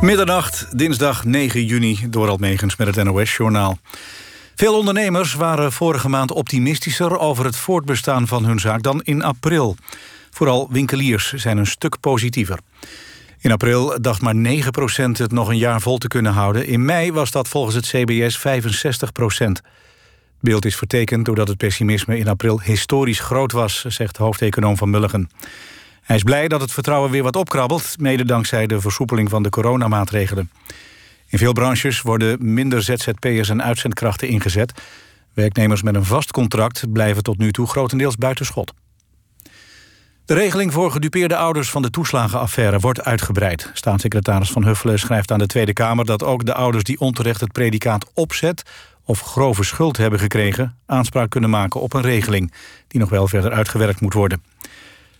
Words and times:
Middernacht, 0.00 0.78
dinsdag 0.78 1.24
9 1.24 1.64
juni, 1.64 1.98
door 2.08 2.28
Almegens 2.28 2.76
met 2.76 2.96
het 2.96 3.04
NOS-journaal. 3.04 3.78
Veel 4.54 4.78
ondernemers 4.78 5.34
waren 5.34 5.72
vorige 5.72 6.08
maand 6.08 6.32
optimistischer... 6.32 7.18
over 7.18 7.44
het 7.44 7.56
voortbestaan 7.56 8.26
van 8.26 8.44
hun 8.44 8.58
zaak 8.58 8.82
dan 8.82 9.02
in 9.02 9.22
april. 9.22 9.76
Vooral 10.30 10.68
winkeliers 10.70 11.32
zijn 11.32 11.58
een 11.58 11.66
stuk 11.66 12.00
positiever. 12.00 12.58
In 13.38 13.52
april 13.52 14.00
dacht 14.00 14.20
maar 14.22 14.34
9% 14.34 14.36
het 15.12 15.32
nog 15.32 15.48
een 15.48 15.58
jaar 15.58 15.80
vol 15.80 15.98
te 15.98 16.08
kunnen 16.08 16.32
houden. 16.32 16.66
In 16.66 16.84
mei 16.84 17.12
was 17.12 17.30
dat 17.30 17.48
volgens 17.48 17.74
het 17.74 17.86
CBS 17.86 18.38
65 18.38 19.10
Het 19.12 19.62
beeld 20.40 20.64
is 20.64 20.76
vertekend 20.76 21.24
doordat 21.24 21.48
het 21.48 21.56
pessimisme 21.56 22.18
in 22.18 22.28
april 22.28 22.60
historisch 22.60 23.20
groot 23.20 23.52
was... 23.52 23.84
zegt 23.84 24.16
hoofdeconoom 24.16 24.76
van 24.76 24.90
Mulligen. 24.90 25.30
Hij 26.08 26.16
is 26.16 26.22
blij 26.22 26.48
dat 26.48 26.60
het 26.60 26.72
vertrouwen 26.72 27.10
weer 27.10 27.22
wat 27.22 27.36
opkrabbelt... 27.36 27.94
mede 27.98 28.24
dankzij 28.24 28.66
de 28.66 28.80
versoepeling 28.80 29.30
van 29.30 29.42
de 29.42 29.48
coronamaatregelen. 29.48 30.50
In 31.26 31.38
veel 31.38 31.52
branches 31.52 32.02
worden 32.02 32.52
minder 32.54 32.82
ZZP'ers 32.82 33.48
en 33.48 33.62
uitzendkrachten 33.62 34.28
ingezet. 34.28 34.72
Werknemers 35.34 35.82
met 35.82 35.94
een 35.94 36.04
vast 36.04 36.30
contract 36.30 36.92
blijven 36.92 37.22
tot 37.22 37.38
nu 37.38 37.52
toe 37.52 37.66
grotendeels 37.66 38.16
buitenschot. 38.16 38.72
De 40.24 40.34
regeling 40.34 40.72
voor 40.72 40.90
gedupeerde 40.90 41.36
ouders 41.36 41.70
van 41.70 41.82
de 41.82 41.90
toeslagenaffaire 41.90 42.78
wordt 42.78 43.04
uitgebreid. 43.04 43.70
Staatssecretaris 43.74 44.50
Van 44.50 44.64
Huffelen 44.64 44.98
schrijft 44.98 45.30
aan 45.30 45.38
de 45.38 45.46
Tweede 45.46 45.72
Kamer... 45.72 46.04
dat 46.04 46.24
ook 46.24 46.46
de 46.46 46.54
ouders 46.54 46.84
die 46.84 47.00
onterecht 47.00 47.40
het 47.40 47.52
predicaat 47.52 48.10
opzet... 48.14 48.62
of 49.04 49.20
grove 49.20 49.64
schuld 49.64 49.96
hebben 49.96 50.18
gekregen... 50.18 50.76
aanspraak 50.86 51.30
kunnen 51.30 51.50
maken 51.50 51.80
op 51.80 51.92
een 51.92 52.02
regeling... 52.02 52.52
die 52.86 53.00
nog 53.00 53.10
wel 53.10 53.28
verder 53.28 53.52
uitgewerkt 53.52 54.00
moet 54.00 54.14
worden. 54.14 54.42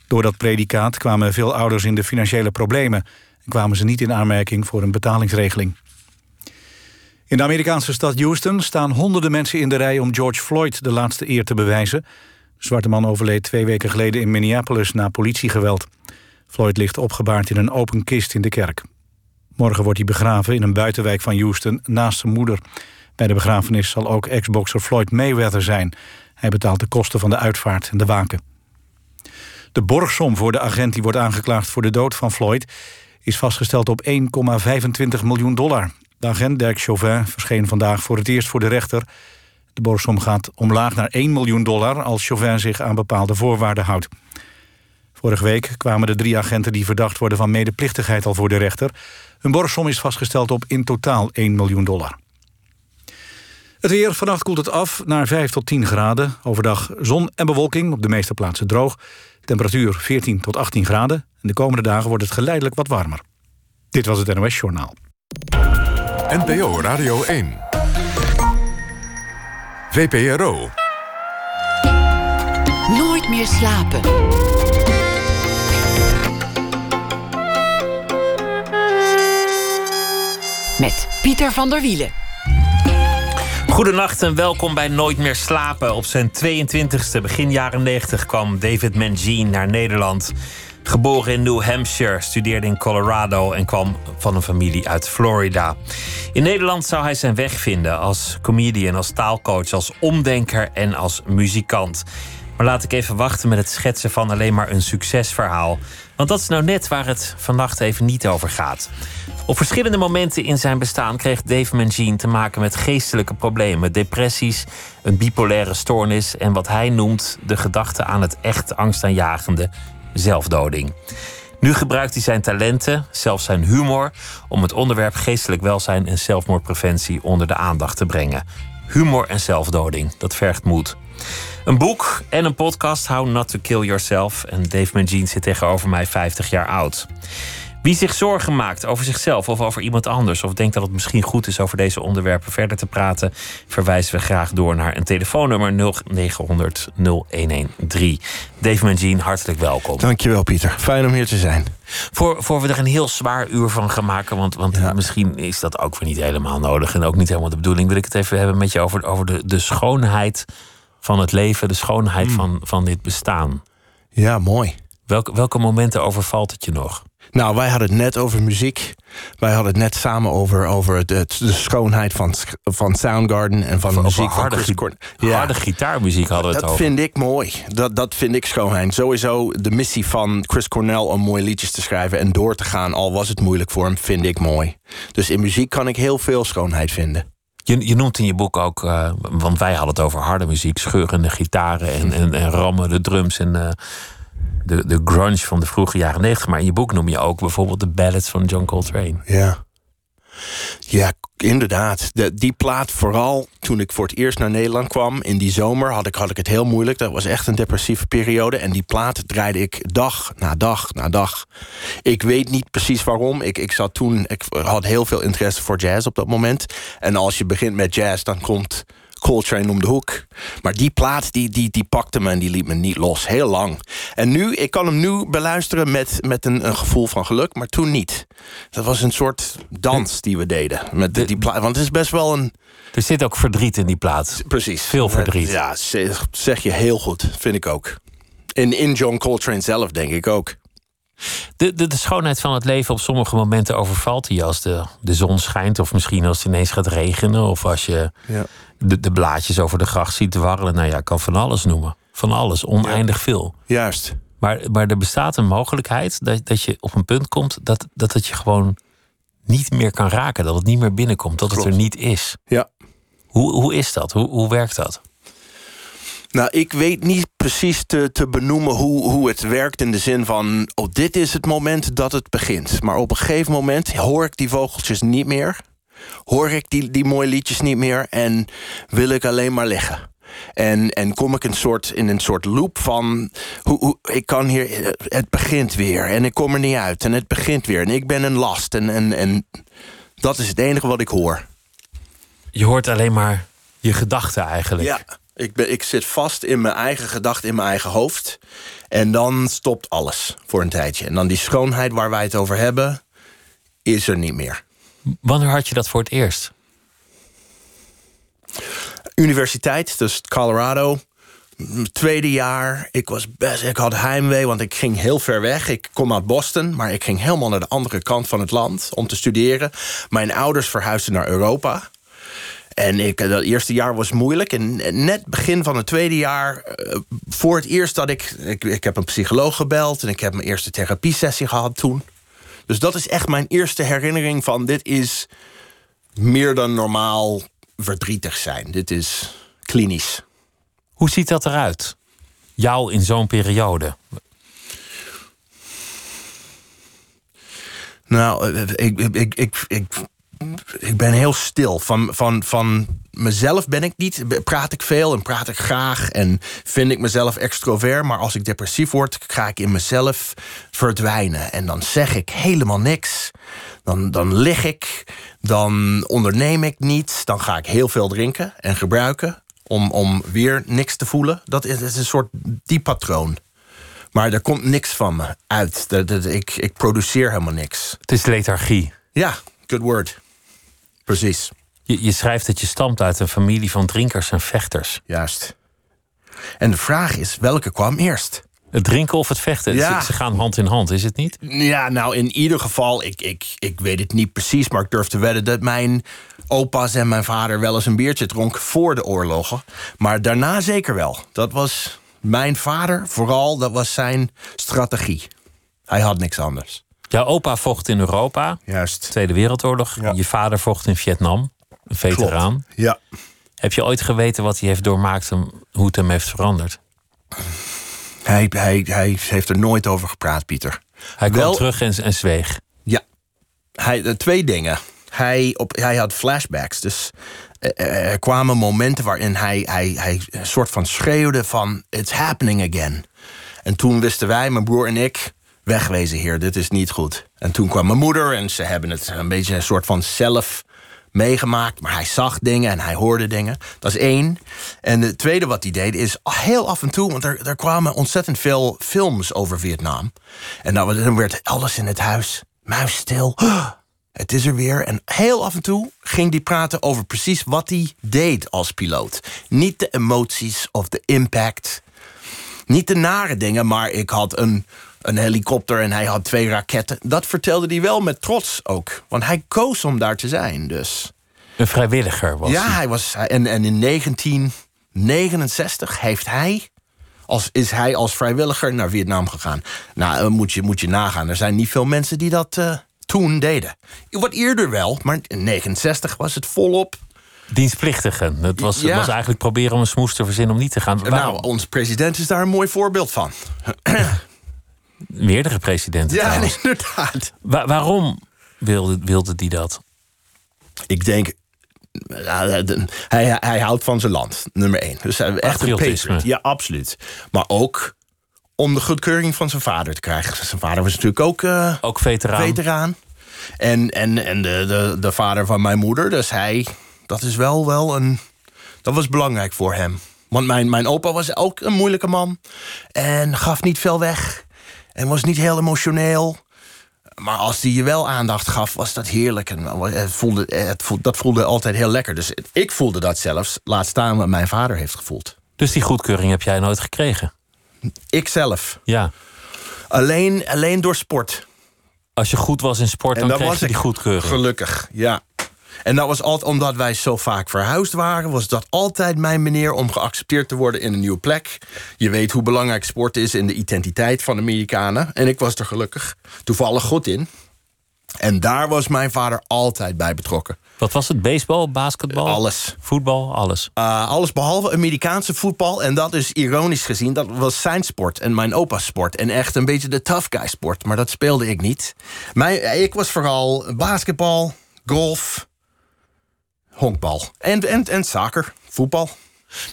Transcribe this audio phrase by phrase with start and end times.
[0.08, 3.04] Door dat predicaat kwamen veel ouders in de financiële problemen...
[3.44, 5.76] en kwamen ze niet in aanmerking voor een betalingsregeling.
[7.26, 9.98] In de Amerikaanse stad Houston staan honderden mensen in de rij...
[9.98, 12.00] om George Floyd de laatste eer te bewijzen.
[12.00, 12.08] De
[12.58, 15.86] zwarte man overleed twee weken geleden in Minneapolis na politiegeweld.
[16.46, 18.82] Floyd ligt opgebaard in een open kist in de kerk.
[19.56, 22.58] Morgen wordt hij begraven in een buitenwijk van Houston naast zijn moeder.
[23.14, 25.92] Bij de begrafenis zal ook ex-boxer Floyd Mayweather zijn.
[26.34, 28.57] Hij betaalt de kosten van de uitvaart en de waken.
[29.78, 32.72] De borgsom voor de agent die wordt aangeklaagd voor de dood van Floyd...
[33.22, 35.90] is vastgesteld op 1,25 miljoen dollar.
[36.18, 39.02] De agent Dirk Chauvin verscheen vandaag voor het eerst voor de rechter.
[39.72, 42.02] De borgsom gaat omlaag naar 1 miljoen dollar...
[42.02, 44.08] als Chauvin zich aan bepaalde voorwaarden houdt.
[45.12, 47.38] Vorige week kwamen de drie agenten die verdacht worden...
[47.38, 48.90] van medeplichtigheid al voor de rechter.
[49.38, 52.18] Hun borgsom is vastgesteld op in totaal 1 miljoen dollar.
[53.80, 56.34] Het weer, vannacht koelt het af naar 5 tot 10 graden.
[56.42, 58.98] Overdag zon en bewolking, op de meeste plaatsen droog.
[59.48, 61.16] Temperatuur 14 tot 18 graden.
[61.16, 63.20] En de komende dagen wordt het geleidelijk wat warmer.
[63.90, 64.94] Dit was het NOS Journaal.
[66.28, 67.58] NPO Radio 1.
[69.90, 70.70] VPRO.
[72.88, 74.00] Nooit meer slapen.
[80.78, 82.27] Met Pieter van der Wielen.
[83.78, 85.94] Goedenacht en welkom bij Nooit meer slapen.
[85.94, 90.32] Op zijn 22e, begin jaren 90, kwam David Mangine naar Nederland.
[90.82, 95.76] Geboren in New Hampshire, studeerde in Colorado en kwam van een familie uit Florida.
[96.32, 101.22] In Nederland zou hij zijn weg vinden als comedian, als taalcoach, als omdenker en als
[101.26, 102.02] muzikant.
[102.56, 105.78] Maar laat ik even wachten met het schetsen van alleen maar een succesverhaal.
[106.18, 108.90] Want dat is nou net waar het vannacht even niet over gaat.
[109.46, 114.64] Op verschillende momenten in zijn bestaan kreeg Dave Mangine te maken met geestelijke problemen, depressies,
[115.02, 119.70] een bipolaire stoornis en wat hij noemt de gedachte aan het echt angstaanjagende
[120.14, 120.92] zelfdoding.
[121.60, 124.12] Nu gebruikt hij zijn talenten, zelfs zijn humor,
[124.48, 128.44] om het onderwerp geestelijk welzijn en zelfmoordpreventie onder de aandacht te brengen.
[128.88, 130.96] Humor en zelfdoding, dat vergt moed.
[131.68, 134.44] Een boek en een podcast, How Not to Kill Yourself.
[134.44, 137.06] En Dave Mangine zit tegenover mij 50 jaar oud.
[137.82, 141.22] Wie zich zorgen maakt over zichzelf of over iemand anders, of denkt dat het misschien
[141.22, 143.32] goed is over deze onderwerpen verder te praten,
[143.66, 148.20] verwijzen we graag door naar een telefoonnummer 0900 0113.
[148.58, 149.98] Dave Mangine, hartelijk welkom.
[149.98, 150.74] Dankjewel, Pieter.
[150.78, 151.64] Fijn om hier te zijn.
[152.12, 155.60] Voor, voor we er een heel zwaar uur van gaan maken, want, want misschien is
[155.60, 158.14] dat ook weer niet helemaal nodig en ook niet helemaal de bedoeling, wil ik het
[158.14, 160.44] even hebben met je over, over de, de schoonheid
[161.00, 162.36] van het leven, de schoonheid Hmm.
[162.36, 163.62] van, van dit bestaan.
[164.10, 164.74] Ja, mooi.
[165.06, 167.02] Welke, welke momenten overvalt het je nog?
[167.30, 168.94] Nou, wij hadden het net over muziek.
[169.38, 173.80] Wij hadden het net samen over, over het, het- de schoonheid van, van Soundgarden en
[173.80, 175.32] van Over muziek harde, van Chris Cornell.
[175.36, 176.84] harde gitaarmuziek hadden we het Dat over.
[176.84, 177.52] vind ik mooi.
[177.68, 178.94] Dat, dat vind ik schoonheid.
[178.94, 182.94] Sowieso de missie van Chris Cornell om mooie liedjes te schrijven en door te gaan,
[182.94, 184.76] al was het moeilijk voor hem, vind ik mooi.
[185.12, 187.32] Dus in muziek kan ik heel veel schoonheid vinden.
[187.68, 190.78] Je, je noemt in je boek ook, eh, want wij hadden het over harde muziek,
[190.78, 193.70] scheurende gitaren en, en, en rammen, de drums en eh,
[194.64, 196.46] de, de grunge van de vroege jaren negentig.
[196.46, 199.14] Maar in je boek noem je ook bijvoorbeeld de ballads van John Coltrane.
[199.24, 199.66] Ja.
[200.78, 202.10] Ja, inderdaad.
[202.12, 205.22] De, die plaat, vooral toen ik voor het eerst naar Nederland kwam...
[205.22, 206.98] in die zomer had ik, had ik het heel moeilijk.
[206.98, 208.56] Dat was echt een depressieve periode.
[208.56, 211.46] En die plaat draaide ik dag na dag na dag.
[212.02, 213.42] Ik weet niet precies waarom.
[213.42, 216.66] Ik, ik, zat toen, ik had heel veel interesse voor jazz op dat moment.
[216.98, 218.84] En als je begint met jazz, dan komt...
[219.18, 220.24] Coltrane om de hoek.
[220.62, 223.26] Maar die plaat, die, die, die pakte me en die liet me niet los.
[223.26, 223.80] Heel lang.
[224.14, 227.66] En nu, ik kan hem nu beluisteren met, met een, een gevoel van geluk, maar
[227.66, 228.26] toen niet.
[228.70, 230.80] Dat was een soort dans die we deden.
[230.92, 231.62] Met die, die plaat.
[231.62, 232.52] Want het is best wel een.
[232.94, 234.42] Er zit ook verdriet in die plaat.
[234.48, 234.82] Precies.
[234.82, 235.48] Veel verdriet.
[235.48, 237.24] Ja, zeg, zeg je heel goed.
[237.38, 237.96] Vind ik ook.
[238.52, 240.54] In, in John Coltrane zelf, denk ik ook.
[241.56, 245.14] De, de, de schoonheid van het leven op sommige momenten overvalt je als de, de
[245.14, 245.78] zon schijnt.
[245.78, 247.42] Of misschien als het ineens gaat regenen.
[247.42, 248.44] Of als je Ja.
[248.78, 250.74] de, de blaadjes over de gracht ziet dwarrelen.
[250.74, 251.96] Nou ja, ik kan van alles noemen.
[252.12, 253.54] Van alles, oneindig veel.
[253.66, 254.14] Juist.
[254.38, 258.12] Maar, maar er bestaat een mogelijkheid dat, dat je op een punt komt dat, dat
[258.12, 258.76] het je gewoon
[259.44, 260.44] niet meer kan raken.
[260.44, 261.38] Dat het niet meer binnenkomt.
[261.38, 262.36] Dat het er niet is.
[262.46, 262.68] Ja.
[263.26, 264.12] Hoe, hoe is dat?
[264.12, 265.00] Hoe, hoe werkt dat?
[266.28, 270.24] Nou, ik weet niet precies te, te benoemen hoe, hoe het werkt in de zin
[270.24, 270.68] van...
[270.74, 272.82] oh, dit is het moment dat het begint.
[272.82, 275.60] Maar op een gegeven moment hoor ik die vogeltjes niet meer.
[276.24, 278.46] Hoor ik die, die mooie liedjes niet meer en
[278.88, 280.10] wil ik alleen maar liggen.
[280.52, 283.30] En, en kom ik een soort, in een soort loop van...
[283.62, 287.04] Hoe, hoe, ik kan hier, het begint weer en ik kom er niet uit.
[287.04, 288.74] En het begint weer en ik ben een last.
[288.74, 289.46] En, en, en
[290.14, 291.46] dat is het enige wat ik hoor.
[292.50, 293.46] Je hoort alleen maar
[293.80, 294.88] je gedachten eigenlijk.
[294.88, 295.00] Ja,
[295.38, 298.38] ik, ben, ik zit vast in mijn eigen gedachten, in mijn eigen hoofd.
[298.88, 301.06] En dan stopt alles voor een tijdje.
[301.06, 303.02] En dan die schoonheid waar wij het over hebben,
[303.82, 304.64] is er niet meer.
[305.20, 306.52] Wanneer had je dat voor het eerst?
[309.14, 310.98] Universiteit, dus Colorado.
[311.92, 315.68] Tweede jaar, ik was best, ik had heimwee, want ik ging heel ver weg.
[315.68, 318.90] Ik kom uit Boston, maar ik ging helemaal naar de andere kant van het land
[318.94, 319.70] om te studeren.
[320.08, 321.90] Mijn ouders verhuisden naar Europa.
[322.78, 324.52] En ik, dat eerste jaar was moeilijk.
[324.52, 328.64] En net begin van het tweede jaar, eh, voor het eerst dat ik, ik...
[328.64, 332.02] Ik heb een psycholoog gebeld en ik heb mijn eerste therapiesessie gehad toen.
[332.66, 334.66] Dus dat is echt mijn eerste herinnering van...
[334.66, 335.28] dit is
[336.14, 337.42] meer dan normaal
[337.76, 338.70] verdrietig zijn.
[338.70, 340.22] Dit is klinisch.
[340.92, 341.96] Hoe ziet dat eruit?
[342.54, 343.96] Jou in zo'n periode.
[348.06, 349.86] Nou, eh, ik, ik, ik, ik,
[350.78, 351.78] ik, ben heel stil.
[351.78, 354.24] Van, van, van mezelf ben ik niet.
[354.44, 356.10] Praat ik veel en praat ik graag.
[356.10, 358.04] En vind ik mezelf extrovert.
[358.04, 360.34] Maar als ik depressief word, ga ik in mezelf
[360.70, 361.52] verdwijnen.
[361.52, 363.30] En dan zeg ik helemaal niks.
[363.84, 365.04] Dan, dan lig ik.
[365.40, 367.22] Dan onderneem ik niet.
[367.24, 369.42] Dan ga ik heel veel drinken en gebruiken.
[369.66, 371.42] Om, om weer niks te voelen.
[371.44, 372.28] Dat is, dat is een soort
[372.64, 373.36] die patroon.
[374.12, 375.88] Maar er komt niks van me uit.
[375.88, 377.96] Dat, dat, ik, ik produceer helemaal niks.
[378.00, 378.92] Het is lethargie.
[379.12, 379.34] Ja,
[379.66, 380.20] good word.
[381.08, 381.50] Precies,
[381.82, 385.00] Je, je schrijft dat je stamt uit een familie van drinkers en vechters.
[385.04, 385.56] juist.
[386.58, 388.42] En de vraag is, welke kwam eerst?
[388.70, 390.00] Het drinken of het vechten, Ja.
[390.00, 391.36] ze, ze gaan hand in hand, is het niet?
[391.40, 394.68] Ja, nou, in ieder geval, ik, ik, ik weet het niet precies...
[394.68, 396.02] maar ik durf te wedden dat mijn
[396.48, 397.60] opa's en mijn vader...
[397.60, 399.62] wel eens een biertje dronk voor de oorlogen.
[399.96, 401.18] Maar daarna zeker wel.
[401.32, 405.26] Dat was mijn vader, vooral, dat was zijn strategie.
[405.84, 406.84] Hij had niks anders.
[407.08, 409.10] Jouw opa vocht in Europa, Juist.
[409.10, 409.96] Tweede Wereldoorlog.
[410.00, 410.12] Ja.
[410.12, 411.52] Je vader vocht in Vietnam,
[411.84, 412.64] een veteraan.
[412.74, 412.98] Ja.
[413.54, 416.78] Heb je ooit geweten wat hij heeft doormaakt en hoe het hem heeft veranderd?
[418.22, 420.82] Hij, hij, hij heeft er nooit over gepraat, Pieter.
[421.16, 422.60] Hij kwam terug en, en zweeg.
[422.82, 423.00] Ja,
[423.72, 424.78] hij, eh, twee dingen.
[425.08, 426.80] Hij, op, hij had flashbacks.
[426.80, 427.10] Dus
[427.58, 431.82] eh, er kwamen momenten waarin hij, hij, hij een soort van schreeuwde van...
[431.88, 433.04] It's happening again.
[433.62, 435.32] En toen wisten wij, mijn broer en ik...
[435.68, 437.26] Wegwezen hier, dit is niet goed.
[437.38, 440.64] En toen kwam mijn moeder en ze hebben het een beetje een soort van zelf
[441.10, 441.80] meegemaakt.
[441.80, 443.56] Maar hij zag dingen en hij hoorde dingen.
[443.78, 444.38] Dat is één.
[444.80, 447.10] En het tweede wat hij deed is heel af en toe...
[447.10, 450.12] want er, er kwamen ontzettend veel films over Vietnam.
[450.62, 453.36] En dan, dan werd alles in het huis muisstil.
[454.12, 454.84] Het is er weer.
[454.84, 459.20] En heel af en toe ging hij praten over precies wat hij deed als piloot.
[459.48, 461.82] Niet de emoties of de impact.
[462.66, 464.66] Niet de nare dingen, maar ik had een,
[465.02, 466.98] een helikopter en hij had twee raketten.
[467.02, 469.02] Dat vertelde hij wel met trots ook.
[469.08, 471.12] Want hij koos om daar te zijn, dus...
[471.56, 472.74] Een vrijwilliger was Ja, hij.
[472.74, 473.14] hij was.
[473.14, 473.80] En, en in
[474.92, 476.68] 1969 heeft hij.
[477.26, 479.62] Als, is hij als vrijwilliger naar Vietnam gegaan.
[479.94, 481.28] Nou, eh, moet je, moet je nagaan.
[481.28, 482.76] Er zijn niet veel mensen die dat eh,
[483.06, 483.76] toen deden.
[484.10, 486.94] Wat eerder wel, maar in 69 was het volop.
[487.52, 488.36] Dienstplichtigen.
[488.42, 488.96] Het was, het Ja.
[488.96, 490.98] was eigenlijk proberen om een smoes te verzinnen om niet te gaan.
[490.98, 491.18] Waarom?
[491.32, 493.30] Nou, onze president is daar een mooi voorbeeld van.
[495.06, 496.56] Meerdere presidenten Ja, trouwens.
[496.62, 497.32] inderdaad.
[497.40, 498.18] Wa- waarom
[498.58, 499.80] wilde, wilde die dat?
[500.86, 501.32] Ik denk.
[503.08, 504.98] hij, hij houdt van zijn land, nummer één.
[505.02, 506.22] Dus hij- echt een patriot.
[506.22, 506.96] Ja, absoluut.
[507.30, 507.94] Maar ook
[508.54, 510.46] om de goedkeuring van zijn vader te krijgen.
[510.46, 512.40] Zijn vader was natuurlijk ook eh, Ook veteraan.
[512.42, 512.96] veteraan.
[513.56, 516.66] En, en, en de, de, de vader van mijn moeder, dus hij...
[517.06, 518.18] Dat is wel, wel een...
[518.82, 519.98] Dat was belangrijk voor hem.
[520.28, 522.38] Want mijn, mijn opa was ook een moeilijke man.
[522.92, 524.44] En gaf niet veel weg.
[524.98, 526.36] En was niet heel emotioneel.
[527.14, 529.50] Maar als hij je wel aandacht gaf, was dat heerlijk.
[529.50, 532.14] En het voelde, het voelde, dat voelde altijd heel lekker.
[532.14, 533.58] Dus ik voelde dat zelfs.
[533.64, 535.36] Laat staan wat mijn vader heeft gevoeld.
[535.56, 537.32] Dus die goedkeuring heb jij nooit gekregen.
[538.08, 538.80] Ik zelf.
[538.84, 539.10] Ja.
[539.88, 541.46] Alleen, alleen door sport.
[542.14, 544.24] Als je goed was in sport, dan kreeg je die goedkeuring.
[544.24, 545.20] Gelukkig, ja.
[545.82, 549.72] En dat was altijd omdat wij zo vaak verhuisd waren, was dat altijd mijn manier
[549.72, 551.58] om geaccepteerd te worden in een nieuwe plek.
[551.96, 555.12] Je weet hoe belangrijk sport is in de identiteit van Amerikanen.
[555.12, 557.28] En ik was er gelukkig toevallig goed in.
[558.16, 560.56] En daar was mijn vader altijd bij betrokken.
[560.78, 561.22] Wat was het?
[561.22, 562.28] Baseball, basketbal?
[562.28, 562.76] Alles.
[562.80, 563.70] Voetbal, alles?
[563.74, 565.82] Uh, alles behalve Amerikaanse voetbal.
[565.82, 569.16] En dat is ironisch gezien, dat was zijn sport en mijn opa's sport.
[569.16, 570.84] En echt een beetje de tough guy sport.
[570.84, 571.94] Maar dat speelde ik niet.
[572.32, 574.54] Mijn, ik was vooral basketbal,
[574.86, 575.47] golf,
[576.78, 577.22] honkbal.
[577.38, 579.08] En, en, en soccer, voetbal.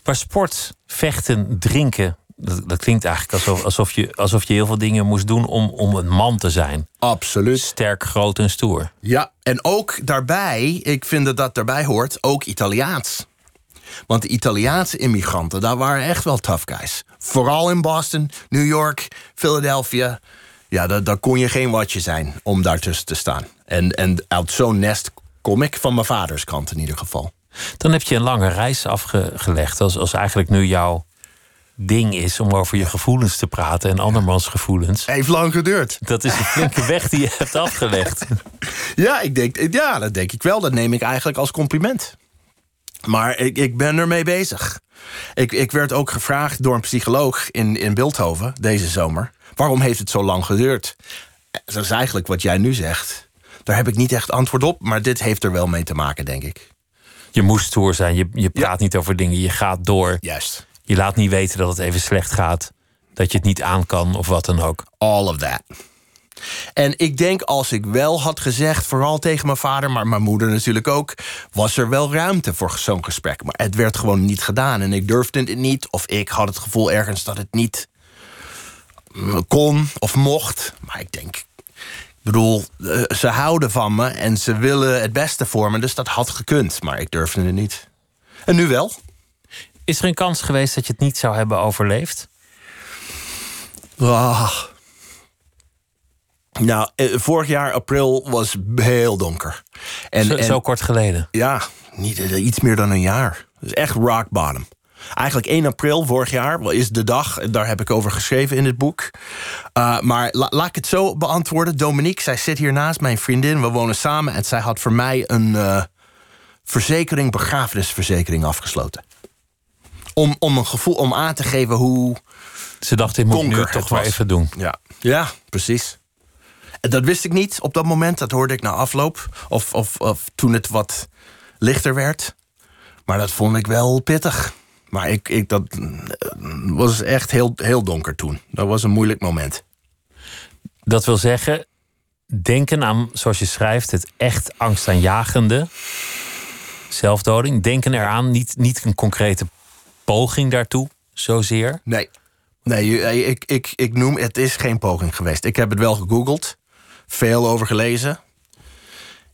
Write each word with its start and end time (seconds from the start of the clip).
Maar 0.03 0.15
sport, 0.15 0.73
vechten, 0.87 1.59
drinken, 1.59 2.17
dat, 2.35 2.69
dat, 2.69 2.79
klinkt 2.79 3.05
eigenlijk 3.05 3.33
alsof, 3.33 3.63
alsof, 3.63 3.91
je, 3.91 4.13
alsof 4.15 4.43
je 4.43 4.53
heel 4.53 4.65
veel 4.65 4.77
dingen 4.77 5.05
moest 5.05 5.27
doen 5.27 5.45
om, 5.45 5.69
om 5.69 5.95
een 5.95 6.09
man 6.09 6.37
te 6.37 6.49
zijn. 6.49 6.87
Absoluut. 6.99 7.59
Sterk, 7.59 8.03
groot 8.03 8.39
en 8.39 8.49
stoer. 8.49 8.91
Ja, 8.99 9.31
en 9.43 9.63
ook 9.63 9.99
daarbij, 10.03 10.71
ik 10.71 11.05
vind 11.05 11.25
dat 11.25 11.37
dat 11.37 11.55
daarbij 11.55 11.85
hoort, 11.85 12.17
ook 12.23 12.43
Italiaans. 12.43 13.25
Want 14.07 14.21
de 14.21 14.27
Italiaanse 14.27 14.97
immigranten, 14.97 15.61
daar 15.61 15.77
waren 15.77 16.03
echt 16.03 16.23
wel 16.23 16.37
tough 16.37 16.63
guys. 16.65 17.03
Vooral 17.17 17.69
in 17.69 17.81
Boston, 17.81 18.29
New 18.49 18.65
York, 18.65 19.07
Philadelphia. 19.35 20.19
Ja, 20.69 20.87
daar, 20.87 21.03
daar 21.03 21.17
kon 21.17 21.39
je 21.39 21.49
geen 21.49 21.69
watje 21.69 21.99
zijn 21.99 22.33
om 22.43 22.61
daartussen 22.61 23.05
te 23.05 23.15
staan. 23.15 23.47
En, 23.65 23.91
en 23.91 24.25
uit 24.27 24.51
zo'n 24.51 24.79
nest 24.79 25.11
kom 25.45 25.61
ik, 25.61 25.77
van 25.77 25.93
mijn 25.93 26.05
vaders 26.05 26.43
kant 26.43 26.71
in 26.71 26.79
ieder 26.79 26.97
geval. 26.97 27.31
Dan 27.77 27.91
heb 27.91 28.01
je 28.01 28.15
een 28.15 28.21
lange 28.21 28.47
reis 28.47 28.85
afgelegd. 28.85 29.81
Als, 29.81 29.97
als 29.97 30.13
eigenlijk 30.13 30.49
nu 30.49 30.65
jouw 30.65 31.05
ding 31.75 32.15
is 32.15 32.39
om 32.39 32.51
over 32.51 32.77
je 32.77 32.85
gevoelens 32.85 33.37
te 33.37 33.47
praten 33.47 33.89
en 33.89 33.99
andermans 33.99 34.47
gevoelens. 34.47 35.05
Heeft 35.05 35.27
lang 35.27 35.53
geduurd. 35.53 35.97
Dat 35.99 36.23
is 36.23 36.37
een 36.37 36.45
flinke 36.45 36.85
weg 36.85 37.09
die 37.09 37.19
je 37.19 37.35
hebt 37.37 37.55
afgelegd. 37.55 38.25
Ja, 38.95 39.21
ik 39.21 39.35
denk, 39.35 39.73
ja, 39.73 39.99
dat 39.99 40.13
denk 40.13 40.31
ik 40.31 40.43
wel. 40.43 40.59
Dat 40.59 40.71
neem 40.71 40.93
ik 40.93 41.01
eigenlijk 41.01 41.37
als 41.37 41.51
compliment. 41.51 42.15
Maar 43.05 43.37
ik, 43.37 43.57
ik 43.57 43.77
ben 43.77 43.97
ermee 43.97 44.23
bezig. 44.23 44.79
Ik, 45.33 45.51
ik 45.51 45.71
werd 45.71 45.93
ook 45.93 46.11
gevraagd 46.11 46.63
door 46.63 46.75
een 46.75 46.81
psycholoog 46.81 47.51
in, 47.51 47.77
in 47.77 47.93
Beeldhoven 47.93 48.53
deze 48.61 48.87
zomer. 48.87 49.31
Waarom 49.55 49.81
heeft 49.81 49.99
het 49.99 50.09
zo 50.09 50.23
lang 50.23 50.45
geduurd? 50.45 50.95
Dat 51.65 51.83
is 51.83 51.89
eigenlijk 51.89 52.27
wat 52.27 52.41
jij 52.41 52.57
nu 52.57 52.73
zegt. 52.73 53.24
Daar 53.65 53.75
heb 53.75 53.87
ik 53.87 53.95
niet 53.95 54.11
echt 54.11 54.31
antwoord 54.31 54.63
op, 54.63 54.81
maar 54.81 55.01
dit 55.01 55.23
heeft 55.23 55.43
er 55.43 55.51
wel 55.51 55.67
mee 55.67 55.83
te 55.83 55.93
maken, 55.93 56.25
denk 56.25 56.43
ik. 56.43 56.69
Je 57.31 57.41
moest 57.41 57.65
stoer 57.65 57.93
zijn, 57.93 58.15
je, 58.15 58.27
je 58.31 58.49
praat 58.49 58.79
niet 58.79 58.95
over 58.95 59.15
dingen, 59.15 59.39
je 59.39 59.49
gaat 59.49 59.85
door. 59.85 60.17
Juist. 60.19 60.67
Je 60.83 60.95
laat 60.95 61.15
niet 61.15 61.29
weten 61.29 61.57
dat 61.57 61.67
het 61.67 61.77
even 61.77 61.99
slecht 61.99 62.31
gaat. 62.31 62.71
Dat 63.13 63.31
je 63.31 63.37
het 63.37 63.47
niet 63.47 63.61
aan 63.61 63.85
kan 63.85 64.15
of 64.15 64.27
wat 64.27 64.45
dan 64.45 64.61
ook. 64.61 64.83
All 64.97 65.27
of 65.27 65.37
that. 65.37 65.61
En 66.73 66.93
ik 66.97 67.17
denk 67.17 67.41
als 67.41 67.71
ik 67.71 67.85
wel 67.85 68.21
had 68.21 68.39
gezegd, 68.39 68.85
vooral 68.85 69.19
tegen 69.19 69.45
mijn 69.45 69.57
vader, 69.57 69.91
maar 69.91 70.07
mijn 70.07 70.21
moeder 70.21 70.49
natuurlijk 70.49 70.87
ook, 70.87 71.13
was 71.51 71.77
er 71.77 71.89
wel 71.89 72.13
ruimte 72.13 72.53
voor 72.53 72.77
zo'n 72.77 73.03
gesprek. 73.03 73.43
Maar 73.43 73.55
het 73.57 73.75
werd 73.75 73.97
gewoon 73.97 74.25
niet 74.25 74.41
gedaan 74.41 74.81
en 74.81 74.93
ik 74.93 75.07
durfde 75.07 75.39
het 75.39 75.57
niet, 75.57 75.91
of 75.91 76.05
ik 76.05 76.29
had 76.29 76.47
het 76.47 76.57
gevoel 76.57 76.91
ergens 76.91 77.23
dat 77.23 77.37
het 77.37 77.53
niet 77.53 77.87
kon 79.47 79.87
of 79.99 80.15
mocht. 80.15 80.73
Maar 80.79 80.99
ik 80.99 81.11
denk, 81.11 81.43
bedoel, 82.25 82.63
eh, 82.79 83.01
ze 83.17 83.27
houden 83.27 83.71
van 83.71 83.95
me 83.95 84.07
en 84.07 84.37
ze 84.37 84.57
willen 84.57 85.01
het 85.01 85.13
beste 85.13 85.45
voor 85.45 85.71
me, 85.71 85.79
dus 85.79 85.95
dat 85.95 86.07
had 86.07 86.29
gekund, 86.29 86.83
maar 86.83 86.99
ik 86.99 87.11
durfde 87.11 87.41
het 87.41 87.53
niet. 87.53 87.89
En 88.45 88.55
nu 88.55 88.67
wel. 88.67 88.91
Is 89.83 89.99
er 89.99 90.05
een 90.05 90.13
kans 90.13 90.41
geweest 90.41 90.75
dat 90.75 90.87
je 90.87 90.91
het 90.91 91.01
niet 91.01 91.17
zou 91.17 91.35
hebben 91.35 91.59
overleefd? 91.59 92.27
Ah. 93.99 94.53
Nou, 96.59 96.89
eh, 96.95 97.17
vorig 97.17 97.47
jaar 97.47 97.73
april 97.73 98.29
was 98.29 98.55
heel 98.75 99.17
donker. 99.17 99.63
En, 100.09 100.25
zo, 100.25 100.35
en, 100.35 100.43
zo 100.43 100.59
kort 100.59 100.81
geleden? 100.81 101.27
Ja, 101.31 101.61
niet, 101.91 102.19
eh, 102.19 102.45
iets 102.45 102.59
meer 102.59 102.75
dan 102.75 102.91
een 102.91 103.01
jaar. 103.01 103.45
Dus 103.59 103.73
echt 103.73 103.95
rock 103.95 104.25
bottom. 104.29 104.67
Eigenlijk 105.13 105.47
1 105.47 105.65
april 105.65 106.05
vorig 106.05 106.31
jaar 106.31 106.61
is 106.71 106.89
de 106.89 107.03
dag, 107.03 107.39
daar 107.49 107.67
heb 107.67 107.81
ik 107.81 107.89
over 107.89 108.11
geschreven 108.11 108.57
in 108.57 108.65
het 108.65 108.77
boek. 108.77 109.09
Uh, 109.77 109.99
maar 109.99 110.29
laat 110.31 110.67
ik 110.67 110.75
het 110.75 110.87
zo 110.87 111.17
beantwoorden. 111.17 111.77
Dominique, 111.77 112.23
zij 112.23 112.37
zit 112.37 112.57
hier 112.57 112.73
naast 112.73 113.01
mijn 113.01 113.17
vriendin. 113.17 113.61
We 113.61 113.67
wonen 113.67 113.95
samen 113.95 114.33
en 114.33 114.45
zij 114.45 114.59
had 114.59 114.79
voor 114.79 114.93
mij 114.93 115.23
een 115.27 115.49
uh, 115.49 115.83
verzekering, 116.63 117.31
begrafenisverzekering 117.31 118.45
afgesloten 118.45 119.03
om, 120.15 120.35
om 120.39 120.57
een 120.57 120.65
gevoel 120.65 120.93
om 120.93 121.13
aan 121.13 121.33
te 121.33 121.43
geven 121.43 121.75
hoe. 121.75 122.15
Ze 122.79 122.95
dacht, 122.95 123.15
dit 123.15 123.25
moet 123.25 123.43
ik 123.43 123.47
nu 123.47 123.65
toch 123.71 123.89
wel 123.89 124.01
even 124.01 124.27
doen. 124.27 124.49
Ja, 124.57 124.75
ja 124.99 125.31
precies. 125.49 125.97
En 126.81 126.89
dat 126.89 127.05
wist 127.05 127.23
ik 127.23 127.33
niet 127.33 127.61
op 127.61 127.73
dat 127.73 127.85
moment. 127.85 128.17
Dat 128.17 128.31
hoorde 128.31 128.53
ik 128.53 128.61
na 128.61 128.69
afloop. 128.69 129.45
Of, 129.49 129.73
of, 129.73 129.95
of 129.97 130.23
toen 130.35 130.53
het 130.53 130.67
wat 130.67 131.07
lichter 131.57 131.93
werd. 131.93 132.35
Maar 133.05 133.17
dat 133.17 133.31
vond 133.31 133.57
ik 133.57 133.67
wel 133.67 134.01
pittig. 134.01 134.53
Maar 134.95 135.09
ik, 135.09 135.29
ik, 135.29 135.49
dat 135.49 135.63
eh, 135.67 135.89
was 136.65 137.01
echt 137.01 137.31
heel, 137.31 137.51
heel 137.55 137.83
donker 137.83 138.15
toen. 138.15 138.39
Dat 138.51 138.67
was 138.67 138.83
een 138.83 138.89
moeilijk 138.89 139.21
moment. 139.21 139.63
Dat 140.83 141.05
wil 141.05 141.17
zeggen, 141.17 141.65
denken 142.41 142.83
aan, 142.83 143.09
zoals 143.13 143.39
je 143.39 143.45
schrijft, 143.45 143.91
het 143.91 144.11
echt 144.17 144.57
angstaanjagende. 144.57 145.67
Zelfdoding. 146.89 147.63
Denken 147.63 147.93
eraan, 147.93 148.31
niet, 148.31 148.57
niet 148.57 148.85
een 148.85 148.95
concrete 148.95 149.47
poging 150.03 150.51
daartoe, 150.51 150.89
zozeer? 151.13 151.81
Nee. 151.83 152.09
Nee, 152.63 153.01
eh, 153.01 153.27
ik, 153.27 153.45
ik, 153.45 153.73
ik 153.75 153.93
noem 153.93 154.17
het 154.17 154.37
is 154.37 154.55
geen 154.55 154.77
poging 154.77 155.15
geweest. 155.15 155.45
Ik 155.45 155.55
heb 155.55 155.69
het 155.69 155.79
wel 155.79 155.95
gegoogeld, 155.95 156.57
veel 157.07 157.47
over 157.47 157.67
gelezen. 157.67 158.19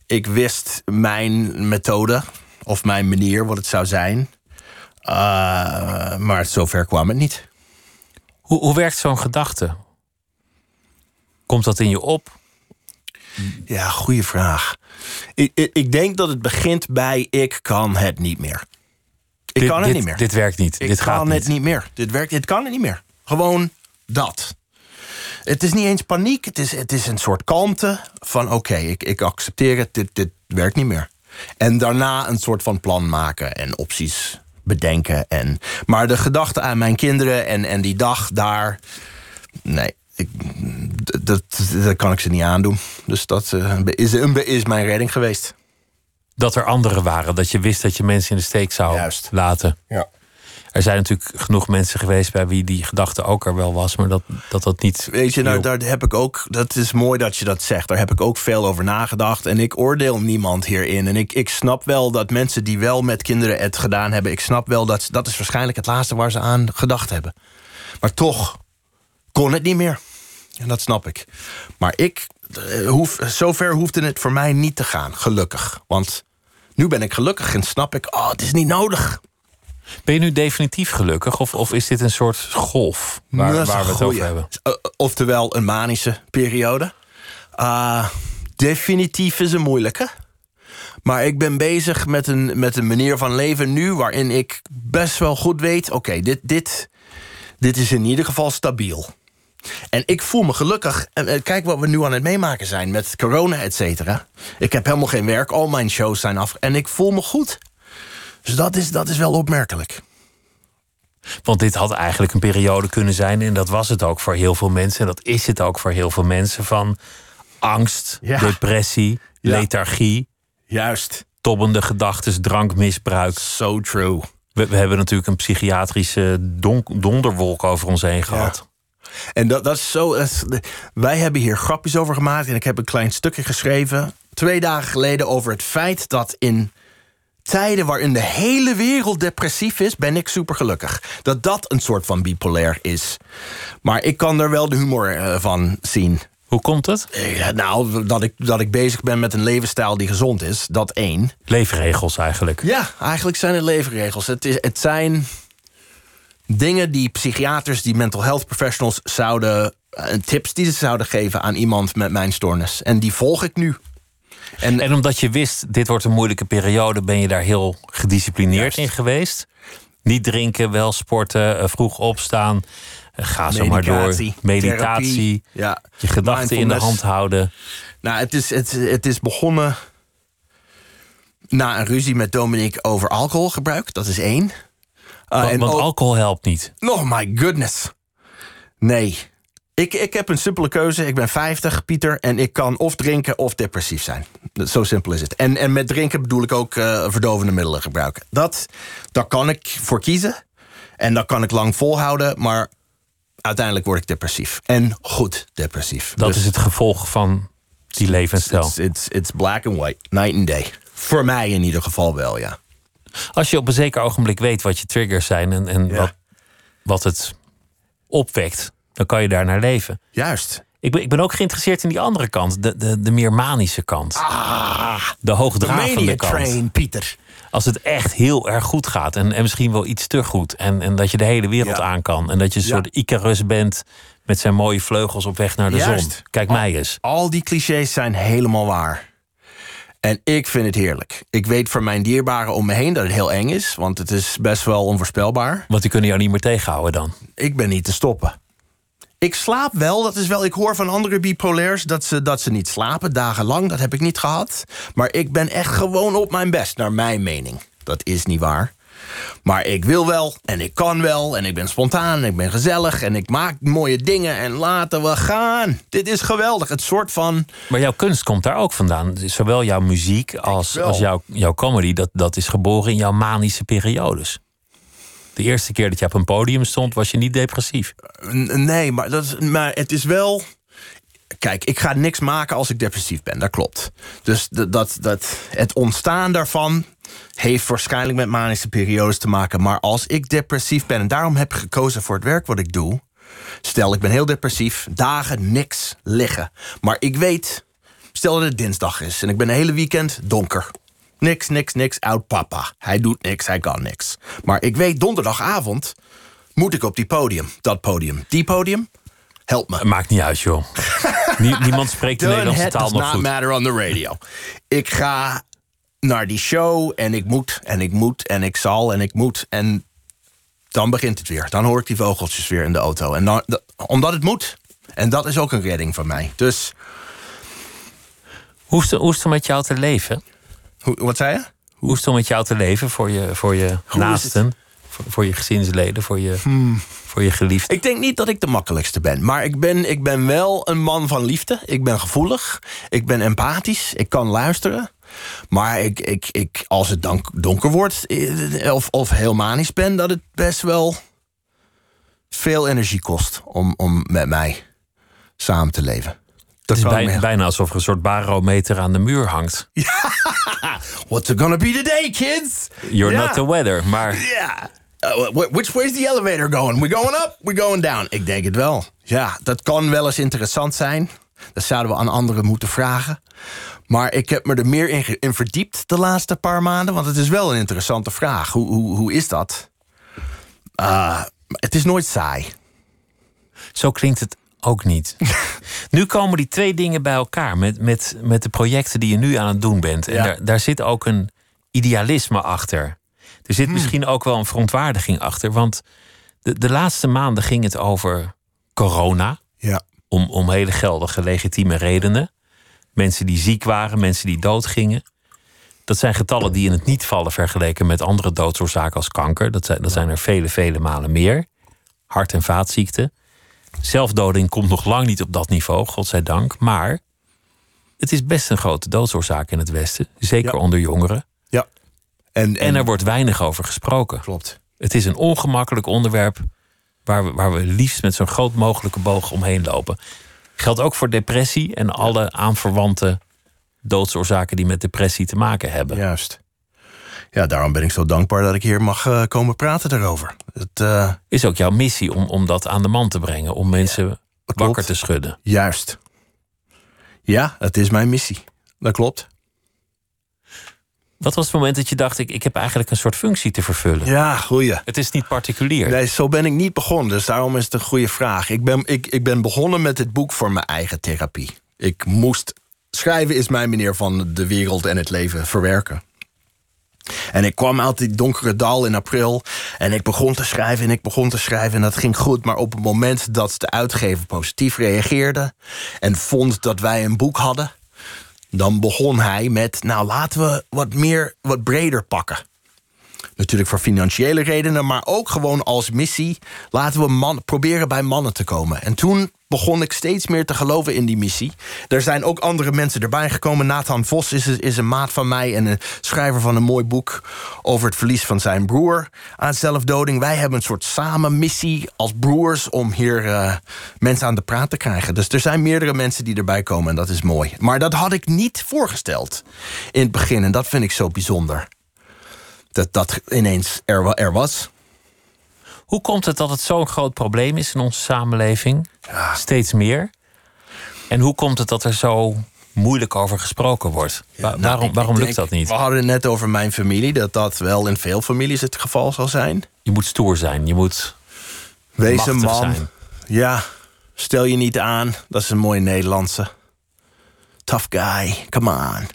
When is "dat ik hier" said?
438.42-438.82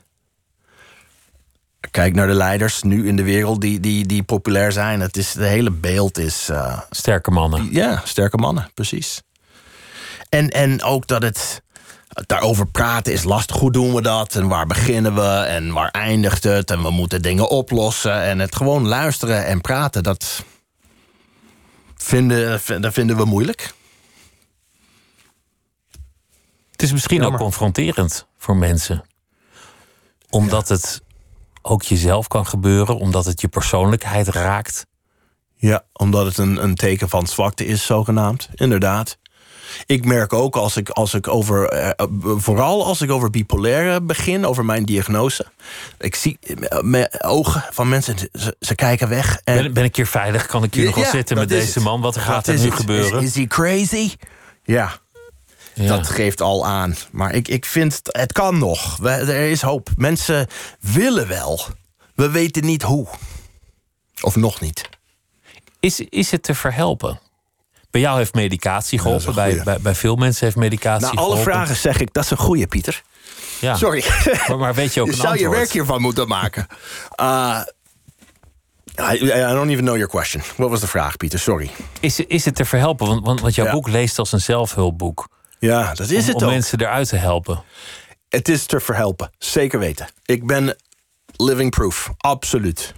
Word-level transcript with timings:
Kijk 1.98 2.16
naar 2.16 2.28
de 2.28 2.34
leiders 2.34 2.84
nu 2.84 3.08
in 3.08 3.16
de 3.16 3.24
wereld 3.24 3.62
die, 3.62 3.80
die, 3.80 4.06
die 4.06 4.24
populair 4.24 4.72
zijn. 4.72 5.00
Het, 5.00 5.18
is, 5.18 5.32
de 5.32 5.46
hele 5.46 5.72
beeld 5.72 6.18
is 6.18 6.50
eh, 6.50 6.80
Sterke 6.90 7.32
mannen. 7.32 7.68
Ja, 7.72 8.02
sterke 8.06 8.38
mannen, 8.38 8.70
precies. 8.74 9.22
En, 10.30 10.50
en 10.50 10.84
ook 10.84 11.08
dat 11.08 11.22
het 11.22 11.62
daarover 12.14 12.68
praten 12.68 13.14
is 13.14 13.24
lastig. 13.24 13.58
Hoe 13.58 13.72
doen 13.72 13.94
we 13.94 14.02
dat? 14.02 14.36
En 14.36 14.48
waar 14.48 14.66
beginnen 14.66 15.16
we? 15.16 15.28
En 15.28 15.74
waar 15.74 15.90
eindigt 15.90 16.44
het? 16.44 16.72
En 16.72 16.82
we 16.82 16.90
moeten 16.90 17.22
dingen 17.22 17.50
oplossen. 17.50 18.22
En 18.24 18.40
het 18.40 18.56
gewoon 18.56 18.88
luisteren 18.88 19.46
en 19.46 19.62
praten, 19.62 20.04
dat 20.04 20.44
vinden, 21.96 22.62
dat 22.82 22.94
vinden 22.94 23.18
we 23.18 23.26
moeilijk. 23.26 23.74
Het 26.72 26.82
is 26.82 26.92
misschien 26.92 27.22
Jammer. 27.22 27.40
ook 27.40 27.46
confronterend 27.46 28.28
voor 28.38 28.58
mensen. 28.58 29.04
Omdat 30.30 30.68
het 30.68 31.06
ook 31.62 31.84
jezelf 31.84 32.28
kan 32.28 32.46
gebeuren. 32.46 32.98
Omdat 32.98 33.26
het 33.26 33.41
je 33.41 33.48
persoonlijkheid 33.48 34.28
raakt. 34.28 34.86
Ja, 35.56 35.84
omdat 35.93 36.26
het 36.26 36.38
een, 36.38 36.63
een 36.63 36.76
teken 36.76 37.10
van 37.10 37.28
zwakte 37.28 37.65
is, 37.65 37.86
zogenaamd. 37.86 38.50
Inderdaad. 38.54 39.17
Ik 39.86 40.06
merk 40.06 40.34
ook 40.34 40.56
als 40.56 40.78
ik, 40.78 40.89
als 40.89 41.13
ik 41.13 41.28
over, 41.28 41.70
eh, 41.70 42.06
vooral 42.38 42.86
als 42.86 43.02
ik 43.02 43.12
over 43.12 43.30
bipolaire 43.30 44.02
begin, 44.02 44.46
over 44.46 44.65
mijn 44.65 44.86
diagnose. 44.86 45.46
Ik 46.00 46.15
zie 46.15 46.38
eh, 46.39 47.04
ogen 47.22 47.65
van 47.72 47.89
mensen, 47.89 48.15
ze, 48.34 48.56
ze 48.60 48.76
kijken 48.76 49.10
weg. 49.10 49.39
En, 49.43 49.63
Ben, 49.63 49.74
ben 49.74 49.84
ik 49.84 49.96
hier 49.96 50.08
veilig? 50.08 50.46
Kan 50.46 50.63
ik 50.63 50.74
hier 50.74 50.86
nog 50.86 50.96
wel 50.96 51.04
Ja, 51.04 51.10
zitten 51.10 51.38
met 51.38 51.50
deze 51.50 51.80
man? 51.80 52.02
Wat 52.02 52.17
gaat 52.17 52.48
er 52.48 52.60
nu 52.60 52.72
gebeuren? 52.72 53.22
Is, 53.22 53.28
is 53.28 53.36
hij 53.36 53.48
crazy? 53.48 54.12
Ja, 54.63 55.00
Ja. 55.78 55.88
dat 55.98 56.08
geeft 56.10 56.42
al 56.42 56.66
aan. 56.66 56.96
Maar 57.12 57.34
ik, 57.34 57.48
ik 57.48 57.66
vind, 57.66 57.94
het- 57.96 58.10
het 58.18 58.32
kan 58.32 58.58
nog. 58.58 58.98
We, 58.98 59.10
er 59.10 59.50
is 59.50 59.62
hoop. 59.62 59.90
Mensen 59.98 60.48
willen 60.80 61.28
wel. 61.28 61.62
We 62.16 62.30
weten 62.30 62.66
niet 62.66 62.82
hoe. 62.82 63.08
Of 64.22 64.36
nog 64.36 64.62
niet. 64.62 64.90
Is, 65.80 66.00
is 66.00 66.32
het 66.32 66.44
te 66.44 66.54
verhelpen? 66.56 67.20
Bij 67.92 68.02
jou 68.02 68.18
heeft 68.18 68.34
medicatie 68.34 69.00
geholpen. 69.00 69.34
bij, 69.36 69.62
bij, 69.63 69.80
bij 69.80 69.96
veel 69.96 70.16
mensen 70.16 70.46
heeft 70.46 70.58
medicatie 70.58 71.02
Na 71.06 71.10
alle 71.10 71.18
geholpen. 71.20 71.44
vragen 71.54 71.76
zeg 71.76 72.00
ik, 72.00 72.13
dat 72.13 72.24
is 72.24 72.30
een 72.32 72.38
goeie, 72.38 72.68
Pieter. 72.68 73.02
Ja. 73.60 73.76
Sorry. 73.76 74.04
Maar, 74.48 74.58
maar 74.58 74.74
weet 74.74 74.94
je 74.94 75.02
ook 75.02 75.08
Je 75.08 75.13
een 75.13 75.20
zou 75.20 75.38
je 75.40 75.50
werk 75.50 75.72
hiervan 75.72 76.02
moeten 76.02 76.28
maken. 76.28 76.68
Uh, 77.22 77.62
I, 79.12 79.24
I 79.24 79.28
don't 79.54 79.70
even 79.70 79.84
know 79.84 79.96
your 79.96 80.08
question. 80.08 80.44
Wat 80.58 80.70
was 80.70 80.80
de 80.80 80.88
vraag, 80.88 81.18
Pieter? 81.18 81.40
Sorry. 81.40 81.70
Is, 82.00 82.20
is 82.20 82.46
het 82.46 82.56
te 82.56 82.66
verhelpen? 82.66 83.08
Want, 83.08 83.26
want, 83.26 83.42
want 83.42 83.56
jouw 83.56 83.66
Ja. 83.66 83.72
boek 83.72 83.88
leest 83.88 84.20
als 84.20 84.32
een 84.32 84.42
zelfhulpboek. 84.42 85.28
Ja, 85.60 85.93
dat 85.93 86.10
is 86.10 86.22
om, 86.22 86.28
het 86.28 86.36
om 86.36 86.43
ook. 86.43 86.50
mensen 86.50 86.82
eruit 86.82 87.10
te 87.10 87.15
helpen. 87.15 87.63
Het 88.30 88.50
is 88.50 88.65
te 88.65 88.80
verhelpen. 88.80 89.30
Zeker 89.38 89.80
weten. 89.80 90.08
Ik 90.26 90.46
ben 90.46 90.76
living 91.36 91.72
proof. 91.72 92.12
Absoluut. 92.17 92.93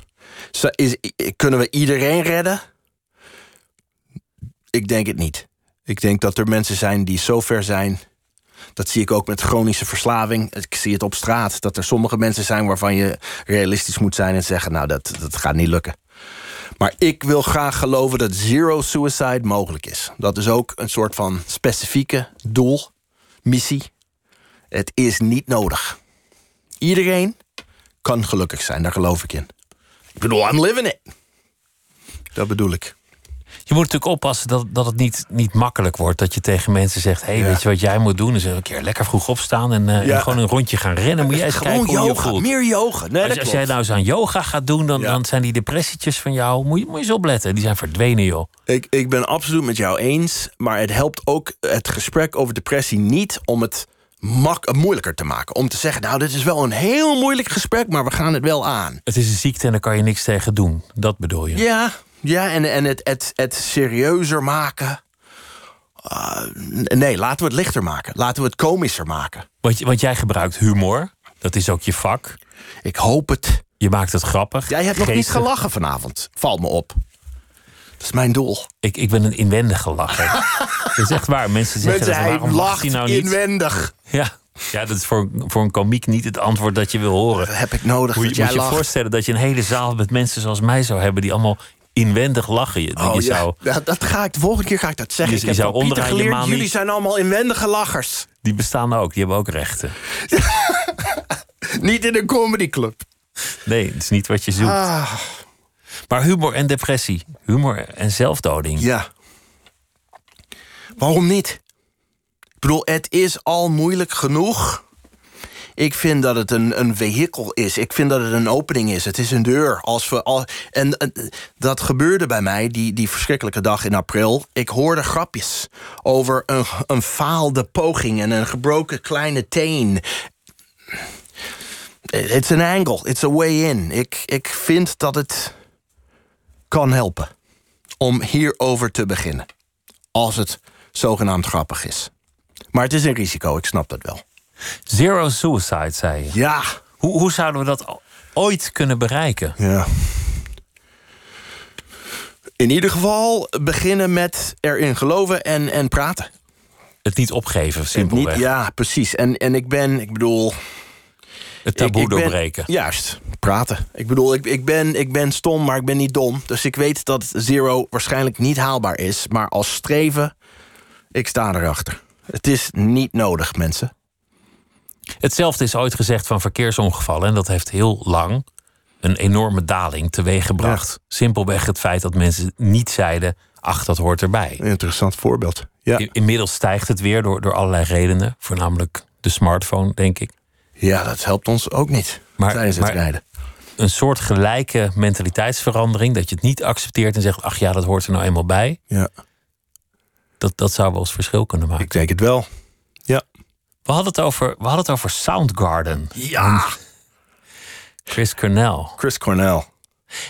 Is, 0.76 0.96
kunnen 1.36 1.60
we 1.60 1.68
iedereen 1.70 2.22
redden? 2.22 2.62
Ik 4.70 4.88
denk 4.88 5.08
het 5.08 5.18
niet. 5.18 5.48
Ik 5.84 6.02
denk 6.02 6.22
dat 6.22 6.38
er 6.38 6.48
mensen 6.48 6.76
zijn 6.76 7.06
die 7.06 7.18
zo 7.18 7.40
ver 7.42 7.64
zijn. 7.64 8.00
Dat 8.74 8.90
zie 8.90 9.02
ik 9.02 9.12
ook 9.12 9.28
met 9.28 9.42
chronische 9.42 9.86
verslaving. 9.86 10.56
Ik 10.56 10.76
zie 10.76 10.94
het 10.94 11.04
op 11.04 11.16
straat. 11.16 11.62
Dat 11.62 11.78
er 11.78 11.84
sommige 11.84 12.18
mensen 12.18 12.44
zijn 12.44 12.68
waarvan 12.68 12.96
je 12.96 13.18
realistisch 13.46 13.98
moet 13.98 14.16
zijn 14.16 14.36
en 14.36 14.44
zeggen: 14.44 14.72
Nou, 14.72 14.88
dat, 14.88 15.12
dat 15.20 15.36
gaat 15.36 15.56
niet 15.56 15.68
lukken. 15.68 15.94
Maar 16.80 16.94
ik 16.98 17.24
wil 17.24 17.42
graag 17.42 17.80
geloven 17.80 18.18
dat 18.18 18.34
zero 18.34 18.82
suicide 18.82 19.40
mogelijk 19.44 19.86
is. 19.86 20.12
Dat 20.18 20.38
is 20.38 20.48
ook 20.48 20.72
een 20.76 20.90
soort 20.90 21.16
van 21.16 21.42
specifieke 21.46 22.30
doel, 22.48 22.82
missie. 23.42 23.84
Het 24.70 24.92
is 24.94 25.20
niet 25.20 25.48
nodig. 25.48 26.00
Iedereen 26.78 27.36
kan 28.02 28.26
gelukkig 28.26 28.62
zijn, 28.62 28.84
daar 28.84 28.92
geloof 28.92 29.24
ik 29.24 29.34
in. 29.34 29.48
Ik 30.14 30.20
bedoel, 30.20 30.50
I'm 30.50 30.62
living 30.62 30.88
it. 30.88 31.00
Dat 32.34 32.48
bedoel 32.48 32.72
ik. 32.72 32.96
Je 33.70 33.76
moet 33.76 33.84
natuurlijk 33.84 34.12
oppassen 34.12 34.48
dat, 34.48 34.66
dat 34.70 34.86
het 34.86 34.96
niet, 34.96 35.26
niet 35.30 35.54
makkelijk 35.54 35.98
wordt. 35.98 36.18
Dat 36.20 36.34
je 36.34 36.40
tegen 36.40 36.72
mensen 36.72 37.02
zegt: 37.02 37.26
hey, 37.26 37.38
Ja. 37.38 37.44
weet 37.44 37.62
je 37.62 37.70
wat 37.70 37.80
jij 37.80 37.98
moet 37.98 38.18
doen? 38.18 38.36
Is 38.36 38.44
een 38.46 38.62
keer 38.62 38.82
lekker 38.82 39.06
vroeg 39.06 39.28
opstaan 39.28 39.74
en, 39.74 39.90
eh, 39.90 40.06
Ja. 40.06 40.16
en 40.16 40.22
gewoon 40.22 40.38
een 40.40 40.48
rondje 40.48 40.78
gaan 40.78 40.94
rennen. 40.94 41.26
Moet 41.26 41.36
jij 41.36 41.46
eens 41.46 41.56
Gewoon 41.56 41.74
kijken 41.74 41.96
hoe 41.96 42.02
je 42.02 42.08
yoga, 42.08 42.30
voelt. 42.30 42.42
meer 42.42 42.66
yoga. 42.66 43.08
Nee, 43.08 43.24
Als, 43.30 43.40
als 43.40 43.52
jij 43.52 43.66
nou 43.66 43.78
eens 43.78 43.92
aan 43.92 44.04
yoga 44.04 44.42
gaat 44.42 44.68
doen, 44.68 44.88
dan, 44.88 45.02
Ja. 45.02 45.12
dan 45.12 45.26
zijn 45.26 45.42
die 45.42 45.54
depressietjes 45.54 46.20
van 46.20 46.34
jou. 46.34 46.66
Moet 46.66 46.80
je, 46.80 46.86
moet 46.86 46.94
je 46.96 47.02
eens 47.02 47.12
opletten. 47.12 47.54
Die 47.54 47.64
zijn 47.64 47.76
verdwenen, 47.76 48.24
joh. 48.24 48.52
Ik, 48.66 48.88
ik 48.90 49.10
ben 49.10 49.28
absoluut 49.28 49.64
met 49.64 49.78
jou 49.78 50.00
eens. 50.00 50.50
Maar 50.58 50.80
het 50.80 50.94
helpt 50.94 51.22
ook 51.24 51.52
het 51.60 51.90
gesprek 51.90 52.36
over 52.38 52.54
depressie 52.54 53.00
niet 53.00 53.40
om 53.46 53.62
het 53.62 53.88
mak 54.20 54.74
moeilijker 54.76 55.16
te 55.16 55.24
maken. 55.24 55.56
Om 55.56 55.70
te 55.70 55.78
zeggen, 55.78 56.02
nou, 56.02 56.20
dit 56.20 56.34
is 56.34 56.44
wel 56.44 56.64
een 56.64 56.72
heel 56.72 57.20
moeilijk 57.20 57.50
gesprek, 57.50 57.88
maar 57.90 58.04
we 58.04 58.12
gaan 58.12 58.34
het 58.34 58.44
wel 58.44 58.66
aan. 58.68 59.00
Het 59.04 59.16
is 59.18 59.28
een 59.28 59.38
ziekte 59.38 59.66
en 59.66 59.72
daar 59.72 59.80
kan 59.82 59.98
je 59.98 60.04
niks 60.04 60.24
tegen 60.24 60.54
doen. 60.54 60.84
Dat 60.94 61.18
bedoel 61.18 61.46
je. 61.48 61.58
Ja, 61.58 61.92
ja 62.22 62.50
en, 62.50 62.72
en 62.72 62.84
het, 62.84 63.02
het, 63.04 63.32
het 63.34 63.54
serieuzer 63.54 64.44
maken. 64.44 65.04
Uh, 66.12 66.42
nee, 66.84 67.18
laten 67.18 67.38
we 67.38 67.44
het 67.44 67.54
lichter 67.54 67.84
maken. 67.84 68.14
Laten 68.16 68.42
we 68.42 68.48
het 68.48 68.56
komischer 68.58 69.06
maken. 69.06 69.50
Want, 69.62 69.80
want 69.80 70.00
jij 70.00 70.16
gebruikt 70.16 70.58
humor. 70.58 71.12
Dat 71.40 71.56
is 71.56 71.70
ook 71.70 71.82
je 71.82 71.94
vak. 71.94 72.34
Ik 72.82 72.96
hoop 72.96 73.30
het. 73.30 73.64
Je 73.78 73.90
maakt 73.90 74.12
het 74.12 74.22
grappig. 74.22 74.70
Jij 74.70 74.84
hebt 74.84 74.98
nog 74.98 75.08
niet 75.14 75.30
gelachen 75.30 75.70
vanavond. 75.72 76.30
Valt 76.34 76.60
me 76.60 76.68
op. 76.68 76.94
Dat 77.98 78.08
is 78.08 78.12
mijn 78.12 78.32
doel. 78.32 78.58
Ik, 78.80 78.98
ik 78.98 79.10
ben 79.10 79.24
een 79.24 79.38
inwendige 79.38 79.94
lacher. 79.94 80.26
dat 80.96 80.98
is 80.98 81.10
echt 81.10 81.28
waar. 81.28 81.50
Mensen 81.52 81.80
zeggen 81.80 82.06
Mensen, 82.06 82.24
dat, 82.24 82.32
waarom 82.32 82.50
hij 82.50 82.58
lacht 82.58 82.82
hij 82.82 82.90
nou 82.90 83.10
niet? 83.10 83.24
inwendig. 83.24 83.94
Ja, 84.10 84.32
ja 84.72 84.86
dat 84.86 84.98
is 84.98 85.06
voor, 85.06 85.30
voor 85.34 85.64
een 85.64 85.72
komiek 85.72 86.08
niet 86.08 86.24
het 86.24 86.38
antwoord 86.38 86.76
dat 86.76 86.92
je 86.92 87.00
wil 87.00 87.12
horen. 87.12 87.48
Dat 87.48 87.58
heb 87.58 87.74
ik 87.74 87.84
nodig, 87.84 88.16
Moet 88.16 88.24
je, 88.24 88.30
dat 88.30 88.38
jij 88.38 88.46
moet 88.46 88.56
je 88.56 88.62
lacht. 88.62 88.74
voorstellen 88.76 89.12
dat 89.12 89.26
je 89.26 89.32
een 89.32 89.38
hele 89.38 89.64
zaal 89.64 89.96
met 89.96 90.12
mensen 90.12 90.42
zoals 90.42 90.60
mij 90.60 90.84
zou 90.84 91.02
hebben... 91.02 91.22
die 91.22 91.32
allemaal 91.34 91.58
inwendig 92.00 92.48
lachen. 92.50 92.82
Je, 92.82 92.96
Oh, 92.98 93.14
je 93.16 93.22
ja. 93.22 93.36
zou, 93.36 93.54
Ja, 93.60 93.80
dat 93.84 94.04
ga 94.04 94.24
ik, 94.24 94.34
de 94.34 94.40
volgende 94.40 94.64
keer 94.68 94.80
ga 94.80 94.90
ik 94.90 94.98
dat 94.98 95.14
zeggen. 95.14 95.36
Je- 95.36 95.42
ik 95.42 95.48
heb 95.48 95.56
zou 95.56 95.86
geleerd, 96.04 96.46
jullie 96.46 96.68
zijn 96.70 96.90
allemaal 96.90 97.18
inwendige 97.18 97.68
lachers. 97.68 98.26
die 98.42 98.54
bestaan 98.54 98.94
ook, 98.94 99.10
die 99.14 99.20
hebben 99.24 99.38
ook 99.40 99.50
rechten. 99.50 99.92
Niet 101.82 102.06
in 102.06 102.16
een 102.16 102.26
comedyclub. 102.26 103.02
Nee, 103.66 103.86
het 103.88 103.96
is 104.04 104.10
niet 104.10 104.28
wat 104.28 104.46
je 104.46 104.52
zoekt. 104.52 104.70
Ah, 104.72 105.14
Maar 106.08 106.24
humor 106.24 106.54
en 106.54 106.68
depressie, 106.68 107.24
humor 107.46 107.78
en 107.90 108.12
zelfdoding. 108.12 108.80
ja. 108.80 109.08
Waarom 110.98 111.28
niet? 111.28 111.62
Ik 112.42 112.60
bedoel, 112.60 112.82
het 112.86 113.08
is 113.12 113.44
al 113.44 113.70
moeilijk 113.70 114.12
genoeg. 114.12 114.84
Ik 115.80 115.94
vind 115.94 116.24
dat 116.24 116.36
het 116.36 116.52
een, 116.52 116.80
een 116.80 116.96
vehikel 116.96 117.52
is. 117.52 117.78
Ik 117.78 117.94
vind 117.94 118.10
dat 118.10 118.22
het 118.22 118.34
een 118.34 118.50
opening 118.50 118.92
is. 118.92 119.06
Het 119.06 119.18
is 119.18 119.32
een 119.32 119.44
deur. 119.44 119.82
Als 119.82 120.10
we 120.10 120.24
al, 120.24 120.46
en, 120.70 120.98
en 120.98 121.14
dat 121.58 121.82
gebeurde 121.82 122.26
bij 122.26 122.42
mij 122.42 122.68
die, 122.68 122.94
die 122.94 123.10
verschrikkelijke 123.10 123.62
dag 123.62 123.86
in 123.86 123.94
april. 123.96 124.46
Ik 124.54 124.70
hoorde 124.70 125.04
grapjes 125.04 125.68
over 126.02 126.44
een, 126.46 126.66
een 126.86 127.02
faalde 127.02 127.64
poging 127.64 128.22
en 128.22 128.32
een 128.32 128.48
gebroken 128.48 129.02
kleine 129.02 129.48
teen. 129.48 130.00
It's 132.02 132.52
an 132.52 132.62
angle. 132.62 133.00
It's 133.04 133.24
a 133.24 133.32
way 133.32 133.64
in. 133.64 133.92
Ik, 133.92 134.24
ik 134.26 134.48
vind 134.48 134.98
dat 134.98 135.16
het 135.16 135.54
kan 136.68 136.92
helpen 136.92 137.28
om 137.98 138.22
hierover 138.22 138.92
te 138.92 139.06
beginnen. 139.06 139.46
Als 140.12 140.36
het 140.36 140.60
zogenaamd 140.92 141.46
grappig 141.46 141.86
is. 141.86 142.10
Maar 142.72 142.84
het 142.84 142.94
is 142.94 143.04
een 143.04 143.14
risico, 143.14 143.58
ik 143.58 143.66
snap 143.66 143.90
dat 143.90 144.04
wel. 144.04 144.22
Zero 144.84 145.30
suicide, 145.30 145.90
zei 145.92 146.24
je. 146.24 146.30
Ja, 146.34 146.62
Hoe, 146.98 147.20
hoe 147.20 147.32
zouden 147.32 147.62
we 147.62 147.68
dat 147.68 147.86
ooit 148.34 148.72
kunnen 148.72 148.98
bereiken? 148.98 149.54
ja. 149.58 149.86
In 152.56 152.70
ieder 152.70 152.90
geval 152.90 153.48
beginnen 153.62 154.14
met 154.14 154.56
erin 154.60 154.96
geloven 154.96 155.42
en, 155.42 155.72
en 155.72 155.88
praten. 155.88 156.30
Het 157.02 157.16
niet 157.18 157.32
opgeven, 157.32 157.80
Niet, 157.82 157.90
simpelweg. 157.90 158.38
ja, 158.38 158.70
precies. 158.76 159.16
En, 159.16 159.38
en 159.38 159.56
ik 159.56 159.68
ben, 159.68 160.00
ik 160.00 160.14
bedoel... 160.14 160.54
Het 161.64 161.78
taboe 161.78 162.02
ik, 162.02 162.08
ik 162.08 162.14
ben- 162.14 162.20
doorbreken. 162.20 162.64
Juist, 162.68 163.20
praten. 163.40 163.88
Ik 163.94 164.08
bedoel, 164.08 164.34
ik, 164.34 164.46
ik, 164.46 164.66
ben, 164.66 164.96
ik 165.00 165.12
ben 165.12 165.32
stom, 165.32 165.64
maar 165.66 165.78
ik 165.78 165.86
ben 165.86 165.98
niet 165.98 166.14
dom. 166.14 166.42
Dus 166.46 166.66
ik 166.66 166.76
weet 166.76 167.06
dat 167.06 167.26
zero 167.34 167.88
waarschijnlijk 167.90 168.38
niet 168.38 168.58
haalbaar 168.58 168.98
is. 168.98 169.26
Maar 169.28 169.48
als 169.48 169.74
streven, 169.74 170.36
ik 171.12 171.28
sta 171.28 171.54
erachter. 171.56 172.02
Het 172.32 172.48
is 172.48 172.70
niet 172.72 173.14
nodig, 173.14 173.56
mensen. 173.56 173.94
Hetzelfde 175.20 175.64
is 175.64 175.76
ooit 175.76 175.96
gezegd 175.96 176.28
van 176.28 176.42
verkeersongevallen. 176.42 177.28
En 177.28 177.34
dat 177.34 177.48
heeft 177.48 177.70
heel 177.70 178.02
lang 178.04 178.46
een 179.00 179.16
enorme 179.16 179.66
daling 179.66 180.12
teweeggebracht. 180.12 181.00
Simpelweg 181.08 181.66
het 181.66 181.80
feit 181.80 182.02
dat 182.02 182.14
mensen 182.16 182.54
niet 182.58 182.90
zeiden... 182.90 183.36
ach, 183.60 183.86
dat 183.86 183.98
hoort 183.98 184.22
erbij. 184.22 184.56
Interessant 184.64 185.16
voorbeeld. 185.16 185.66
Ja, 185.82 186.00
Inmiddels 186.12 186.54
stijgt 186.54 186.88
het 186.88 187.00
weer 187.00 187.22
door, 187.22 187.42
door 187.42 187.54
allerlei 187.54 187.84
redenen. 187.84 188.36
Voornamelijk 188.40 189.04
de 189.20 189.30
smartphone, 189.30 189.94
denk 189.94 190.20
ik. 190.20 190.32
ja 190.74 191.04
dat 191.04 191.24
helpt 191.24 191.48
ons 191.48 191.72
ook 191.72 191.90
niet 191.90 192.22
Maar- 192.38 192.52
tijdens 192.54 192.76
het 192.76 192.86
maar- 192.86 192.94
rijden. 192.94 193.24
Een 193.76 193.90
soort 193.90 194.20
gelijke 194.20 194.92
mentaliteitsverandering. 194.96 196.14
Dat 196.14 196.30
je 196.30 196.36
het 196.36 196.44
niet 196.44 196.64
accepteert 196.64 197.16
en 197.16 197.22
zegt... 197.22 197.42
ach 197.42 197.58
ja, 197.60 197.72
dat 197.72 197.84
hoort 197.84 198.06
er 198.06 198.12
nou 198.12 198.24
eenmaal 198.24 198.46
bij. 198.46 198.80
Ja, 198.86 199.10
Dat, 200.38 200.52
dat 200.56 200.72
zou 200.74 200.92
wel 200.92 201.00
eens 201.00 201.12
verschil 201.12 201.46
kunnen 201.46 201.68
maken. 201.68 201.86
ik 201.86 201.92
denk 201.92 202.10
het 202.10 202.20
wel. 202.20 202.46
We 203.90 203.96
hadden 203.96 204.14
het 204.14 204.24
over, 204.26 204.48
we 204.48 204.64
hadden 204.64 204.80
het 204.80 204.90
over 204.90 205.10
Soundgarden. 205.10 206.10
Ja. 206.14 206.66
Chris 208.04 208.36
Cornell. 208.36 208.88
Chris 208.96 209.18
Cornell. 209.18 209.64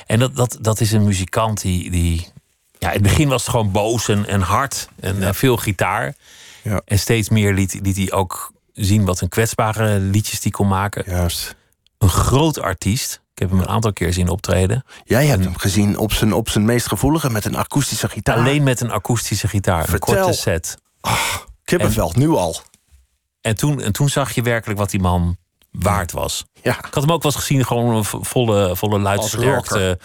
En 0.06 0.19
dat, 0.19 0.36
dat, 0.36 0.58
dat 0.62 0.80
is 0.80 0.91
een 0.91 1.04
muzikant 1.04 1.62
die, 1.62 1.91
die... 1.91 2.28
Ja, 2.78 2.88
in 2.88 2.93
het 2.93 3.02
begin 3.02 3.28
was 3.28 3.41
het 3.41 3.52
gewoon 3.52 3.72
boos 3.72 4.08
en, 4.08 4.26
en 4.28 4.41
hard. 4.41 4.89
En 5.00 5.36
veel 5.36 5.58
gitaar. 5.58 6.15
Ja. 6.63 6.82
En 6.86 7.00
steeds 7.00 7.30
meer 7.30 7.54
liet, 7.54 7.80
liet 7.82 7.98
hij 7.98 8.12
ook 8.12 8.52
zien 8.74 9.06
wat 9.06 9.22
een 9.22 9.30
kwetsbare 9.30 10.00
liedjes 10.00 10.39
die 10.39 10.52
kon 10.52 10.67
maken. 10.67 11.04
Juist. 11.08 11.56
Een 11.98 12.10
groot 12.10 12.62
artiest. 12.62 13.22
Ik 13.34 13.39
heb 13.39 13.50
hem 13.50 13.60
een 13.60 13.67
aantal 13.67 13.93
keer 13.93 14.13
zien 14.13 14.30
optreden. 14.30 14.84
Jij 15.04 15.26
hebt 15.26 15.43
hem 15.43 15.58
gezien 15.58 15.98
op 15.98 16.13
zijn, 16.13 16.34
op 16.34 16.50
zijn 16.50 16.65
meest 16.65 16.88
gevoelige 16.88 17.30
met 17.30 17.45
een 17.45 17.56
akoestische 17.56 18.10
gitaar. 18.10 18.38
Alleen 18.38 18.63
met 18.63 18.82
een 18.82 18.91
akoestische 18.91 19.48
gitaar. 19.48 19.93
Een 19.93 20.00
korte 20.00 20.34
set. 20.34 20.78
Kippenvel, 21.63 22.13
nu 22.15 22.30
al. 22.30 22.62
En 23.50 23.56
toen, 23.56 23.82
en 23.82 23.92
toen 23.92 24.10
zag 24.10 24.32
je 24.32 24.42
werkelijk 24.42 24.80
wat 24.80 24.90
die 24.90 25.00
man 25.00 25.38
waard 25.72 26.12
was. 26.12 26.46
Ja. 26.62 26.78
Ik 26.78 26.94
had 26.94 27.04
hem 27.04 27.12
ook 27.12 27.24
wel 27.24 27.32
eens 27.32 27.42
gezien, 27.42 27.66
gewoon 27.66 27.96
een 27.96 28.04
vo- 28.06 28.24
volle, 28.24 28.76
volle 28.76 29.00
luidsterkte. 29.00 30.00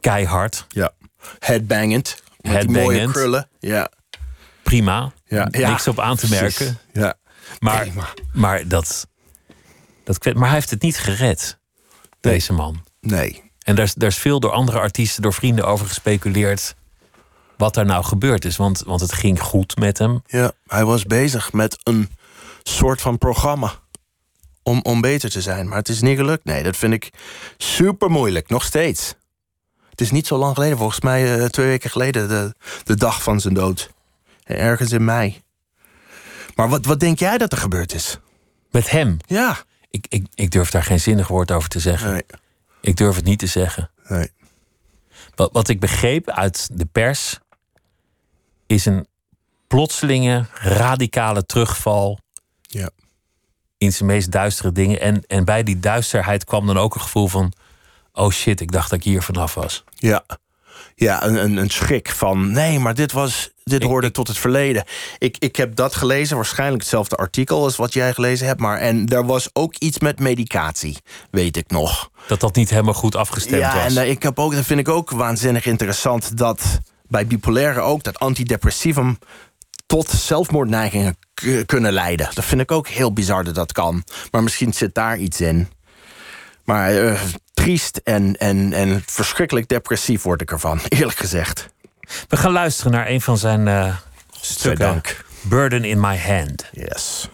Keihard. 0.00 0.66
ja. 0.68 0.90
Headbangend. 1.38 2.22
Met 2.40 2.70
mooie 2.70 3.10
krullen. 3.10 3.48
Ja. 3.58 3.90
Prima. 4.62 5.12
Ja, 5.24 5.48
ja. 5.50 5.68
Niks 5.68 5.88
op 5.88 6.00
aan 6.00 6.16
te 6.16 6.26
Precies. 6.26 6.58
merken. 6.58 6.78
Ja. 6.92 7.14
Maar, 7.58 7.88
maar, 8.32 8.68
dat, 8.68 9.06
dat, 10.04 10.24
maar 10.34 10.44
hij 10.46 10.54
heeft 10.54 10.70
het 10.70 10.82
niet 10.82 10.98
gered, 10.98 11.58
deze 12.20 12.52
man. 12.52 12.84
Nee. 13.00 13.42
En 13.62 13.74
daar 13.74 13.84
is, 13.84 13.94
daar 13.94 14.08
is 14.08 14.16
veel 14.18 14.40
door 14.40 14.50
andere 14.50 14.78
artiesten, 14.78 15.22
door 15.22 15.32
vrienden 15.34 15.66
over 15.66 15.86
gespeculeerd. 15.86 16.74
wat 17.56 17.76
er 17.76 17.84
nou 17.84 18.04
gebeurd 18.04 18.44
is. 18.44 18.56
Want, 18.56 18.82
want 18.86 19.00
het 19.00 19.12
ging 19.12 19.40
goed 19.40 19.76
met 19.76 19.98
hem. 19.98 20.22
Ja, 20.26 20.52
hij 20.66 20.84
was 20.84 21.04
bezig 21.04 21.52
met 21.52 21.78
een 21.82 22.08
soort 22.68 23.00
van 23.00 23.18
programma. 23.18 23.72
Om, 24.62 24.80
om 24.82 25.00
beter 25.00 25.30
te 25.30 25.42
zijn. 25.42 25.68
Maar 25.68 25.78
het 25.78 25.88
is 25.88 26.00
niet 26.00 26.16
gelukt. 26.16 26.44
Nee, 26.44 26.62
dat 26.62 26.76
vind 26.76 26.92
ik 26.92 27.10
super 27.56 28.10
moeilijk. 28.10 28.48
Nog 28.48 28.64
steeds. 28.64 29.14
Het 29.90 30.00
is 30.00 30.10
niet 30.10 30.26
zo 30.26 30.36
lang 30.36 30.54
geleden. 30.54 30.78
Volgens 30.78 31.00
mij 31.00 31.38
eh, 31.38 31.44
twee 31.44 31.66
weken 31.66 31.90
geleden. 31.90 32.28
De, 32.28 32.54
de 32.84 32.96
dag 32.96 33.22
van 33.22 33.40
zijn 33.40 33.54
dood. 33.54 33.90
Ergens 34.44 34.92
in 34.92 35.04
mei. 35.04 35.42
Maar 36.54 36.68
wat, 36.68 36.84
wat 36.84 37.00
denk 37.00 37.18
jij 37.18 37.38
dat 37.38 37.52
er 37.52 37.58
gebeurd 37.58 37.94
is? 37.94 38.18
Met 38.70 38.90
hem. 38.90 39.16
Ja. 39.26 39.58
Ik, 39.90 40.06
ik, 40.08 40.26
ik 40.34 40.50
durf 40.50 40.70
daar 40.70 40.82
geen 40.82 41.00
zinnig 41.00 41.28
woord 41.28 41.50
over 41.50 41.68
te 41.68 41.80
zeggen. 41.80 42.12
Nee. 42.12 42.22
Ik 42.80 42.96
durf 42.96 43.16
het 43.16 43.24
niet 43.24 43.38
te 43.38 43.46
zeggen. 43.46 43.90
Nee. 44.08 44.30
Wat, 45.34 45.52
wat 45.52 45.68
ik 45.68 45.80
begreep 45.80 46.30
uit 46.30 46.68
de 46.72 46.86
pers. 46.86 47.38
is 48.66 48.86
een 48.86 49.06
plotselinge, 49.66 50.46
radicale 50.52 51.46
terugval. 51.46 52.18
Ja. 52.70 52.90
in 53.78 53.92
zijn 53.92 54.08
meest 54.08 54.30
duistere 54.32 54.72
dingen. 54.72 55.00
En, 55.00 55.22
en 55.26 55.44
bij 55.44 55.62
die 55.62 55.80
duisterheid 55.80 56.44
kwam 56.44 56.66
dan 56.66 56.78
ook 56.78 56.94
een 56.94 57.00
gevoel 57.00 57.28
van: 57.28 57.52
oh 58.12 58.30
shit, 58.30 58.60
ik 58.60 58.72
dacht 58.72 58.90
dat 58.90 58.98
ik 58.98 59.04
hier 59.04 59.22
vanaf 59.22 59.54
was. 59.54 59.84
Ja. 59.94 60.24
Ja, 60.94 61.24
een, 61.24 61.34
een, 61.44 61.56
een 61.56 61.70
schrik 61.70 62.10
van 62.10 62.52
nee, 62.52 62.78
maar 62.78 62.94
dit, 62.94 63.12
was, 63.12 63.50
dit 63.64 63.82
hoorde 63.82 64.06
ik- 64.06 64.12
tot 64.12 64.28
het 64.28 64.38
verleden. 64.38 64.84
Ik, 65.18 65.36
ik 65.38 65.56
heb 65.56 65.74
dat 65.76 65.94
gelezen, 65.94 66.36
waarschijnlijk 66.36 66.80
hetzelfde 66.82 67.16
artikel 67.16 67.62
als 67.62 67.76
wat 67.76 67.92
jij 67.92 68.14
gelezen 68.14 68.46
hebt. 68.46 68.60
Maar 68.60 68.78
en 68.78 69.06
er 69.08 69.26
was 69.26 69.48
ook 69.52 69.74
iets 69.76 69.98
met 69.98 70.18
medicatie, 70.18 70.96
weet 71.30 71.56
ik 71.56 71.70
nog. 71.70 72.10
Dat 72.28 72.40
dat 72.40 72.54
niet 72.54 72.70
helemaal 72.70 72.94
goed 72.94 73.16
afgestemd 73.16 73.60
ja, 73.62 73.74
was. 73.82 73.94
en 73.96 74.02
eh, 74.02 74.10
ik 74.10 74.22
heb 74.22 74.38
ook, 74.38 74.54
dat 74.54 74.64
vind 74.64 74.80
ik 74.80 74.88
ook 74.88 75.10
waanzinnig 75.10 75.66
interessant 75.66 76.36
dat 76.36 76.78
bij 77.08 77.26
bipolaire 77.26 77.80
ook 77.80 78.02
dat 78.02 78.18
antidepressivum 78.18 79.18
tot 79.88 80.08
zelfmoordneigingen 80.10 81.16
kunnen 81.66 81.92
leiden. 81.92 82.30
Dat 82.34 82.44
vind 82.44 82.60
ik 82.60 82.72
ook 82.72 82.88
heel 82.88 83.12
bizar 83.12 83.44
dat 83.44 83.54
dat 83.54 83.72
kan. 83.72 84.04
Maar 84.30 84.42
misschien 84.42 84.72
zit 84.72 84.94
daar 84.94 85.16
iets 85.16 85.40
in. 85.40 85.68
Maar 86.64 86.90
eh, 86.90 87.20
triest 87.54 88.00
en, 88.04 88.36
en, 88.36 88.72
en 88.72 89.02
verschrikkelijk 89.06 89.68
depressief 89.68 90.22
word 90.22 90.40
ik 90.40 90.50
ervan, 90.50 90.80
eerlijk 90.88 91.18
gezegd. 91.18 91.68
We 92.28 92.36
gaan 92.36 92.52
luisteren 92.52 92.92
naar 92.92 93.08
een 93.08 93.20
van 93.20 93.38
zijn 93.38 93.68
eh, 93.68 93.96
stukken. 94.40 95.02
Burden 95.40 95.84
in 95.84 96.00
My 96.00 96.18
Hand. 96.18 96.64
Yes. 96.72 97.28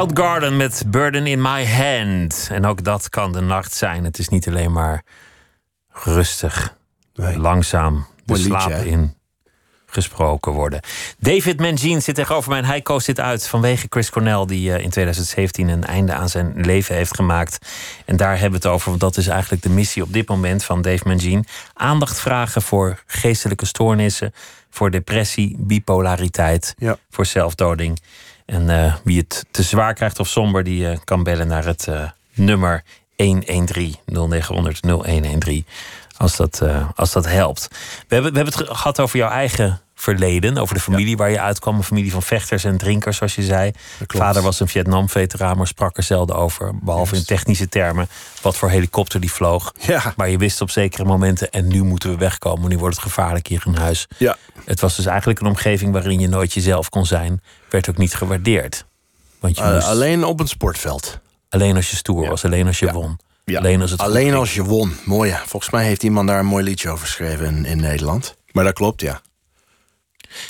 Soundgarden 0.00 0.56
met 0.56 0.82
Burden 0.86 1.26
in 1.26 1.42
My 1.42 1.66
Hand. 1.66 2.48
En 2.52 2.66
ook 2.66 2.84
dat 2.84 3.08
kan 3.08 3.32
de 3.32 3.40
nacht 3.40 3.74
zijn. 3.74 4.04
Het 4.04 4.18
is 4.18 4.28
niet 4.28 4.48
alleen 4.48 4.72
maar 4.72 5.02
rustig, 5.88 6.76
Nee. 7.14 7.38
langzaam 7.38 8.06
de 8.24 8.36
slaap 8.36 8.70
in 8.70 9.14
gesproken 9.86 10.52
worden. 10.52 10.80
David 11.18 11.60
Mangine 11.60 12.00
zit 12.00 12.14
tegenover 12.14 12.50
mij 12.50 12.58
en 12.58 12.64
hij 12.64 12.80
koos 12.80 13.04
dit 13.04 13.20
uit 13.20 13.46
vanwege 13.48 13.86
Chris 13.88 14.10
Cornell... 14.10 14.44
die 14.46 14.72
eh, 14.74 14.84
in 14.84 14.90
2017 14.90 15.68
een 15.68 15.84
einde 15.84 16.12
aan 16.12 16.28
zijn 16.28 16.52
leven 16.56 16.94
heeft 16.94 17.14
gemaakt. 17.14 17.68
En 18.04 18.16
daar 18.16 18.32
hebben 18.32 18.60
we 18.60 18.66
het 18.66 18.74
over, 18.74 18.88
want 18.88 19.00
dat 19.00 19.16
is 19.16 19.26
eigenlijk 19.26 19.62
de 19.62 19.70
missie 19.70 20.02
op 20.02 20.12
dit 20.12 20.28
moment 20.28 20.64
van 20.64 20.82
Dave 20.82 21.08
Mangine. 21.08 21.44
Aandacht 21.74 22.20
vragen 22.20 22.62
voor 22.62 23.02
geestelijke 23.06 23.66
stoornissen, 23.66 24.32
voor 24.70 24.90
depressie, 24.90 25.56
bipolariteit, 25.58 26.74
Ja. 26.78 26.96
voor 27.10 27.26
zelfdoding. 27.26 28.00
En 28.50 28.70
eh, 28.84 28.94
wie 29.04 29.18
het 29.18 29.44
te 29.50 29.62
zwaar 29.62 29.94
krijgt 29.94 30.18
of 30.18 30.28
somber, 30.28 30.64
die 30.64 30.88
eh, 30.88 30.98
kan 31.04 31.22
bellen 31.22 31.46
naar 31.48 31.64
het 31.64 31.86
eh, 31.88 32.02
nummer 32.34 32.82
113 33.16 33.96
0900 34.04 34.80
0113. 34.82 35.66
Als 36.16 36.36
dat, 36.36 36.62
als 36.94 37.12
dat 37.12 37.26
helpt. 37.26 37.68
We 38.08 38.14
hebben, 38.14 38.30
we 38.32 38.36
hebben 38.38 38.54
het 38.58 38.68
ge- 38.68 38.74
gehad 38.74 39.00
over 39.00 39.18
jouw 39.18 39.30
eigen 39.30 39.80
verleden. 39.94 40.58
Over 40.58 40.74
de 40.74 40.80
familie 40.80 41.16
waar 41.16 41.30
je 41.30 41.40
uitkwam. 41.40 41.76
Een 41.76 41.82
familie 41.82 42.10
van 42.12 42.22
vechters 42.22 42.64
en 42.64 42.78
drinkers, 42.78 43.16
zoals 43.16 43.34
je 43.34 43.42
zei. 43.42 43.70
Vader 44.06 44.42
was 44.42 44.60
een 44.60 44.68
Vietnam-veteraan, 44.68 45.56
maar 45.56 45.66
sprak 45.66 45.96
er 45.96 46.02
zelden 46.02 46.36
over. 46.36 46.70
Behalve 46.82 47.16
in 47.16 47.24
technische 47.24 47.68
termen. 47.68 48.08
Wat 48.42 48.56
voor 48.56 48.70
helikopter 48.70 49.20
die 49.20 49.32
vloog. 49.32 49.72
Ja. 49.80 50.12
Maar 50.16 50.28
je 50.30 50.38
wist 50.38 50.60
op 50.60 50.70
zekere 50.70 51.04
momenten. 51.04 51.50
En 51.50 51.68
nu 51.68 51.82
moeten 51.82 52.10
we 52.10 52.16
wegkomen. 52.16 52.68
Nu 52.68 52.78
wordt 52.78 52.94
het 52.96 53.04
gevaarlijk 53.04 53.46
hier 53.46 53.62
in 53.66 53.74
huis. 53.74 54.06
Ja. 54.16 54.36
Het 54.64 54.80
was 54.80 54.96
dus 54.96 55.06
eigenlijk 55.06 55.40
een 55.40 55.46
omgeving 55.46 55.92
waarin 55.92 56.20
je 56.20 56.28
nooit 56.28 56.52
jezelf 56.52 56.88
kon 56.88 57.06
zijn. 57.06 57.42
Werd 57.70 57.88
ook 57.88 57.96
niet 57.96 58.14
gewaardeerd. 58.14 58.84
Want 59.40 59.56
je 59.56 59.62
Eh, 59.62 59.74
moest 59.74 59.86
alleen 59.86 60.24
op 60.24 60.40
een 60.40 60.48
sportveld. 60.48 61.18
alleen 61.48 61.76
als 61.76 61.90
je 61.90 61.96
stoer 61.96 62.28
was, 62.28 62.44
alleen 62.44 62.66
als 62.66 62.78
je 62.78 62.92
won. 62.92 63.18
Ja. 63.44 63.58
Alleen 63.58 63.80
als 63.80 63.90
het 63.90 64.00
Alleen 64.00 64.34
als 64.34 64.54
je 64.54 64.64
won. 64.64 64.92
Mooi. 65.04 65.30
ja. 65.30 65.42
Volgens 65.46 65.72
mij 65.72 65.84
heeft 65.84 66.02
iemand 66.02 66.28
daar 66.28 66.38
een 66.38 66.46
mooi 66.46 66.64
liedje 66.64 66.90
over 66.90 67.06
geschreven 67.06 67.46
in, 67.46 67.64
in 67.64 67.80
Nederland. 67.80 68.34
Maar 68.52 68.64
dat 68.64 68.72
klopt, 68.74 69.00
ja. 69.00 69.20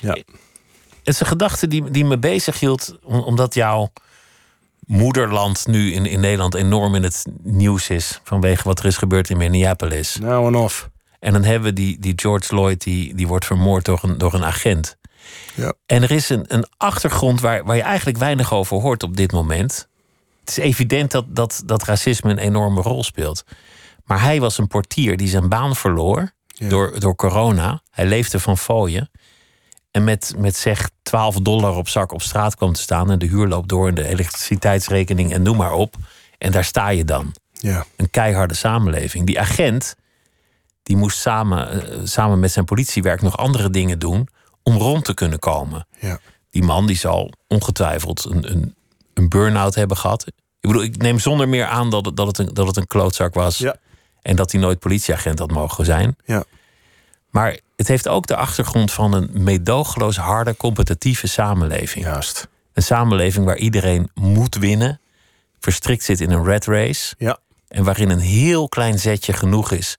Ja. 0.01 0.13
Het 0.13 1.09
is 1.15 1.21
een 1.21 1.27
gedachte 1.27 1.69
die, 1.69 1.91
die 1.91 2.05
me 2.05 2.19
bezig 2.19 2.61
hield, 2.61 2.99
om- 3.03 3.21
omdat 3.23 3.55
jouw 3.55 3.93
moederland 4.87 5.67
nu 5.67 5.93
in, 5.93 6.07
in 6.07 6.21
Nederland 6.21 6.55
enorm 6.55 6.95
in 6.95 7.03
het 7.03 7.25
nieuws 7.43 7.89
is. 7.91 8.21
Vanwege 8.25 8.63
wat 8.65 8.79
er 8.79 8.85
is 8.85 8.97
gebeurd 8.97 9.31
in 9.31 9.37
Minneapolis. 9.37 10.17
Nou 10.21 10.47
en 10.47 10.55
of. 10.55 10.89
En 11.19 11.33
dan 11.33 11.45
hebben 11.45 11.69
we 11.69 11.75
die, 11.75 11.99
die 11.99 12.13
George 12.17 12.47
Floyd, 12.47 12.83
die, 12.83 13.15
die 13.15 13.27
wordt 13.27 13.45
vermoord 13.45 13.85
door 13.85 13.99
een, 14.03 14.19
door 14.19 14.35
een 14.35 14.45
agent. 14.45 14.97
Ja. 15.55 15.75
En 15.87 16.03
er 16.03 16.11
is 16.11 16.29
een, 16.29 16.45
een 16.49 16.67
achtergrond 16.77 17.41
waar, 17.41 17.65
waar 17.65 17.77
je 17.77 17.83
eigenlijk 17.83 18.19
weinig 18.19 18.53
over 18.53 18.81
hoort 18.81 19.03
op 19.03 19.17
dit 19.17 19.33
moment. 19.33 19.89
Het 20.41 20.49
is 20.49 20.57
evident 20.57 21.11
dat, 21.11 21.25
dat, 21.29 21.63
dat 21.67 21.83
racisme 21.83 22.31
een 22.31 22.39
enorme 22.39 22.81
rol 22.81 23.05
speelt. 23.05 23.45
Maar 24.05 24.23
hij 24.23 24.41
was 24.41 24.59
een 24.59 24.67
portier 24.67 25.17
die 25.17 25.29
zijn 25.29 25.49
baan 25.49 25.77
verloor 25.77 26.33
door, 26.69 27.01
door 27.01 27.15
corona. 27.15 27.83
Hij 27.91 28.07
leefde 28.07 28.41
van 28.41 28.59
fooien. 28.59 29.11
En 29.91 30.05
met, 30.05 30.35
met 30.39 30.57
zeg 30.57 30.91
12 31.03 31.37
dollar 31.37 31.77
op 31.77 31.89
zak 31.89 32.13
op 32.13 32.23
straat 32.23 32.57
kwam 32.57 32.73
te 32.73 32.81
staan. 32.81 33.11
En 33.11 33.19
de 33.19 33.27
huur 33.27 33.47
loopt 33.47 33.69
door 33.69 33.89
en 33.89 33.95
de 33.95 34.09
elektriciteitsrekening 34.09 35.33
en 35.33 35.43
noem 35.43 35.57
maar 35.57 35.73
op. 35.73 35.95
En 36.39 36.53
daar 36.53 36.65
sta 36.65 36.89
je 36.89 37.05
dan. 37.05 37.35
Ja. 37.53 37.85
Een 37.97 38.11
keiharde 38.11 38.55
samenleving. 38.55 39.27
Die 39.27 39.41
agent 39.41 39.95
die 40.83 40.97
moest 40.97 41.19
samen, 41.19 41.91
eh, 41.91 41.99
samen 42.05 42.41
met 42.41 42.53
zijn 42.53 42.65
politiewerk 42.65 43.23
nog 43.23 43.37
andere 43.37 43.71
dingen 43.71 43.99
doen 43.99 44.29
om 44.63 44.77
rond 44.77 45.05
te 45.05 45.15
kunnen 45.15 45.39
komen. 45.39 45.87
Ja. 46.01 46.19
Die 46.51 46.63
man 46.63 46.87
die 46.87 46.97
zal 46.97 47.33
ongetwijfeld 47.49 48.25
een, 48.25 48.51
een, 48.51 48.75
een 49.15 49.29
burn-out 49.29 49.75
hebben 49.75 49.97
gehad. 49.97 50.27
Ik 50.27 50.69
bedoel, 50.69 50.83
ik 50.83 50.97
neem 50.97 51.19
zonder 51.19 51.49
meer 51.49 51.67
aan 51.67 51.91
dat 51.91 52.07
het, 52.07 52.17
dat 52.17 52.27
het, 52.27 52.39
een, 52.39 52.55
dat 52.55 52.67
het 52.67 52.77
een 52.77 52.87
klootzak 52.87 53.35
was. 53.35 53.59
Ja. 53.59 53.77
En 54.23 54.37
dat 54.37 54.53
hij 54.53 54.61
nooit 54.61 54.79
politieagent 54.79 55.39
had 55.39 55.51
mogen 55.51 55.85
zijn. 55.85 56.17
Ja. 56.25 56.45
Maar 57.31 57.59
het 57.77 57.89
heeft 57.89 58.09
ook 58.09 58.27
de 58.27 58.37
achtergrond 58.37 58.93
van 58.93 59.13
een 59.13 59.31
meedogenloos 59.33 60.17
harde, 60.17 60.57
competitieve 60.57 61.27
samenleving. 61.27 62.05
Juist. 62.05 62.49
Een 62.73 62.83
samenleving 62.83 63.45
waar 63.45 63.57
iedereen 63.57 64.11
moet 64.15 64.55
winnen, 64.55 65.01
verstrikt 65.59 66.05
zit 66.05 66.21
in 66.21 66.31
een 66.31 66.45
rat 66.45 66.65
race. 66.65 67.15
Ja. 67.19 67.39
En 67.69 67.85
waarin 67.85 68.11
een 68.11 68.19
heel 68.19 68.69
klein 68.69 68.99
zetje 68.99 69.33
genoeg 69.33 69.71
is 69.71 69.97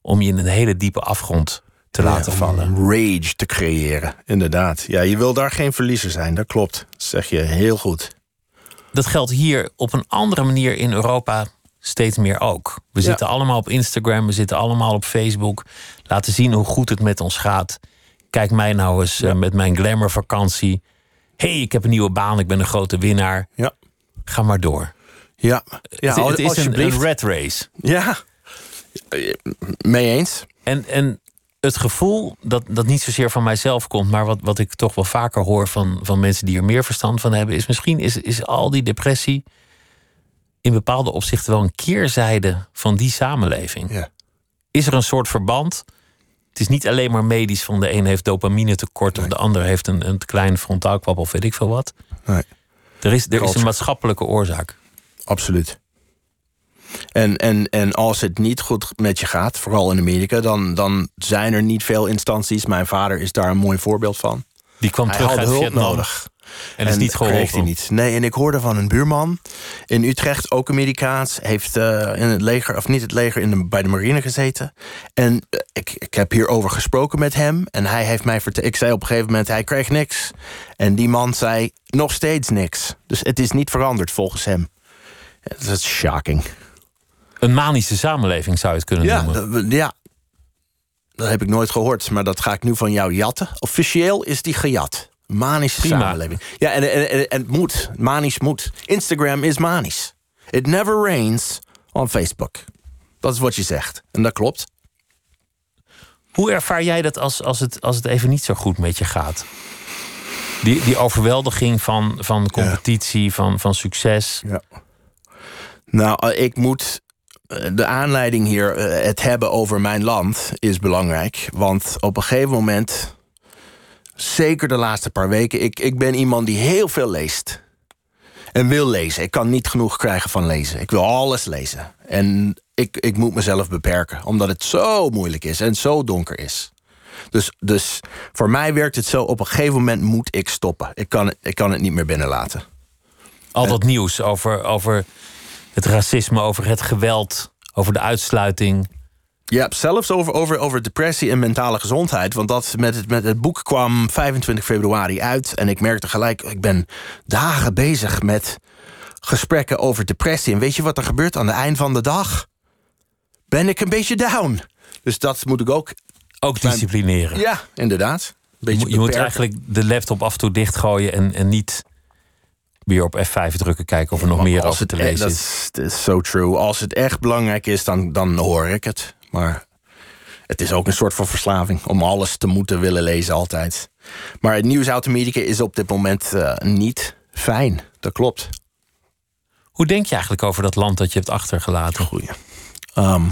om 0.00 0.20
je 0.20 0.28
in 0.28 0.38
een 0.38 0.46
hele 0.46 0.76
diepe 0.76 1.00
afgrond 1.00 1.62
te 1.94 2.02
laten 2.02 2.32
vallen. 2.32 2.76
Rage 2.90 3.34
te 3.36 3.46
creëren, 3.46 4.14
inderdaad. 4.24 4.84
Ja, 4.88 5.00
je 5.00 5.16
wil 5.16 5.32
daar 5.34 5.50
geen 5.50 5.72
verliezer 5.72 6.10
zijn, 6.10 6.34
dat 6.34 6.46
klopt. 6.46 6.86
Dat 6.90 7.02
zeg 7.02 7.26
je 7.28 7.40
heel 7.40 7.76
goed. 7.76 8.10
Dat 8.92 9.06
geldt 9.06 9.30
hier 9.30 9.70
op 9.76 9.92
een 9.92 10.04
andere 10.08 10.42
manier 10.44 10.76
in 10.76 10.92
Europa 10.92 11.46
steeds 11.80 12.16
meer 12.18 12.40
ook. 12.40 12.80
We 12.92 13.00
Ja. 13.00 13.06
zitten 13.06 13.26
allemaal 13.26 13.56
op 13.56 13.68
Instagram, 13.68 14.26
we 14.26 14.32
zitten 14.32 14.56
allemaal 14.56 14.94
op 14.94 15.04
Facebook. 15.04 15.64
Laten 16.02 16.32
zien 16.32 16.52
hoe 16.52 16.64
goed 16.64 16.88
het 16.88 17.00
met 17.00 17.20
ons 17.20 17.36
gaat. 17.36 17.78
Kijk 18.30 18.50
mij 18.50 18.72
nou 18.72 19.00
eens 19.00 19.22
eh, 19.22 19.32
met 19.34 19.52
mijn 19.54 19.76
glamourvakantie. 19.76 20.82
hey, 21.36 21.60
ik 21.60 21.72
heb 21.72 21.84
een 21.84 21.90
nieuwe 21.90 22.10
baan, 22.10 22.38
ik 22.38 22.46
ben 22.46 22.58
een 22.60 22.66
grote 22.66 22.98
winnaar. 22.98 23.48
Ja. 23.54 23.72
Ga 24.24 24.42
maar 24.42 24.60
door. 24.60 24.92
Ja, 25.36 25.62
ja 25.88 26.14
het, 26.14 26.38
het 26.38 26.38
is 26.38 26.64
een, 26.64 26.80
een 26.80 27.00
rat 27.02 27.20
race. 27.20 27.68
Ja, 27.80 28.16
mee 29.86 30.16
eens. 30.16 30.44
En, 30.62 30.84
en 30.88 31.20
het 31.64 31.76
gevoel 31.76 32.36
dat, 32.42 32.64
dat 32.68 32.86
niet 32.86 33.02
zozeer 33.02 33.30
van 33.30 33.42
mijzelf 33.42 33.86
komt, 33.86 34.10
maar 34.10 34.24
wat, 34.24 34.38
wat 34.42 34.58
ik 34.58 34.74
toch 34.74 34.94
wel 34.94 35.04
vaker 35.04 35.42
hoor 35.42 35.68
van, 35.68 35.98
van 36.02 36.20
mensen 36.20 36.46
die 36.46 36.56
er 36.56 36.64
meer 36.64 36.84
verstand 36.84 37.20
van 37.20 37.32
hebben, 37.32 37.54
is 37.56 37.66
misschien 37.66 37.98
is, 37.98 38.16
is 38.16 38.44
al 38.46 38.70
die 38.70 38.82
depressie 38.82 39.44
in 40.60 40.72
bepaalde 40.72 41.12
opzichten 41.12 41.52
wel 41.52 41.62
een 41.62 41.74
keerzijde 41.74 42.66
van 42.72 42.96
die 42.96 43.10
samenleving. 43.10 43.92
Ja. 43.92 44.08
Is 44.70 44.86
er 44.86 44.94
een 44.94 45.02
soort 45.02 45.28
verband? 45.28 45.84
Het 46.48 46.60
is 46.60 46.68
niet 46.68 46.88
alleen 46.88 47.10
maar 47.10 47.24
medisch 47.24 47.62
van 47.64 47.80
de 47.80 47.92
een 47.92 48.06
heeft 48.06 48.24
dopamine 48.24 48.74
tekort 48.74 49.18
of 49.18 49.26
de 49.26 49.36
ander 49.36 49.62
heeft 49.62 49.86
een, 49.86 50.08
een 50.08 50.18
klein 50.18 50.58
frontaalkwap 50.58 51.18
of 51.18 51.32
weet 51.32 51.44
ik 51.44 51.54
veel 51.54 51.68
wat. 51.68 51.92
Nee, 52.26 52.42
Er 53.00 53.12
is, 53.12 53.26
er 53.28 53.42
is 53.42 53.54
een 53.54 53.64
maatschappelijke 53.64 54.24
oorzaak. 54.24 54.76
absoluut. 55.24 55.80
En, 57.08 57.36
en, 57.36 57.68
en 57.68 57.92
als 57.92 58.20
het 58.20 58.38
niet 58.38 58.60
goed 58.60 58.92
met 58.96 59.20
je 59.20 59.26
gaat, 59.26 59.58
vooral 59.58 59.92
in 59.92 59.98
Amerika, 59.98 60.40
dan, 60.40 60.74
dan 60.74 61.08
zijn 61.14 61.52
er 61.52 61.62
niet 61.62 61.84
veel 61.84 62.06
instanties. 62.06 62.66
Mijn 62.66 62.86
vader 62.86 63.20
is 63.20 63.32
daar 63.32 63.50
een 63.50 63.56
mooi 63.56 63.78
voorbeeld 63.78 64.16
van. 64.16 64.44
Die 64.78 64.90
kwam 64.90 65.08
Hij 65.08 65.16
terug 65.16 65.30
had 65.30 65.38
uit 65.38 65.48
hulp 65.48 65.62
Vietnam 65.62 65.82
nodig. 65.82 66.28
en 66.76 66.86
is 66.86 66.96
niet 66.96 67.14
geholpen. 67.14 67.48
hij 67.48 67.60
niet. 67.60 67.88
Nee, 67.90 68.14
en 68.14 68.24
ik 68.24 68.32
hoorde 68.32 68.60
van 68.60 68.76
een 68.76 68.88
buurman 68.88 69.38
in 69.86 70.04
Utrecht, 70.04 70.50
ook 70.50 70.70
Amerikaans, 70.70 71.38
heeft 71.42 71.76
eh, 71.76 72.12
in 72.16 72.26
het 72.26 72.40
leger, 72.40 72.76
of 72.76 72.88
niet 72.88 73.02
het 73.02 73.12
leger, 73.12 73.42
in 73.42 73.50
de, 73.50 73.66
bij 73.68 73.82
de 73.82 73.88
marine 73.88 74.22
gezeten. 74.22 74.72
En 75.14 75.46
eh, 75.50 75.60
ik, 75.72 75.90
ik 75.98 76.14
heb 76.14 76.32
hierover 76.32 76.70
gesproken 76.70 77.18
met 77.18 77.34
hem. 77.34 77.64
En 77.70 77.86
hij 77.86 78.04
heeft 78.04 78.24
mij 78.24 78.40
verteld. 78.40 78.66
Ik 78.66 78.76
zei 78.76 78.92
op 78.92 79.00
een 79.00 79.06
gegeven 79.06 79.30
moment, 79.30 79.48
hij 79.48 79.64
kreeg 79.64 79.88
niks. 79.88 80.30
En 80.76 80.94
die 80.94 81.08
man 81.08 81.34
zei 81.34 81.70
nog 81.86 82.12
steeds 82.12 82.48
niks. 82.48 82.94
Dus 83.06 83.20
het 83.22 83.38
is 83.38 83.50
niet 83.50 83.70
veranderd 83.70 84.10
volgens 84.10 84.44
hem. 84.44 84.68
Dat 85.42 85.76
is 85.76 85.86
shocking. 85.86 86.42
Een 87.44 87.54
manische 87.54 87.96
samenleving 87.96 88.58
zou 88.58 88.72
je 88.72 88.78
het 88.78 88.88
kunnen 88.88 89.06
Ja, 89.06 89.22
noemen. 89.22 89.70
ja. 89.70 89.92
Dat 91.14 91.28
heb 91.28 91.42
ik 91.42 91.48
nooit 91.48 91.70
gehoord, 91.70 92.10
maar 92.10 92.24
dat 92.24 92.40
ga 92.40 92.52
ik 92.52 92.62
nu 92.62 92.76
van 92.76 92.92
jou 92.92 93.12
jatten. 93.14 93.48
Officieel 93.58 94.22
is 94.22 94.42
die 94.42 94.54
gejat. 94.54 95.08
Manische 95.26 95.80
Prima. 95.80 95.98
samenleving. 96.00 96.40
Ja, 96.58 96.70
en, 96.72 96.92
en, 96.92 97.10
en, 97.10 97.28
en 97.28 97.40
het 97.40 97.50
moet. 97.50 97.90
Manisch 97.96 98.38
moet. 98.38 98.72
Instagram 98.84 99.44
is 99.44 99.58
manisch. 99.58 100.14
It 100.50 100.66
never 100.66 101.02
rains 101.08 101.58
on 101.92 102.08
Facebook. 102.08 102.56
Dat 103.20 103.32
is 103.34 103.38
wat 103.38 103.54
je 103.54 103.62
zegt. 103.62 104.02
En 104.10 104.22
dat 104.22 104.32
klopt. 104.32 104.64
Hoe 106.32 106.52
ervaar 106.52 106.82
jij 106.82 107.02
dat 107.02 107.18
als, 107.18 107.42
als, 107.42 107.60
het, 107.60 107.80
als 107.80 107.96
het 107.96 108.04
even 108.04 108.28
niet 108.28 108.42
zo 108.44 108.54
goed 108.54 108.78
met 108.78 108.98
je 108.98 109.04
gaat? 109.04 109.44
Die, 110.62 110.80
die 110.84 110.96
overweldiging 110.96 111.82
van, 111.82 112.16
van 112.20 112.50
competitie, 112.50 113.32
van, 113.34 113.60
van 113.60 113.74
succes. 113.74 114.42
Ja. 114.46 114.62
Nou, 115.86 116.28
eh, 116.30 116.42
ik 116.44 116.56
moet. 116.56 117.00
Eh, 117.46 117.70
De 117.72 117.86
aanleiding 117.86 118.46
hier, 118.46 118.76
eh, 118.76 119.04
het 119.06 119.22
hebben 119.22 119.50
over 119.50 119.80
mijn 119.80 120.04
land, 120.04 120.52
is 120.54 120.78
belangrijk. 120.78 121.48
Want 121.52 121.96
op 122.00 122.16
een 122.16 122.22
gegeven 122.22 122.50
moment, 122.50 123.14
zeker 124.14 124.68
de 124.68 124.76
laatste 124.76 125.10
paar 125.10 125.28
weken, 125.28 125.62
ik, 125.62 125.80
ik 125.80 125.98
ben 125.98 126.14
iemand 126.14 126.46
die 126.46 126.58
heel 126.58 126.88
veel 126.88 127.10
leest. 127.10 127.62
En 128.52 128.68
wil 128.68 128.88
lezen. 128.88 129.22
Ik 129.22 129.30
kan 129.30 129.50
niet 129.50 129.68
genoeg 129.68 129.96
krijgen 129.96 130.30
van 130.30 130.46
lezen. 130.46 130.80
Ik 130.80 130.90
wil 130.90 131.04
alles 131.04 131.44
lezen. 131.44 131.94
En 132.06 132.56
ik, 132.74 132.96
ik 132.96 133.16
moet 133.16 133.34
mezelf 133.34 133.68
beperken, 133.68 134.24
omdat 134.24 134.48
het 134.48 134.64
zo 134.64 135.08
moeilijk 135.08 135.44
is 135.44 135.60
en 135.60 135.74
zo 135.74 136.04
donker 136.04 136.38
is. 136.38 136.72
Dus, 137.30 137.52
dus 137.58 138.00
voor 138.32 138.50
mij 138.50 138.74
werkt 138.74 138.96
het 138.96 139.06
zo, 139.06 139.22
op 139.22 139.40
een 139.40 139.46
gegeven 139.46 139.74
moment 139.74 140.02
moet 140.02 140.36
ik 140.36 140.48
stoppen. 140.48 140.90
Ik 140.94 141.08
kan, 141.08 141.32
ik 141.40 141.54
kan 141.54 141.72
het 141.72 141.80
niet 141.80 141.92
meer 141.92 142.06
binnenlaten. 142.06 142.62
Al 143.52 143.66
dat 143.66 143.82
nieuws 143.82 144.20
over, 144.20 144.64
over 144.64 145.04
het 145.74 145.84
racisme, 145.84 146.40
over 146.40 146.66
het 146.66 146.82
geweld, 146.82 147.52
over 147.72 147.92
de 147.92 148.00
uitsluiting. 148.00 148.88
Ja, 149.44 149.66
zelfs 149.70 150.10
over, 150.10 150.32
over, 150.32 150.58
over 150.58 150.82
depressie 150.82 151.30
en 151.30 151.38
mentale 151.38 151.80
gezondheid. 151.80 152.34
Want 152.34 152.48
dat 152.48 152.74
met 152.78 152.94
het, 152.94 153.08
met 153.08 153.24
het 153.24 153.40
boek 153.40 153.60
kwam 153.62 154.10
25 154.10 154.64
februari 154.64 155.20
uit. 155.20 155.54
En 155.54 155.68
ik 155.68 155.80
merkte 155.80 156.08
gelijk, 156.08 156.42
ik 156.42 156.60
ben 156.60 156.86
dagen 157.26 157.74
bezig 157.74 158.22
met 158.22 158.58
gesprekken 159.20 159.78
over 159.78 160.04
depressie. 160.04 160.52
En 160.52 160.58
weet 160.58 160.76
je 160.76 160.82
wat 160.82 160.98
er 160.98 161.04
gebeurt 161.04 161.36
aan 161.36 161.46
het 161.46 161.56
eind 161.56 161.76
van 161.76 161.94
de 161.94 162.00
dag? 162.00 162.46
Ben 163.46 163.68
ik 163.68 163.80
een 163.80 163.88
beetje 163.88 164.16
down. 164.16 164.60
Dus 165.02 165.18
dat 165.18 165.44
moet 165.44 165.60
ik 165.60 165.70
ook. 165.70 165.92
Ook 166.40 166.60
disciplineren. 166.60 167.38
Ja, 167.38 167.60
inderdaad. 167.74 168.34
Je, 168.58 168.74
moet, 168.74 168.90
je 168.90 168.98
moet 168.98 169.14
eigenlijk 169.14 169.54
de 169.66 169.84
laptop 169.84 170.22
af 170.22 170.32
en 170.32 170.38
toe 170.38 170.50
dichtgooien 170.50 171.12
en, 171.12 171.34
en 171.34 171.48
niet 171.48 171.82
weer 172.84 173.04
op 173.04 173.24
F5 173.26 173.54
drukken 173.56 173.84
kijken 173.84 174.16
of 174.16 174.22
er 174.22 174.28
nog 174.28 174.42
meer 174.42 174.62
Als 174.62 174.78
het, 174.78 174.88
te 174.88 174.96
e- 174.96 174.98
lezen 174.98 175.18
dat 175.18 175.30
is. 175.30 175.68
Dat 175.70 175.84
is 175.84 176.02
so 176.02 176.20
true. 176.20 176.56
Als 176.56 176.80
het 176.80 176.94
echt 176.94 177.20
belangrijk 177.20 177.66
is, 177.66 177.84
dan, 177.84 178.12
dan 178.12 178.36
hoor 178.36 178.66
ik 178.68 178.84
het. 178.84 179.14
Maar 179.30 179.66
het 180.46 180.60
is 180.60 180.72
ook 180.72 180.86
een 180.86 180.92
soort 180.92 181.14
van 181.14 181.26
verslaving 181.26 181.84
om 181.84 182.02
alles 182.02 182.36
te 182.36 182.46
moeten 182.46 182.80
willen 182.80 183.02
lezen 183.02 183.34
altijd. 183.34 183.90
Maar 184.40 184.54
het 184.54 184.64
nieuws 184.64 184.90
uit 184.90 185.06
Amerika 185.06 185.40
is 185.40 185.60
op 185.60 185.76
dit 185.76 185.88
moment 185.88 186.32
eh, 186.32 186.56
niet 186.56 187.16
fijn. 187.32 187.80
Dat 188.00 188.12
klopt. 188.12 188.48
Hoe 189.62 189.86
denk 189.86 190.06
je 190.06 190.12
eigenlijk 190.12 190.42
over 190.42 190.62
dat 190.62 190.76
land 190.76 190.98
dat 190.98 191.12
je 191.12 191.18
hebt 191.18 191.30
achtergelaten? 191.30 192.04
Goeie. 192.04 192.28
Ehm, 192.94 193.22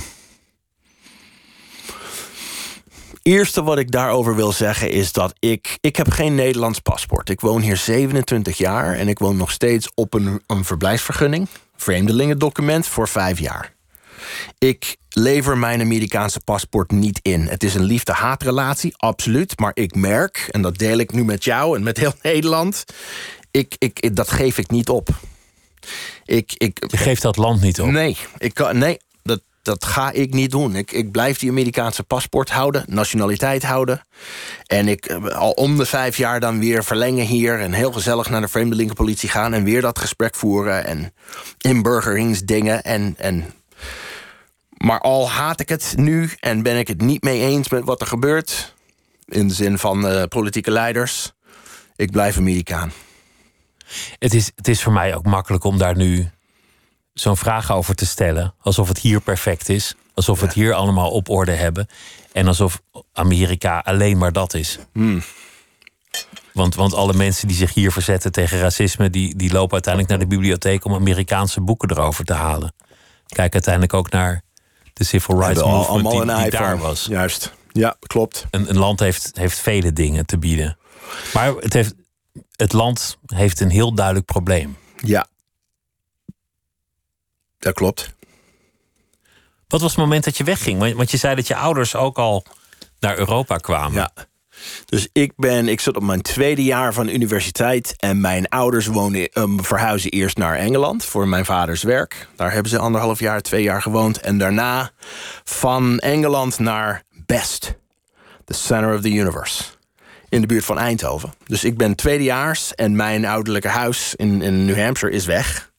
eerste 3.22 3.62
wat 3.62 3.78
ik 3.78 3.90
daarover 3.90 4.36
wil 4.36 4.52
zeggen 4.52 4.90
is 4.90 5.12
dat 5.12 5.32
ik... 5.38 5.78
Ik 5.80 5.96
heb 5.96 6.10
geen 6.10 6.34
Nederlands 6.34 6.78
paspoort. 6.78 7.28
Ik 7.28 7.40
woon 7.40 7.60
hier 7.60 7.76
27 7.76 8.58
jaar 8.58 8.94
en 8.94 9.08
ik 9.08 9.18
woon 9.18 9.36
nog 9.36 9.50
steeds 9.50 9.90
op 9.94 10.14
een, 10.14 10.42
een 10.46 10.64
verblijfsvergunning. 10.64 11.48
Vreemdelingendocument 11.76 12.86
voor 12.86 13.08
vijf 13.08 13.38
jaar. 13.38 13.74
Ik 14.58 14.96
lever 15.08 15.58
mijn 15.58 15.80
Amerikaanse 15.80 16.40
paspoort 16.40 16.90
niet 16.90 17.18
in. 17.22 17.46
Het 17.46 17.62
is 17.62 17.74
een 17.74 17.84
liefde-haatrelatie, 17.84 18.94
absoluut. 18.96 19.58
Maar 19.58 19.72
ik 19.74 19.94
merk, 19.94 20.48
en 20.50 20.62
dat 20.62 20.78
deel 20.78 20.98
ik 20.98 21.12
nu 21.12 21.24
met 21.24 21.44
jou 21.44 21.76
en 21.76 21.82
met 21.82 21.98
heel 21.98 22.14
Nederland... 22.22 22.84
Ik, 23.50 23.74
ik, 23.78 24.16
dat 24.16 24.30
geef 24.30 24.58
ik 24.58 24.70
niet 24.70 24.88
op. 24.88 25.08
Ik, 26.24 26.52
ik, 26.56 26.84
Je 26.86 26.96
geeft 26.96 27.22
dat 27.22 27.36
land 27.36 27.60
niet 27.60 27.80
op. 27.80 27.90
Nee, 27.90 28.16
ik 28.38 28.54
kan, 28.54 28.78
nee 28.78 28.98
dat, 29.62 29.84
ga 29.84 30.10
ik 30.10 30.32
niet 30.32 30.50
doen. 30.50 30.76
Ik, 30.76 30.92
ik 30.92 31.10
blijf 31.10 31.38
die 31.38 31.50
Amerikaanse 31.50 32.02
paspoort 32.02 32.50
houden, 32.50 32.84
nationaliteit 32.86 33.62
houden. 33.62 34.02
En 34.66 34.88
ik 34.88 35.06
eh, 35.06 35.24
al 35.24 35.50
om 35.50 35.76
de 35.76 35.86
vijf 35.86 36.16
jaar 36.16 36.40
dan 36.40 36.58
weer 36.58 36.84
verlengen 36.84 37.26
hier... 37.26 37.60
en 37.60 37.72
heel 37.72 37.92
gezellig 37.92 38.30
naar 38.30 38.40
de 38.40 38.48
vreemdelingenpolitie 38.48 39.28
gaan... 39.28 39.52
en 39.52 39.64
weer 39.64 39.80
dat 39.80 39.98
gesprek 39.98 40.34
voeren 40.34 40.86
en 40.86 41.12
inburgeringsdingen. 41.58 42.82
En, 42.82 43.14
en... 43.18 43.54
Maar 44.76 45.00
al 45.00 45.30
haat 45.30 45.60
ik 45.60 45.68
het 45.68 45.94
nu 45.96 46.30
en 46.40 46.62
ben 46.62 46.78
ik 46.78 46.88
het 46.88 47.00
niet 47.00 47.22
mee 47.22 47.40
eens 47.40 47.68
met 47.68 47.84
wat 47.84 48.00
er 48.00 48.06
gebeurt... 48.06 48.74
in 49.24 49.48
de 49.48 49.54
zin 49.54 49.78
van 49.78 50.08
eh, 50.08 50.22
politieke 50.28 50.70
leiders... 50.70 51.32
ik 51.96 52.10
blijf 52.10 52.36
Amerikaan. 52.36 52.92
Het 54.18 54.34
is, 54.34 54.52
het 54.56 54.68
is 54.68 54.82
voor 54.82 54.92
mij 54.92 55.14
ook 55.14 55.24
makkelijk 55.24 55.64
om 55.64 55.78
daar 55.78 55.96
nu 55.96 56.30
zo'n 57.14 57.36
vraag 57.36 57.72
over 57.72 57.94
te 57.94 58.06
stellen. 58.06 58.54
Alsof 58.60 58.88
het 58.88 58.98
hier 58.98 59.20
perfect 59.20 59.68
is. 59.68 59.94
Alsof 60.14 60.40
we 60.40 60.46
het 60.46 60.54
hier 60.54 60.72
allemaal 60.72 61.10
op 61.10 61.28
orde 61.28 61.52
hebben. 61.52 61.86
En 62.32 62.46
alsof 62.46 62.82
Amerika 63.12 63.78
alleen 63.78 64.18
maar 64.18 64.32
dat 64.32 64.54
is. 64.54 64.78
Want, 66.52 66.74
want 66.74 66.94
alle 66.94 67.12
mensen 67.12 67.48
die 67.48 67.56
zich 67.56 67.74
hier 67.74 67.92
verzetten 67.92 68.32
tegen 68.32 68.60
racisme... 68.60 69.10
Die, 69.10 69.36
die 69.36 69.52
lopen 69.52 69.72
uiteindelijk 69.72 70.12
naar 70.12 70.28
de 70.28 70.34
bibliotheek 70.36 70.84
om 70.84 70.94
Amerikaanse 70.94 71.60
boeken 71.60 71.90
erover 71.90 72.24
te 72.24 72.32
halen. 72.32 72.72
Kijk 73.26 73.52
uiteindelijk 73.52 73.94
ook 73.94 74.10
naar 74.10 74.42
de 74.92 75.04
civil 75.04 75.40
rights 75.40 75.62
movement 75.62 76.26
die, 76.28 76.36
die 76.42 76.50
daar 76.50 76.78
was. 76.78 77.06
Juist, 77.06 77.54
ja, 77.72 77.96
klopt. 78.00 78.46
Een, 78.50 78.68
een 78.68 78.78
land 78.78 79.00
heeft, 79.00 79.30
heeft 79.34 79.58
vele 79.58 79.92
dingen 79.92 80.26
te 80.26 80.38
bieden. 80.38 80.78
Maar 81.32 81.54
het, 81.54 81.72
heeft, 81.72 81.94
het 82.56 82.72
land 82.72 83.18
heeft 83.26 83.60
een 83.60 83.70
heel 83.70 83.94
duidelijk 83.94 84.26
probleem. 84.26 84.76
Ja. 84.96 85.26
Dat 87.62 87.74
klopt. 87.74 88.14
Wat 89.68 89.80
was 89.80 89.90
het 89.90 90.00
moment 90.00 90.24
dat 90.24 90.36
je 90.36 90.44
wegging? 90.44 90.94
Want- 90.96 91.10
je 91.10 91.16
zei 91.16 91.34
dat 91.34 91.46
je 91.46 91.56
ouders 91.56 91.94
ook 91.96 92.18
al 92.18 92.44
naar 93.00 93.18
Europa 93.18 93.56
kwamen. 93.56 93.92
Ja. 93.92 94.10
Dus 94.84 95.08
ik 95.12 95.32
ben, 95.36 95.68
ik 95.68 95.80
zat 95.80 95.96
op 95.96 96.02
mijn 96.02 96.22
tweede 96.22 96.64
jaar 96.64 96.92
van 96.92 97.08
universiteit 97.08 97.94
en 97.96 98.20
mijn 98.20 98.48
ouders 98.48 98.86
wonen, 98.86 99.28
um, 99.32 99.64
verhuizen 99.64 100.10
eerst 100.10 100.36
naar 100.36 100.56
Engeland 100.56 101.04
voor 101.04 101.28
mijn 101.28 101.44
vaders 101.44 101.82
werk. 101.82 102.28
Daar 102.36 102.52
hebben 102.52 102.70
ze 102.70 102.78
anderhalf 102.78 103.18
jaar, 103.18 103.40
twee 103.40 103.62
jaar 103.62 103.82
gewoond. 103.82 104.20
En 104.20 104.38
daarna 104.38 104.90
van 105.44 105.98
Engeland 105.98 106.58
naar 106.58 107.02
Best, 107.26 107.74
the 108.44 108.54
center 108.54 108.94
of 108.94 109.00
the 109.00 109.12
universe. 109.12 109.62
In 110.28 110.40
de 110.40 110.46
buurt 110.46 110.64
van 110.64 110.78
Eindhoven. 110.78 111.34
Dus 111.44 111.64
ik 111.64 111.76
ben 111.76 111.94
tweedejaars 111.94 112.74
en 112.74 112.96
mijn 112.96 113.24
ouderlijke 113.24 113.68
huis 113.68 114.14
in, 114.14 114.42
in 114.42 114.64
New 114.64 114.78
Hampshire 114.78 115.14
is 115.14 115.24
weg. 115.26 115.71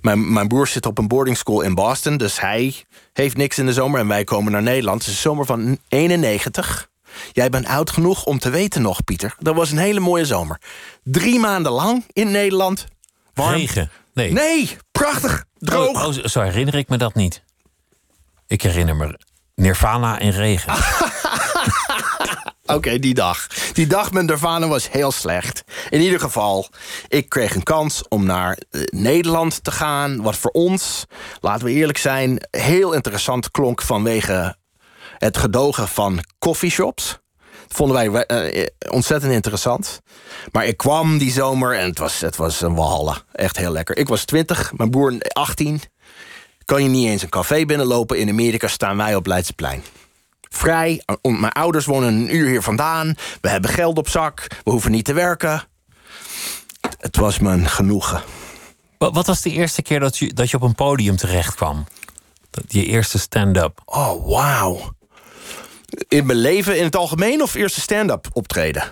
Mijn, 0.00 0.32
mijn 0.32 0.48
broer 0.48 0.66
zit 0.66 0.86
op 0.86 0.98
een 0.98 1.08
boarding 1.08 1.36
school 1.36 1.60
in 1.60 1.74
Boston, 1.74 2.16
dus 2.16 2.40
hij 2.40 2.74
heeft 3.12 3.36
niks 3.36 3.58
in 3.58 3.66
de 3.66 3.72
zomer 3.72 4.00
en 4.00 4.08
wij 4.08 4.24
komen 4.24 4.52
naar 4.52 4.62
Nederland. 4.62 4.98
Het 4.98 5.08
is 5.08 5.14
de 5.14 5.20
zomer 5.20 5.46
van 5.46 5.78
91. 5.88 6.88
Jij 7.32 7.50
bent 7.50 7.66
oud 7.66 7.90
genoeg 7.90 8.24
om 8.24 8.38
te 8.38 8.50
weten 8.50 8.82
nog, 8.82 9.04
Pieter. 9.04 9.34
Dat 9.38 9.54
was 9.54 9.70
een 9.70 9.78
hele 9.78 10.00
mooie 10.00 10.24
zomer. 10.24 10.60
Drie 11.02 11.38
maanden 11.38 11.72
lang 11.72 12.04
in 12.12 12.30
Nederland. 12.30 12.86
Warm. 13.34 13.52
Regen? 13.54 13.90
Nee. 14.14 14.32
Nee, 14.32 14.76
prachtig. 14.92 15.44
Droog. 15.58 16.06
Oh, 16.06 16.16
oh, 16.16 16.24
zo 16.24 16.40
herinner 16.40 16.74
ik 16.74 16.88
me 16.88 16.96
dat 16.96 17.14
niet. 17.14 17.42
Ik 18.46 18.62
herinner 18.62 18.96
me 18.96 19.18
Nirvana 19.54 20.18
en 20.20 20.30
regen. 20.30 20.74
Oké, 22.66 22.98
die 22.98 23.14
dag. 23.14 23.46
Die 23.72 23.86
dag 23.86 24.12
met 24.12 24.26
Nirvana 24.26 24.68
was 24.68 24.90
heel 24.90 25.12
slecht. 25.12 25.62
In 25.90 26.00
ieder 26.00 26.20
geval, 26.20 26.68
ik 27.08 27.28
kreeg 27.28 27.54
een 27.54 27.62
kans 27.62 28.08
om 28.08 28.24
naar 28.24 28.58
eh, 28.70 28.80
Nederland 28.84 29.64
te 29.64 29.70
gaan. 29.70 30.22
Wat 30.22 30.36
voor 30.36 30.50
ons, 30.50 31.04
laten 31.40 31.66
we 31.66 31.72
eerlijk 31.72 31.98
zijn, 31.98 32.46
heel 32.50 32.92
interessant 32.92 33.50
klonk 33.50 33.82
vanwege 33.82 34.56
het 35.18 35.36
gedogen 35.36 35.88
van 35.88 36.24
coffeeshops. 36.38 37.18
Dat 37.66 37.76
vonden 37.76 38.12
wij 38.12 38.26
eh, 38.26 38.66
ontzettend 38.90 39.32
interessant. 39.32 40.00
Maar 40.52 40.66
ik 40.66 40.76
kwam 40.76 41.18
die 41.18 41.32
zomer 41.32 41.78
en 41.78 41.88
het 41.88 41.98
was, 41.98 42.20
het 42.20 42.36
was 42.36 42.60
een 42.60 42.74
walhalla. 42.74 43.16
Echt 43.32 43.56
heel 43.56 43.72
lekker. 43.72 43.96
Ik 43.96 44.08
was 44.08 44.24
20, 44.24 44.72
mijn 44.76 44.90
broer 44.90 45.14
18. 45.18 45.80
Kan 46.64 46.82
je 46.82 46.88
niet 46.88 47.08
eens 47.08 47.22
een 47.22 47.28
café 47.28 47.64
binnenlopen. 47.64 48.18
In 48.18 48.28
Amerika 48.28 48.68
staan 48.68 48.96
wij 48.96 49.14
op 49.14 49.26
Leidseplein 49.26 49.82
vrij. 50.56 51.02
Mijn 51.22 51.52
ouders 51.52 51.86
wonen 51.86 52.14
een 52.14 52.34
uur 52.34 52.48
hier 52.48 52.62
vandaan. 52.62 53.14
We 53.40 53.48
hebben 53.48 53.70
geld 53.70 53.98
op 53.98 54.08
zak. 54.08 54.46
We 54.64 54.70
hoeven 54.70 54.90
niet 54.90 55.04
te 55.04 55.12
werken. 55.12 55.62
Het 56.98 57.16
was 57.16 57.38
mijn 57.38 57.68
genoegen. 57.68 58.22
Wat, 58.98 59.26
was 59.26 59.42
de 59.42 59.50
eerste 59.50 59.82
keer 59.82 60.00
dat 60.00 60.18
je, 60.18 60.32
dat 60.34 60.50
je 60.50 60.56
op 60.56 60.62
een 60.62 60.74
podium 60.74 61.16
terecht 61.16 61.54
kwam? 61.54 61.86
Je 62.68 62.84
eerste 62.84 63.18
stand-up. 63.18 63.82
Oh, 63.84 64.26
wauw. 64.28 64.94
In 66.08 66.26
mijn 66.26 66.38
leven 66.38 66.78
in 66.78 66.84
het 66.84 66.96
algemeen 66.96 67.42
of 67.42 67.54
eerste 67.54 67.80
stand-up 67.80 68.28
optreden? 68.32 68.88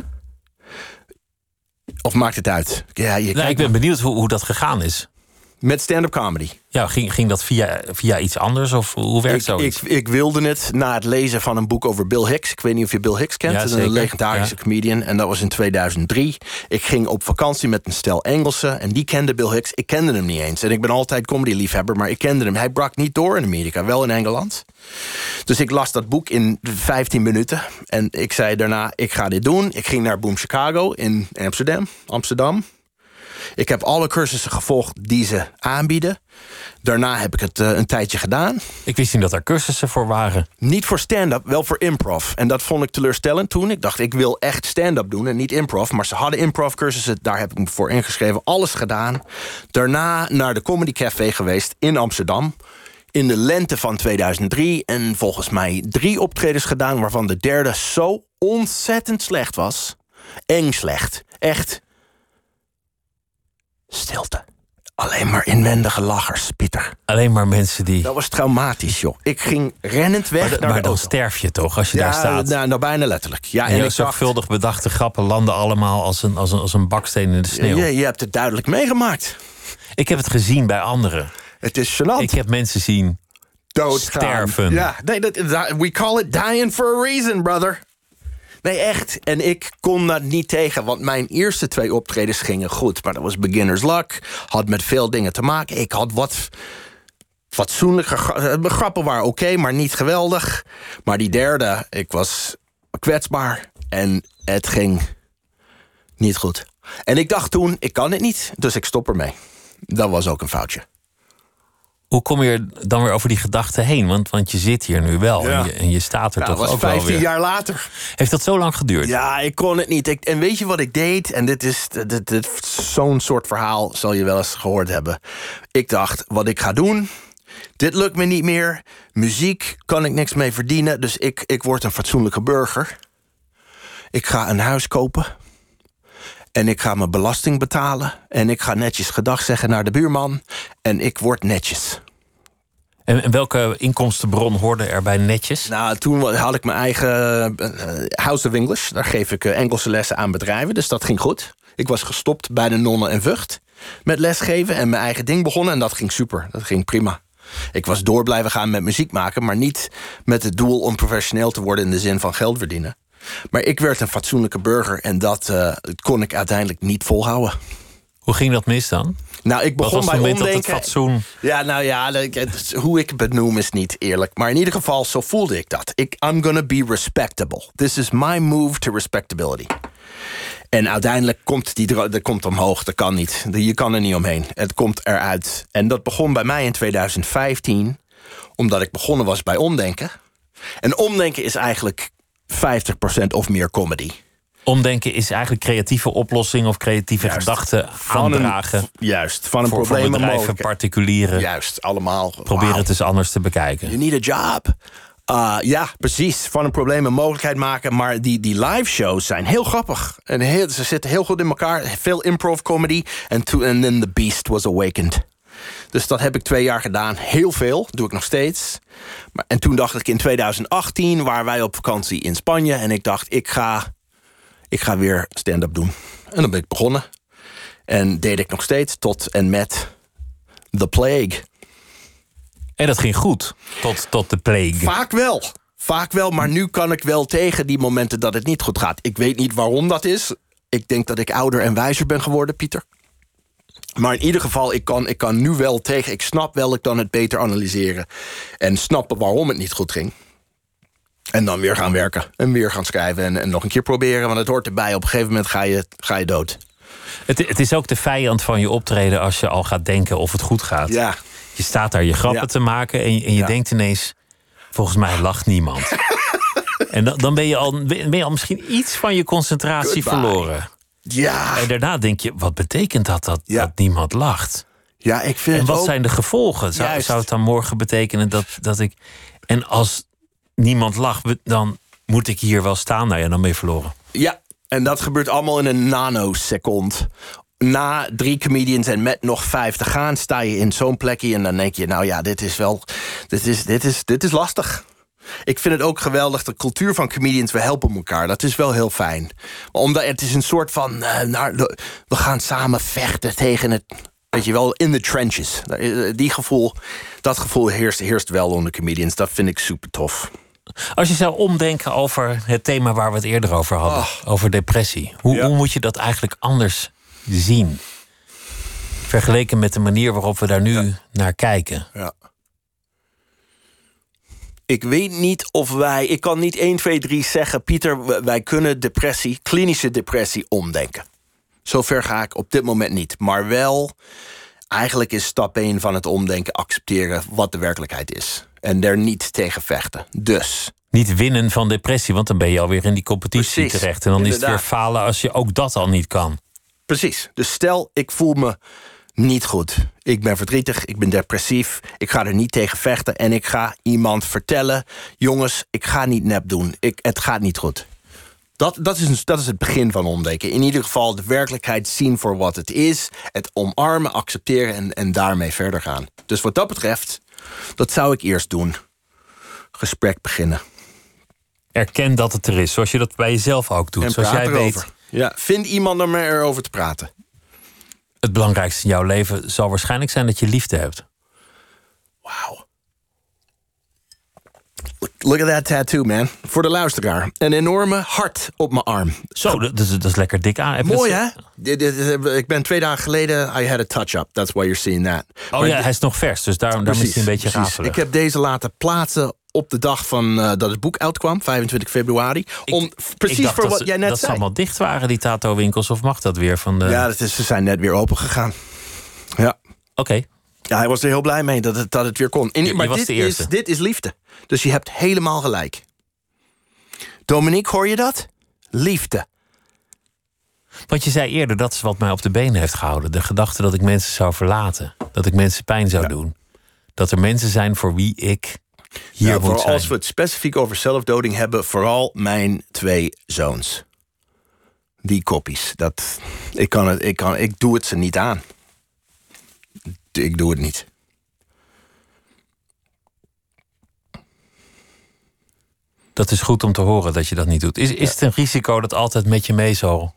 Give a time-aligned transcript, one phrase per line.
[2.03, 2.85] Of maakt het uit?
[2.93, 5.09] Ja, je Nou, ik ben benieuwd hoe, hoe dat gegaan is.
[5.65, 6.49] Met stand-up comedy.
[6.69, 8.73] Ja, ging, ging dat via, via iets anders?
[8.73, 9.83] Of hoe werkt Ik, zoiets?
[9.83, 12.51] ik, ik wilde het na het lezen van een boek over Bill Hicks.
[12.53, 13.53] Ik weet niet of je Bill Hicks kent.
[13.55, 14.63] Ja, Dat een legendarische Ja.
[14.63, 15.03] comedian.
[15.03, 16.37] En dat was in 2003.
[16.69, 18.81] Ik ging op vakantie met een stel Engelsen.
[18.81, 19.73] En die kende Bill Hicks.
[19.73, 20.63] Ik kende hem niet eens.
[20.63, 22.55] En ik ben altijd comedy-liefhebber, maar ik kende hem.
[22.57, 24.65] Hij brak niet door in Amerika, wel in Engeland.
[25.45, 27.63] Dus ik las dat boek in 15 minuten.
[27.87, 29.71] En ik zei daarna, ik ga dit doen.
[29.73, 31.87] Ik ging naar Boom Chicago in Amsterdam.
[32.07, 32.65] Amsterdam.
[33.55, 36.19] Ik heb alle cursussen gevolgd die ze aanbieden.
[36.83, 38.61] Daarna heb ik het eh, een tijdje gedaan.
[38.85, 40.47] Ik wist niet dat er cursussen voor waren.
[40.59, 42.33] Niet voor stand-up, wel voor improv.
[42.35, 43.71] En dat vond ik teleurstellend toen.
[43.71, 45.91] Ik dacht, ik wil echt stand-up doen en niet improv.
[45.91, 48.41] Maar ze hadden improv-cursussen, daar heb ik me voor ingeschreven.
[48.45, 49.23] Alles gedaan.
[49.71, 52.55] Daarna naar de Comedy Café geweest in Amsterdam.
[53.11, 54.85] In de lente van 2003.
[54.85, 57.01] En volgens mij drie optredens gedaan...
[57.01, 59.97] waarvan de derde zo ontzettend slecht was.
[60.47, 61.25] Eng slecht.
[61.39, 61.83] Echt.
[63.95, 64.45] Stilte.
[64.95, 66.93] Alleen maar inwendige lachers, Pieter.
[67.05, 68.03] Alleen maar mensen die.
[68.03, 69.17] Dat was traumatisch, joh.
[69.23, 72.13] Ik ging rennend weg Maar, naar maar de dan sterf je toch als je daar
[72.15, 72.47] staat.
[72.49, 73.45] nou, nou, bijna letterlijk.
[73.45, 76.59] Ja, en en je ik dacht, zorgvuldig bedachte grappen landen allemaal als een, als een,
[76.59, 77.77] als een baksteen in de sneeuw.
[77.77, 79.37] je, je hebt het duidelijk meegemaakt.
[79.95, 81.31] Ik heb het gezien bij anderen.
[81.59, 82.19] Het is gênant.
[82.23, 83.19] Ik heb mensen zien
[83.69, 84.23] Doodgaan.
[84.23, 84.73] sterven.
[84.73, 84.97] Ja,
[85.79, 87.81] we call it dying for a reason, brother.
[88.65, 89.19] Nee, echt.
[89.19, 93.05] En ik kon dat niet tegen, want mijn eerste twee optredens gingen goed.
[93.05, 94.23] Maar dat was beginner's luck.
[94.47, 95.79] Had met veel dingen te maken.
[95.79, 96.49] Ik had wat
[97.49, 98.17] fatsoenlijke
[98.61, 100.65] mijn grappen waren oké, maar niet geweldig.
[101.05, 102.57] Maar die derde, ik was
[102.99, 105.01] kwetsbaar en het ging
[106.17, 106.67] niet goed.
[107.05, 109.35] En ik dacht toen, ik kan het niet, dus ik stop ermee.
[109.81, 110.87] Dat was ook een foutje.
[112.15, 114.07] Hoe kom je er dan weer over die gedachten heen?
[114.07, 115.61] Want, want je zit hier nu wel Ja.
[115.61, 117.21] en, je, en je staat er Nou, toch was ook wel 15 weer.
[117.21, 117.89] jaar later.
[118.15, 119.07] Heeft dat zo lang geduurd?
[119.07, 120.09] Ja, ik kon het niet.
[120.09, 121.33] Ik, en weet je wat ik deed?
[121.33, 125.19] En dit is dit, dit, zo'n soort verhaal zal je wel eens gehoord hebben.
[125.71, 127.09] Ik dacht, wat ik ga doen,
[127.77, 128.83] dit lukt me niet meer.
[129.13, 132.97] Muziek kan ik niks mee verdienen, dus ik, ik word een fatsoenlijke burger.
[134.11, 135.27] Ik ga een huis kopen.
[136.53, 138.13] En ik ga mijn belasting betalen.
[138.29, 140.41] En ik ga netjes gedag zeggen naar de buurman.
[140.83, 142.01] En ik word netjes.
[143.05, 145.69] En, en welke inkomstenbron hoorde er bij netjes?
[145.69, 148.91] Nou, toen had ik mijn eigen eh, House of English.
[148.91, 151.55] Daar geef ik eh, Engelse lessen aan bedrijven, dus dat ging goed.
[151.75, 153.61] Ik was gestopt bij de Nonnen en Vught
[154.05, 155.73] met lesgeven en mijn eigen ding begonnen.
[155.73, 157.21] En dat ging super, dat ging prima.
[157.73, 159.91] Ik was door blijven gaan met muziek maken, maar niet
[160.25, 162.97] met het doel om professioneel te worden in de zin van geld verdienen.
[163.51, 167.59] Maar ik werd een fatsoenlijke burger en dat eh, kon ik uiteindelijk niet volhouden.
[168.19, 169.17] Hoe ging dat mis dan?
[169.45, 170.73] Nou, ik begon bij omdenken.
[170.73, 171.23] fatsoen...
[171.41, 172.13] Ja, nou ja,
[172.75, 174.39] hoe ik het benoem is niet eerlijk.
[174.39, 175.93] Maar in ieder geval, zo voelde ik dat.
[175.95, 177.71] Ik, I'm gonna be respectable.
[177.75, 179.67] This is my move to respectability.
[180.69, 182.85] En uiteindelijk komt die dat komt omhoog.
[182.85, 183.47] Dat kan niet.
[183.51, 184.45] Je kan er niet omheen.
[184.55, 185.67] Het komt eruit.
[185.71, 187.99] En dat begon bij mij in 2015.
[188.55, 190.11] Omdat ik begonnen was bij omdenken.
[190.81, 192.11] En omdenken is eigenlijk
[192.53, 192.57] 50%
[193.29, 194.11] of meer comedy.
[194.65, 197.41] Omdenken is eigenlijk creatieve oplossingen of creatieve Juist.
[197.49, 198.89] gedachten een- aandragen.
[198.99, 201.41] juist, van een voor, voor probleem een bedrijven, particulieren.
[201.41, 202.31] Juist, allemaal.
[202.31, 202.79] Proberen Wauw.
[202.79, 203.87] het eens anders te bekijken.
[203.91, 204.67] You need a job.
[205.31, 206.37] Uh, ja, precies.
[206.37, 207.95] Van een probleem een mogelijkheid maken.
[207.95, 210.19] Maar die, die live shows zijn heel grappig.
[210.25, 211.83] En heel, ze zitten heel goed in elkaar.
[211.83, 213.03] Veel improv comedy.
[213.29, 215.27] En then the beast was awakened.
[215.91, 217.15] Dus dat heb ik twee jaar gedaan.
[217.17, 217.89] Heel veel.
[217.91, 218.79] Doe ik nog steeds.
[219.33, 222.75] Maar, en toen dacht ik in 2018 waren wij op vakantie in Spanje.
[222.75, 223.85] En ik dacht, ik ga,
[224.75, 225.91] ik ga weer stand-up doen.
[226.31, 227.05] En dan ben ik begonnen.
[227.85, 229.89] En deed ik nog steeds tot en met
[230.71, 231.43] The Plague.
[232.75, 233.55] En dat ging goed.
[233.81, 234.75] Tot, tot de plague.
[234.75, 235.43] Vaak wel.
[235.77, 238.99] Vaak wel, maar nu kan ik wel tegen die momenten dat het niet goed gaat.
[239.03, 240.35] Ik weet niet waarom dat is.
[240.69, 242.85] Ik denk dat ik ouder en wijzer ben geworden, Pieter.
[243.99, 246.13] Maar in ieder geval, ik kan, ik kan nu wel tegen.
[246.13, 248.07] Ik snap wel, ik kan het beter analyseren.
[248.59, 250.13] En snappen waarom het niet goed ging.
[251.31, 252.25] En dan weer gaan werken.
[252.37, 253.25] En weer gaan schrijven.
[253.25, 254.95] En, en nog een keer proberen, want het hoort erbij.
[254.95, 256.59] Op een gegeven moment ga je, ga je dood.
[257.27, 260.33] Het, het is ook de vijand van je optreden als je al gaat denken of
[260.33, 260.89] het goed gaat.
[260.89, 261.15] Ja,
[261.55, 262.47] Je staat daar je grappen Ja.
[262.47, 263.47] te maken en, je- en je Ja.
[263.47, 264.15] denkt ineens...
[264.71, 265.83] volgens mij lacht niemand.
[266.91, 270.23] en dan, dan ben, je al, ben je al misschien iets van je concentratie Goodbye.
[270.23, 270.69] verloren.
[271.01, 273.61] ja, En daarna denk je, wat betekent dat dat, Ja.
[273.67, 274.67] dat niemand lacht?
[274.99, 275.85] ja ik vind En wat ook...
[275.85, 276.73] zijn de gevolgen?
[276.73, 278.93] Zou, zou het dan morgen betekenen dat, dat ik...
[279.47, 280.05] En als
[280.55, 283.09] niemand lacht, dan moet ik hier wel staan.
[283.09, 283.93] Nou ja, dan ben je verloren.
[284.11, 287.07] Ja, en dat gebeurt allemaal in een nanosecond.
[287.59, 291.43] Na drie comedians en met nog vijf te gaan, sta je in zo'n plekje en
[291.43, 292.83] dan denk je, nou ja, dit is wel,
[293.27, 294.85] dit is, dit is, dit is lastig.
[295.45, 298.27] Ik vind het ook geweldig, de cultuur van comedians, we helpen elkaar.
[298.27, 299.31] Dat is wel heel fijn.
[299.73, 301.51] Omdat het is een soort van, eh,
[302.07, 303.85] we gaan samen vechten tegen het,
[304.31, 305.63] weet je wel, in the trenches.
[305.67, 306.73] Eh, Die gevoel,
[307.21, 309.15] dat gevoel heerst, heerst wel onder comedians.
[309.15, 310.31] Dat vind ik super tof.
[310.95, 314.33] Als je zou omdenken over het thema waar we het eerder over hadden, Oh.
[314.33, 315.47] over depressie, hoe, Ja.
[315.47, 316.91] hoe moet je dat eigenlijk anders
[317.29, 317.79] zien?
[319.07, 321.87] Vergeleken met de manier waarop we daar nu naar kijken.
[321.95, 322.13] Ja.
[324.67, 326.07] Ik weet niet of wij.
[326.07, 327.63] Ik kan niet 1, 2, 3 zeggen.
[327.63, 331.05] Pieter, wij kunnen depressie, klinische depressie, omdenken.
[331.63, 333.15] Zover ga ik op dit moment niet.
[333.19, 333.91] Maar wel,
[334.69, 338.47] eigenlijk is stap 1 van het omdenken accepteren wat de werkelijkheid is.
[338.65, 340.07] En er niet tegen vechten.
[340.19, 340.71] Dus.
[340.91, 344.07] Niet winnen van depressie, want dan ben je alweer in die competitie Precies, terecht.
[344.07, 346.39] En dan is het weer falen als je ook dat al niet kan.
[346.87, 347.31] Precies.
[347.35, 348.57] Dus stel, ik voel me
[349.15, 349.77] niet goed.
[350.03, 351.81] Ik ben verdrietig, ik ben depressief.
[351.99, 353.15] Ik ga er niet tegen vechten.
[353.17, 354.85] En ik ga iemand vertellen:
[355.17, 356.75] jongens, ik ga niet nep doen.
[356.81, 357.87] Ik, het gaat niet goed.
[358.57, 360.51] Dat, dat, is, een- dat is het begin van omdenken.
[360.51, 363.09] In ieder geval de werkelijkheid zien voor wat het is.
[363.33, 366.07] Het omarmen, accepteren en, en daarmee verder gaan.
[366.27, 367.21] Dus wat dat betreft,
[367.75, 368.75] dat zou ik eerst doen.
[369.73, 370.61] Gesprek beginnen.
[371.73, 374.05] Erken dat het er is, zoals je dat bij jezelf ook doet.
[374.05, 374.81] En zoals praat jij erover.
[375.11, 377.11] weet, Ja, vind iemand om erover te praten.
[378.21, 381.05] Het belangrijkste in jouw leven zal waarschijnlijk zijn dat je liefde hebt.
[382.23, 382.64] Wauw.
[385.19, 386.29] Look, at that tattoo, man.
[386.47, 387.31] Voor de luisteraar.
[387.39, 389.13] Een enorme hart op mijn arm.
[389.29, 390.77] Zo, dat, dat is- dat is lekker dik aan.
[390.77, 391.33] Je Mooi, dat-
[392.23, 392.37] hè?
[392.37, 393.53] Ik ben twee dagen geleden...
[393.63, 394.29] I had a touch-up.
[394.33, 395.25] That's why you're seeing that.
[395.51, 397.69] Oh Maar ja, hij is nog vers, dus daarom, daarom is hij een beetje precies.
[397.69, 397.91] rafelig.
[397.91, 401.91] Ik heb deze laten plaatsen op de dag van eh, dat het boek uitkwam, 25
[401.91, 402.45] februari.
[402.65, 404.37] Om, precies Ik voor dat wat ze- jij net Dat ze zei.
[404.37, 406.85] allemaal dicht waren, die tato-winkels, of mag dat weer van de...
[406.85, 408.53] Ja, dat is, ze zijn net weer open gegaan.
[409.37, 409.59] Ja.
[409.95, 410.23] Oké,
[410.69, 412.51] ja, hij was er heel blij mee dat het, dat het weer kon.
[412.51, 414.15] En- Je- je maar dit is, dit is liefde.
[414.47, 415.83] Dus je hebt helemaal gelijk.
[417.25, 418.27] Dominique, hoor je dat?
[418.71, 419.27] Liefde.
[420.87, 423.13] want je zei eerder, dat is wat mij op de benen heeft gehouden.
[423.13, 424.95] De gedachte dat ik mensen zou verlaten.
[425.13, 426.35] Dat ik mensen pijn zou doen.
[426.95, 428.57] Dat er mensen zijn voor wie ik
[429.13, 429.73] hier Ja, moet zijn.
[429.73, 433.85] als we het specifiek over zelfdoding hebben, vooral mijn twee zoons.
[435.01, 435.73] Die koppies.
[435.77, 436.19] Dat,
[436.53, 438.43] ik, kan het, ik, kan, ik doe het ze niet aan.
[440.19, 440.87] Ik doe het niet.
[446.13, 447.79] Dat is goed om te horen dat je dat niet doet.
[447.79, 450.15] Is, is het een risico dat altijd met je mee zal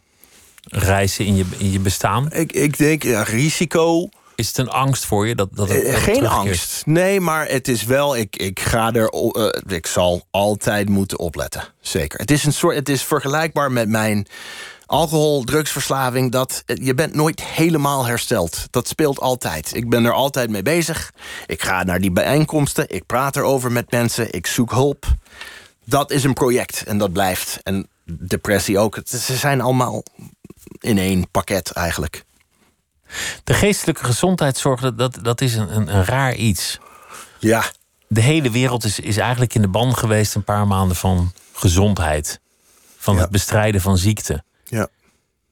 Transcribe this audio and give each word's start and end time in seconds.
reizen 0.64 1.26
in 1.26 1.36
je, 1.36 1.46
in 1.58 1.72
je 1.72 1.80
bestaan? 1.80 2.32
Ik, 2.32 2.52
ik 2.52 2.78
denk, 2.78 3.04
ja, 3.04 3.24
risico. 3.24 4.10
Is 4.36 4.48
het 4.48 4.58
een 4.58 4.70
angst 4.70 5.06
voor 5.06 5.28
je? 5.28 5.36
Dat, 5.36 5.50
dat 5.52 5.70
het, 5.70 5.78
eh, 5.78 5.84
dat 5.84 5.94
het 5.94 6.04
geen 6.04 6.28
angst. 6.28 6.86
Nee, 6.86 7.20
maar 7.20 7.48
het 7.48 7.68
is 7.68 7.84
wel. 7.84 8.18
Ik, 8.18 8.36
ik 8.36 8.60
ga 8.60 8.94
er. 8.94 9.10
eh, 9.10 9.76
ik 9.76 9.88
zal 9.88 10.28
altijd 10.32 10.90
moeten 10.90 11.20
opletten. 11.20 11.64
Zeker. 11.82 12.20
Het 12.20 12.32
is 12.32 12.44
een 12.44 12.54
soort. 12.54 12.76
Het 12.76 12.90
is 12.90 13.04
vergelijkbaar 13.04 13.72
met 13.72 13.90
mijn 13.90 14.28
alcohol, 14.88 15.44
drugsverslaving. 15.44 16.32
Dat 16.32 16.64
eh, 16.66 16.76
je 16.86 16.94
bent 16.94 17.14
nooit 17.14 17.44
helemaal 17.44 18.06
hersteld. 18.06 18.68
Dat 18.70 18.88
speelt 18.88 19.20
altijd. 19.20 19.76
Ik 19.76 19.90
ben 19.90 20.06
er 20.06 20.14
altijd 20.14 20.50
mee 20.50 20.62
bezig. 20.64 21.12
Ik 21.46 21.64
ga 21.64 21.84
naar 21.84 22.00
die 22.00 22.12
bijeenkomsten. 22.12 22.90
Ik 22.90 23.06
praat 23.06 23.36
erover 23.36 23.72
met 23.72 23.92
mensen. 23.92 24.32
Ik 24.34 24.48
zoek 24.48 24.72
hulp. 24.72 25.06
Dat 25.86 26.12
is 26.12 26.24
een 26.24 26.34
project 26.34 26.84
en 26.84 26.98
dat 26.98 27.12
blijft. 27.14 27.60
En 27.64 27.88
depressie 28.06 28.80
ook. 28.80 29.00
Ze 29.06 29.36
zijn 29.36 29.62
allemaal 29.62 30.04
in 30.80 30.98
één 30.98 31.32
pakket 31.32 31.72
eigenlijk. 31.72 32.26
De 33.44 33.54
geestelijke 33.54 34.04
gezondheidszorg, 34.04 34.82
dat, 34.82 34.98
dat, 34.98 35.20
dat 35.22 35.42
is 35.42 35.56
een, 35.56 35.76
een, 35.76 35.96
een 35.96 36.06
raar 36.06 36.36
iets. 36.36 36.80
Ja, 37.40 37.64
De 38.08 38.22
hele 38.22 38.50
wereld 38.52 38.84
is, 38.84 39.00
is 39.00 39.18
eigenlijk 39.18 39.54
in 39.56 39.62
de 39.62 39.68
ban 39.68 39.98
geweest 39.98 40.36
een 40.36 40.44
paar 40.44 40.68
maanden 40.68 40.96
van 40.98 41.32
gezondheid. 41.54 42.40
Van 42.98 43.16
Ja. 43.16 43.22
het 43.22 43.30
bestrijden 43.32 43.82
van 43.82 43.98
ziekte. 43.98 44.44
Ja, 44.70 44.88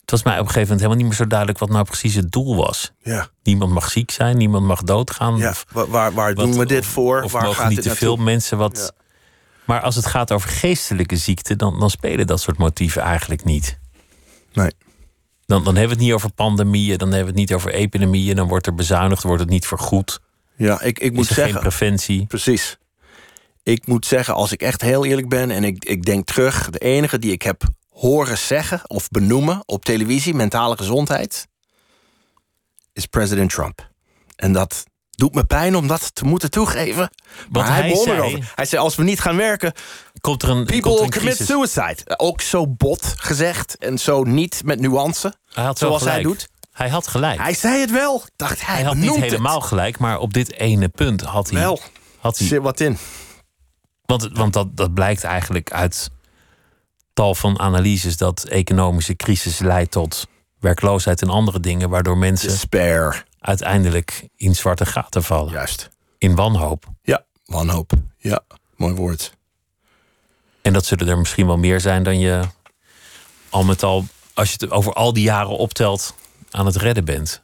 Het 0.01 0.11
was 0.11 0.23
mij 0.23 0.33
op 0.33 0.39
een 0.39 0.45
gegeven 0.51 0.61
moment 0.61 0.79
helemaal 0.79 0.97
niet 0.97 1.07
meer 1.07 1.15
zo 1.15 1.27
duidelijk 1.27 1.59
wat 1.59 1.69
nou 1.69 1.85
precies 1.85 2.15
het 2.15 2.31
doel 2.31 2.55
was. 2.55 2.91
ja. 3.03 3.27
Niemand 3.43 3.71
mag 3.71 3.91
ziek 3.91 4.11
zijn, 4.11 4.37
niemand 4.37 4.65
mag 4.65 4.83
doodgaan. 4.83 5.37
ja. 5.37 5.49
Of, 5.49 5.65
Waar, 5.71 5.87
waar, 5.89 6.13
wat- 6.13 6.35
doen 6.45 6.57
we 6.57 6.65
dit 6.65 6.79
of- 6.79 6.85
voor? 6.85 7.21
Of 7.21 7.31
waar 7.31 7.43
mogen 7.43 7.61
gaat 7.61 7.69
niet 7.69 7.81
te 7.81 7.95
veel 7.95 8.15
mensen 8.15 8.57
wat. 8.57 8.77
Ja. 8.77 9.03
Maar 9.65 9.81
als 9.81 9.95
het 9.95 10.05
gaat 10.05 10.31
over 10.31 10.49
geestelijke 10.49 11.15
ziekte, 11.17 11.55
dan, 11.55 11.79
dan 11.79 11.89
spelen 11.89 12.27
dat 12.27 12.41
soort 12.41 12.57
motieven 12.57 13.01
eigenlijk 13.01 13.43
niet. 13.43 13.79
Nee. 14.53 14.71
Dan, 15.45 15.63
dan 15.63 15.75
hebben 15.75 15.83
we 15.83 15.95
het 15.95 16.03
niet 16.03 16.13
over 16.13 16.31
pandemieën, 16.33 16.97
dan 16.97 17.07
hebben 17.07 17.33
we 17.33 17.39
het 17.39 17.49
niet 17.49 17.53
over 17.53 17.71
epidemieën, 17.73 18.35
dan 18.35 18.47
wordt 18.47 18.67
er 18.67 18.75
bezuinigd, 18.75 19.23
wordt 19.23 19.41
het 19.41 19.49
niet 19.49 19.67
vergoed. 19.67 20.19
Ja, 20.55 20.81
ik, 20.81 20.99
ik 20.99 21.13
moet 21.13 21.27
er 21.29 21.33
geen 21.33 21.43
zeggen. 21.43 21.61
preventie. 21.61 22.25
Precies. 22.25 22.77
Ik 23.63 23.87
moet 23.87 24.05
zeggen, 24.05 24.33
als 24.33 24.51
ik 24.51 24.61
echt 24.61 24.81
heel 24.81 25.05
eerlijk 25.05 25.29
ben 25.29 25.51
en 25.51 25.63
ik, 25.63 25.85
ik 25.85 26.03
denk 26.05 26.25
terug, 26.25 26.69
de 26.69 26.79
enige 26.79 27.19
die 27.19 27.31
ik 27.31 27.41
heb 27.41 27.63
horen 27.95 28.37
zeggen 28.37 28.81
of 28.89 29.09
benoemen 29.09 29.61
op 29.65 29.85
televisie, 29.85 30.33
mentale 30.33 30.77
gezondheid, 30.77 31.47
is 32.93 33.05
president 33.05 33.49
Trump. 33.49 33.89
En 34.35 34.51
dat 34.53 34.83
doet 35.11 35.33
me 35.35 35.43
pijn 35.45 35.75
om 35.75 35.87
dat 35.87 36.15
te 36.15 36.25
moeten 36.25 36.51
toegeven. 36.51 36.97
Maar 36.99 37.47
Want 37.51 37.67
hij, 37.67 37.79
hij 37.79 37.89
begon 37.89 38.03
zei-. 38.03 38.43
Hij 38.55 38.65
zei: 38.65 38.81
als 38.81 38.95
we 38.95 39.03
niet 39.03 39.19
gaan 39.19 39.35
werken, 39.35 39.73
Komt 40.21 40.43
er 40.43 40.49
een, 40.49 40.55
komt 40.55 40.69
er 40.69 40.75
people 40.81 40.91
een 40.91 41.11
commit 41.11 41.35
crisis? 41.35 41.45
suicide. 41.47 42.17
Ook 42.17 42.41
zo 42.41 42.67
bot 42.67 43.13
gezegd 43.17 43.77
en 43.77 43.97
zo 43.97 44.23
niet 44.23 44.61
met 44.65 44.79
nuance. 44.79 45.33
Hij 45.53 45.71
zoals 45.73 46.03
hij 46.03 46.21
doet. 46.21 46.47
Hij 46.71 46.89
had 46.89 47.07
gelijk. 47.07 47.39
Hij 47.39 47.53
zei 47.53 47.79
het 47.79 47.91
wel. 47.91 48.23
Dacht 48.35 48.65
hij, 48.65 48.75
Hij 48.75 48.83
had 48.83 48.95
niet 48.95 49.09
het. 49.15 49.19
helemaal 49.23 49.61
gelijk, 49.61 49.97
maar 49.99 50.19
op 50.19 50.33
dit 50.33 50.51
ene 50.53 50.89
punt 50.89 51.21
had 51.21 51.49
hij. 51.49 51.59
Wel, 51.59 51.79
Had 52.19 52.37
hij 52.37 52.47
zit 52.47 52.61
wat 52.61 52.79
in. 52.79 52.97
Want, 54.05 54.29
want 54.33 54.53
dat, 54.53 54.77
dat 54.77 54.93
blijkt 54.93 55.23
eigenlijk 55.23 55.71
uit 55.71 56.09
tal 57.15 57.35
van 57.35 57.59
analyses 57.59 58.17
dat 58.17 58.43
economische 58.43 59.15
crisis 59.15 59.59
leidt 59.59 59.91
tot 59.91 60.27
werkloosheid 60.59 61.21
en 61.21 61.29
andere 61.29 61.59
dingen, 61.59 61.89
waardoor 61.89 62.17
mensen 62.17 62.47
Despair. 62.49 63.25
uiteindelijk 63.39 64.27
in 64.35 64.55
zwarte 64.55 64.85
gaten 64.85 65.23
vallen. 65.23 65.51
Juist. 65.51 65.89
In 66.17 66.35
wanhoop. 66.35 66.85
Ja, 67.01 67.23
wanhoop. 67.45 67.91
Ja, 68.17 68.41
mooi 68.75 68.93
woord. 68.93 69.33
En 70.61 70.73
dat 70.73 70.85
zullen 70.85 71.07
er 71.07 71.17
misschien 71.17 71.47
wel 71.47 71.57
meer 71.57 71.79
zijn 71.79 72.03
dan 72.03 72.19
je 72.19 72.41
al 73.49 73.63
met 73.63 73.83
al, 73.83 74.05
als 74.33 74.49
je 74.51 74.57
het 74.59 74.71
over 74.71 74.93
al 74.93 75.13
die 75.13 75.23
jaren 75.23 75.57
optelt, 75.57 76.15
aan 76.49 76.65
het 76.65 76.75
redden 76.75 77.05
bent. 77.05 77.41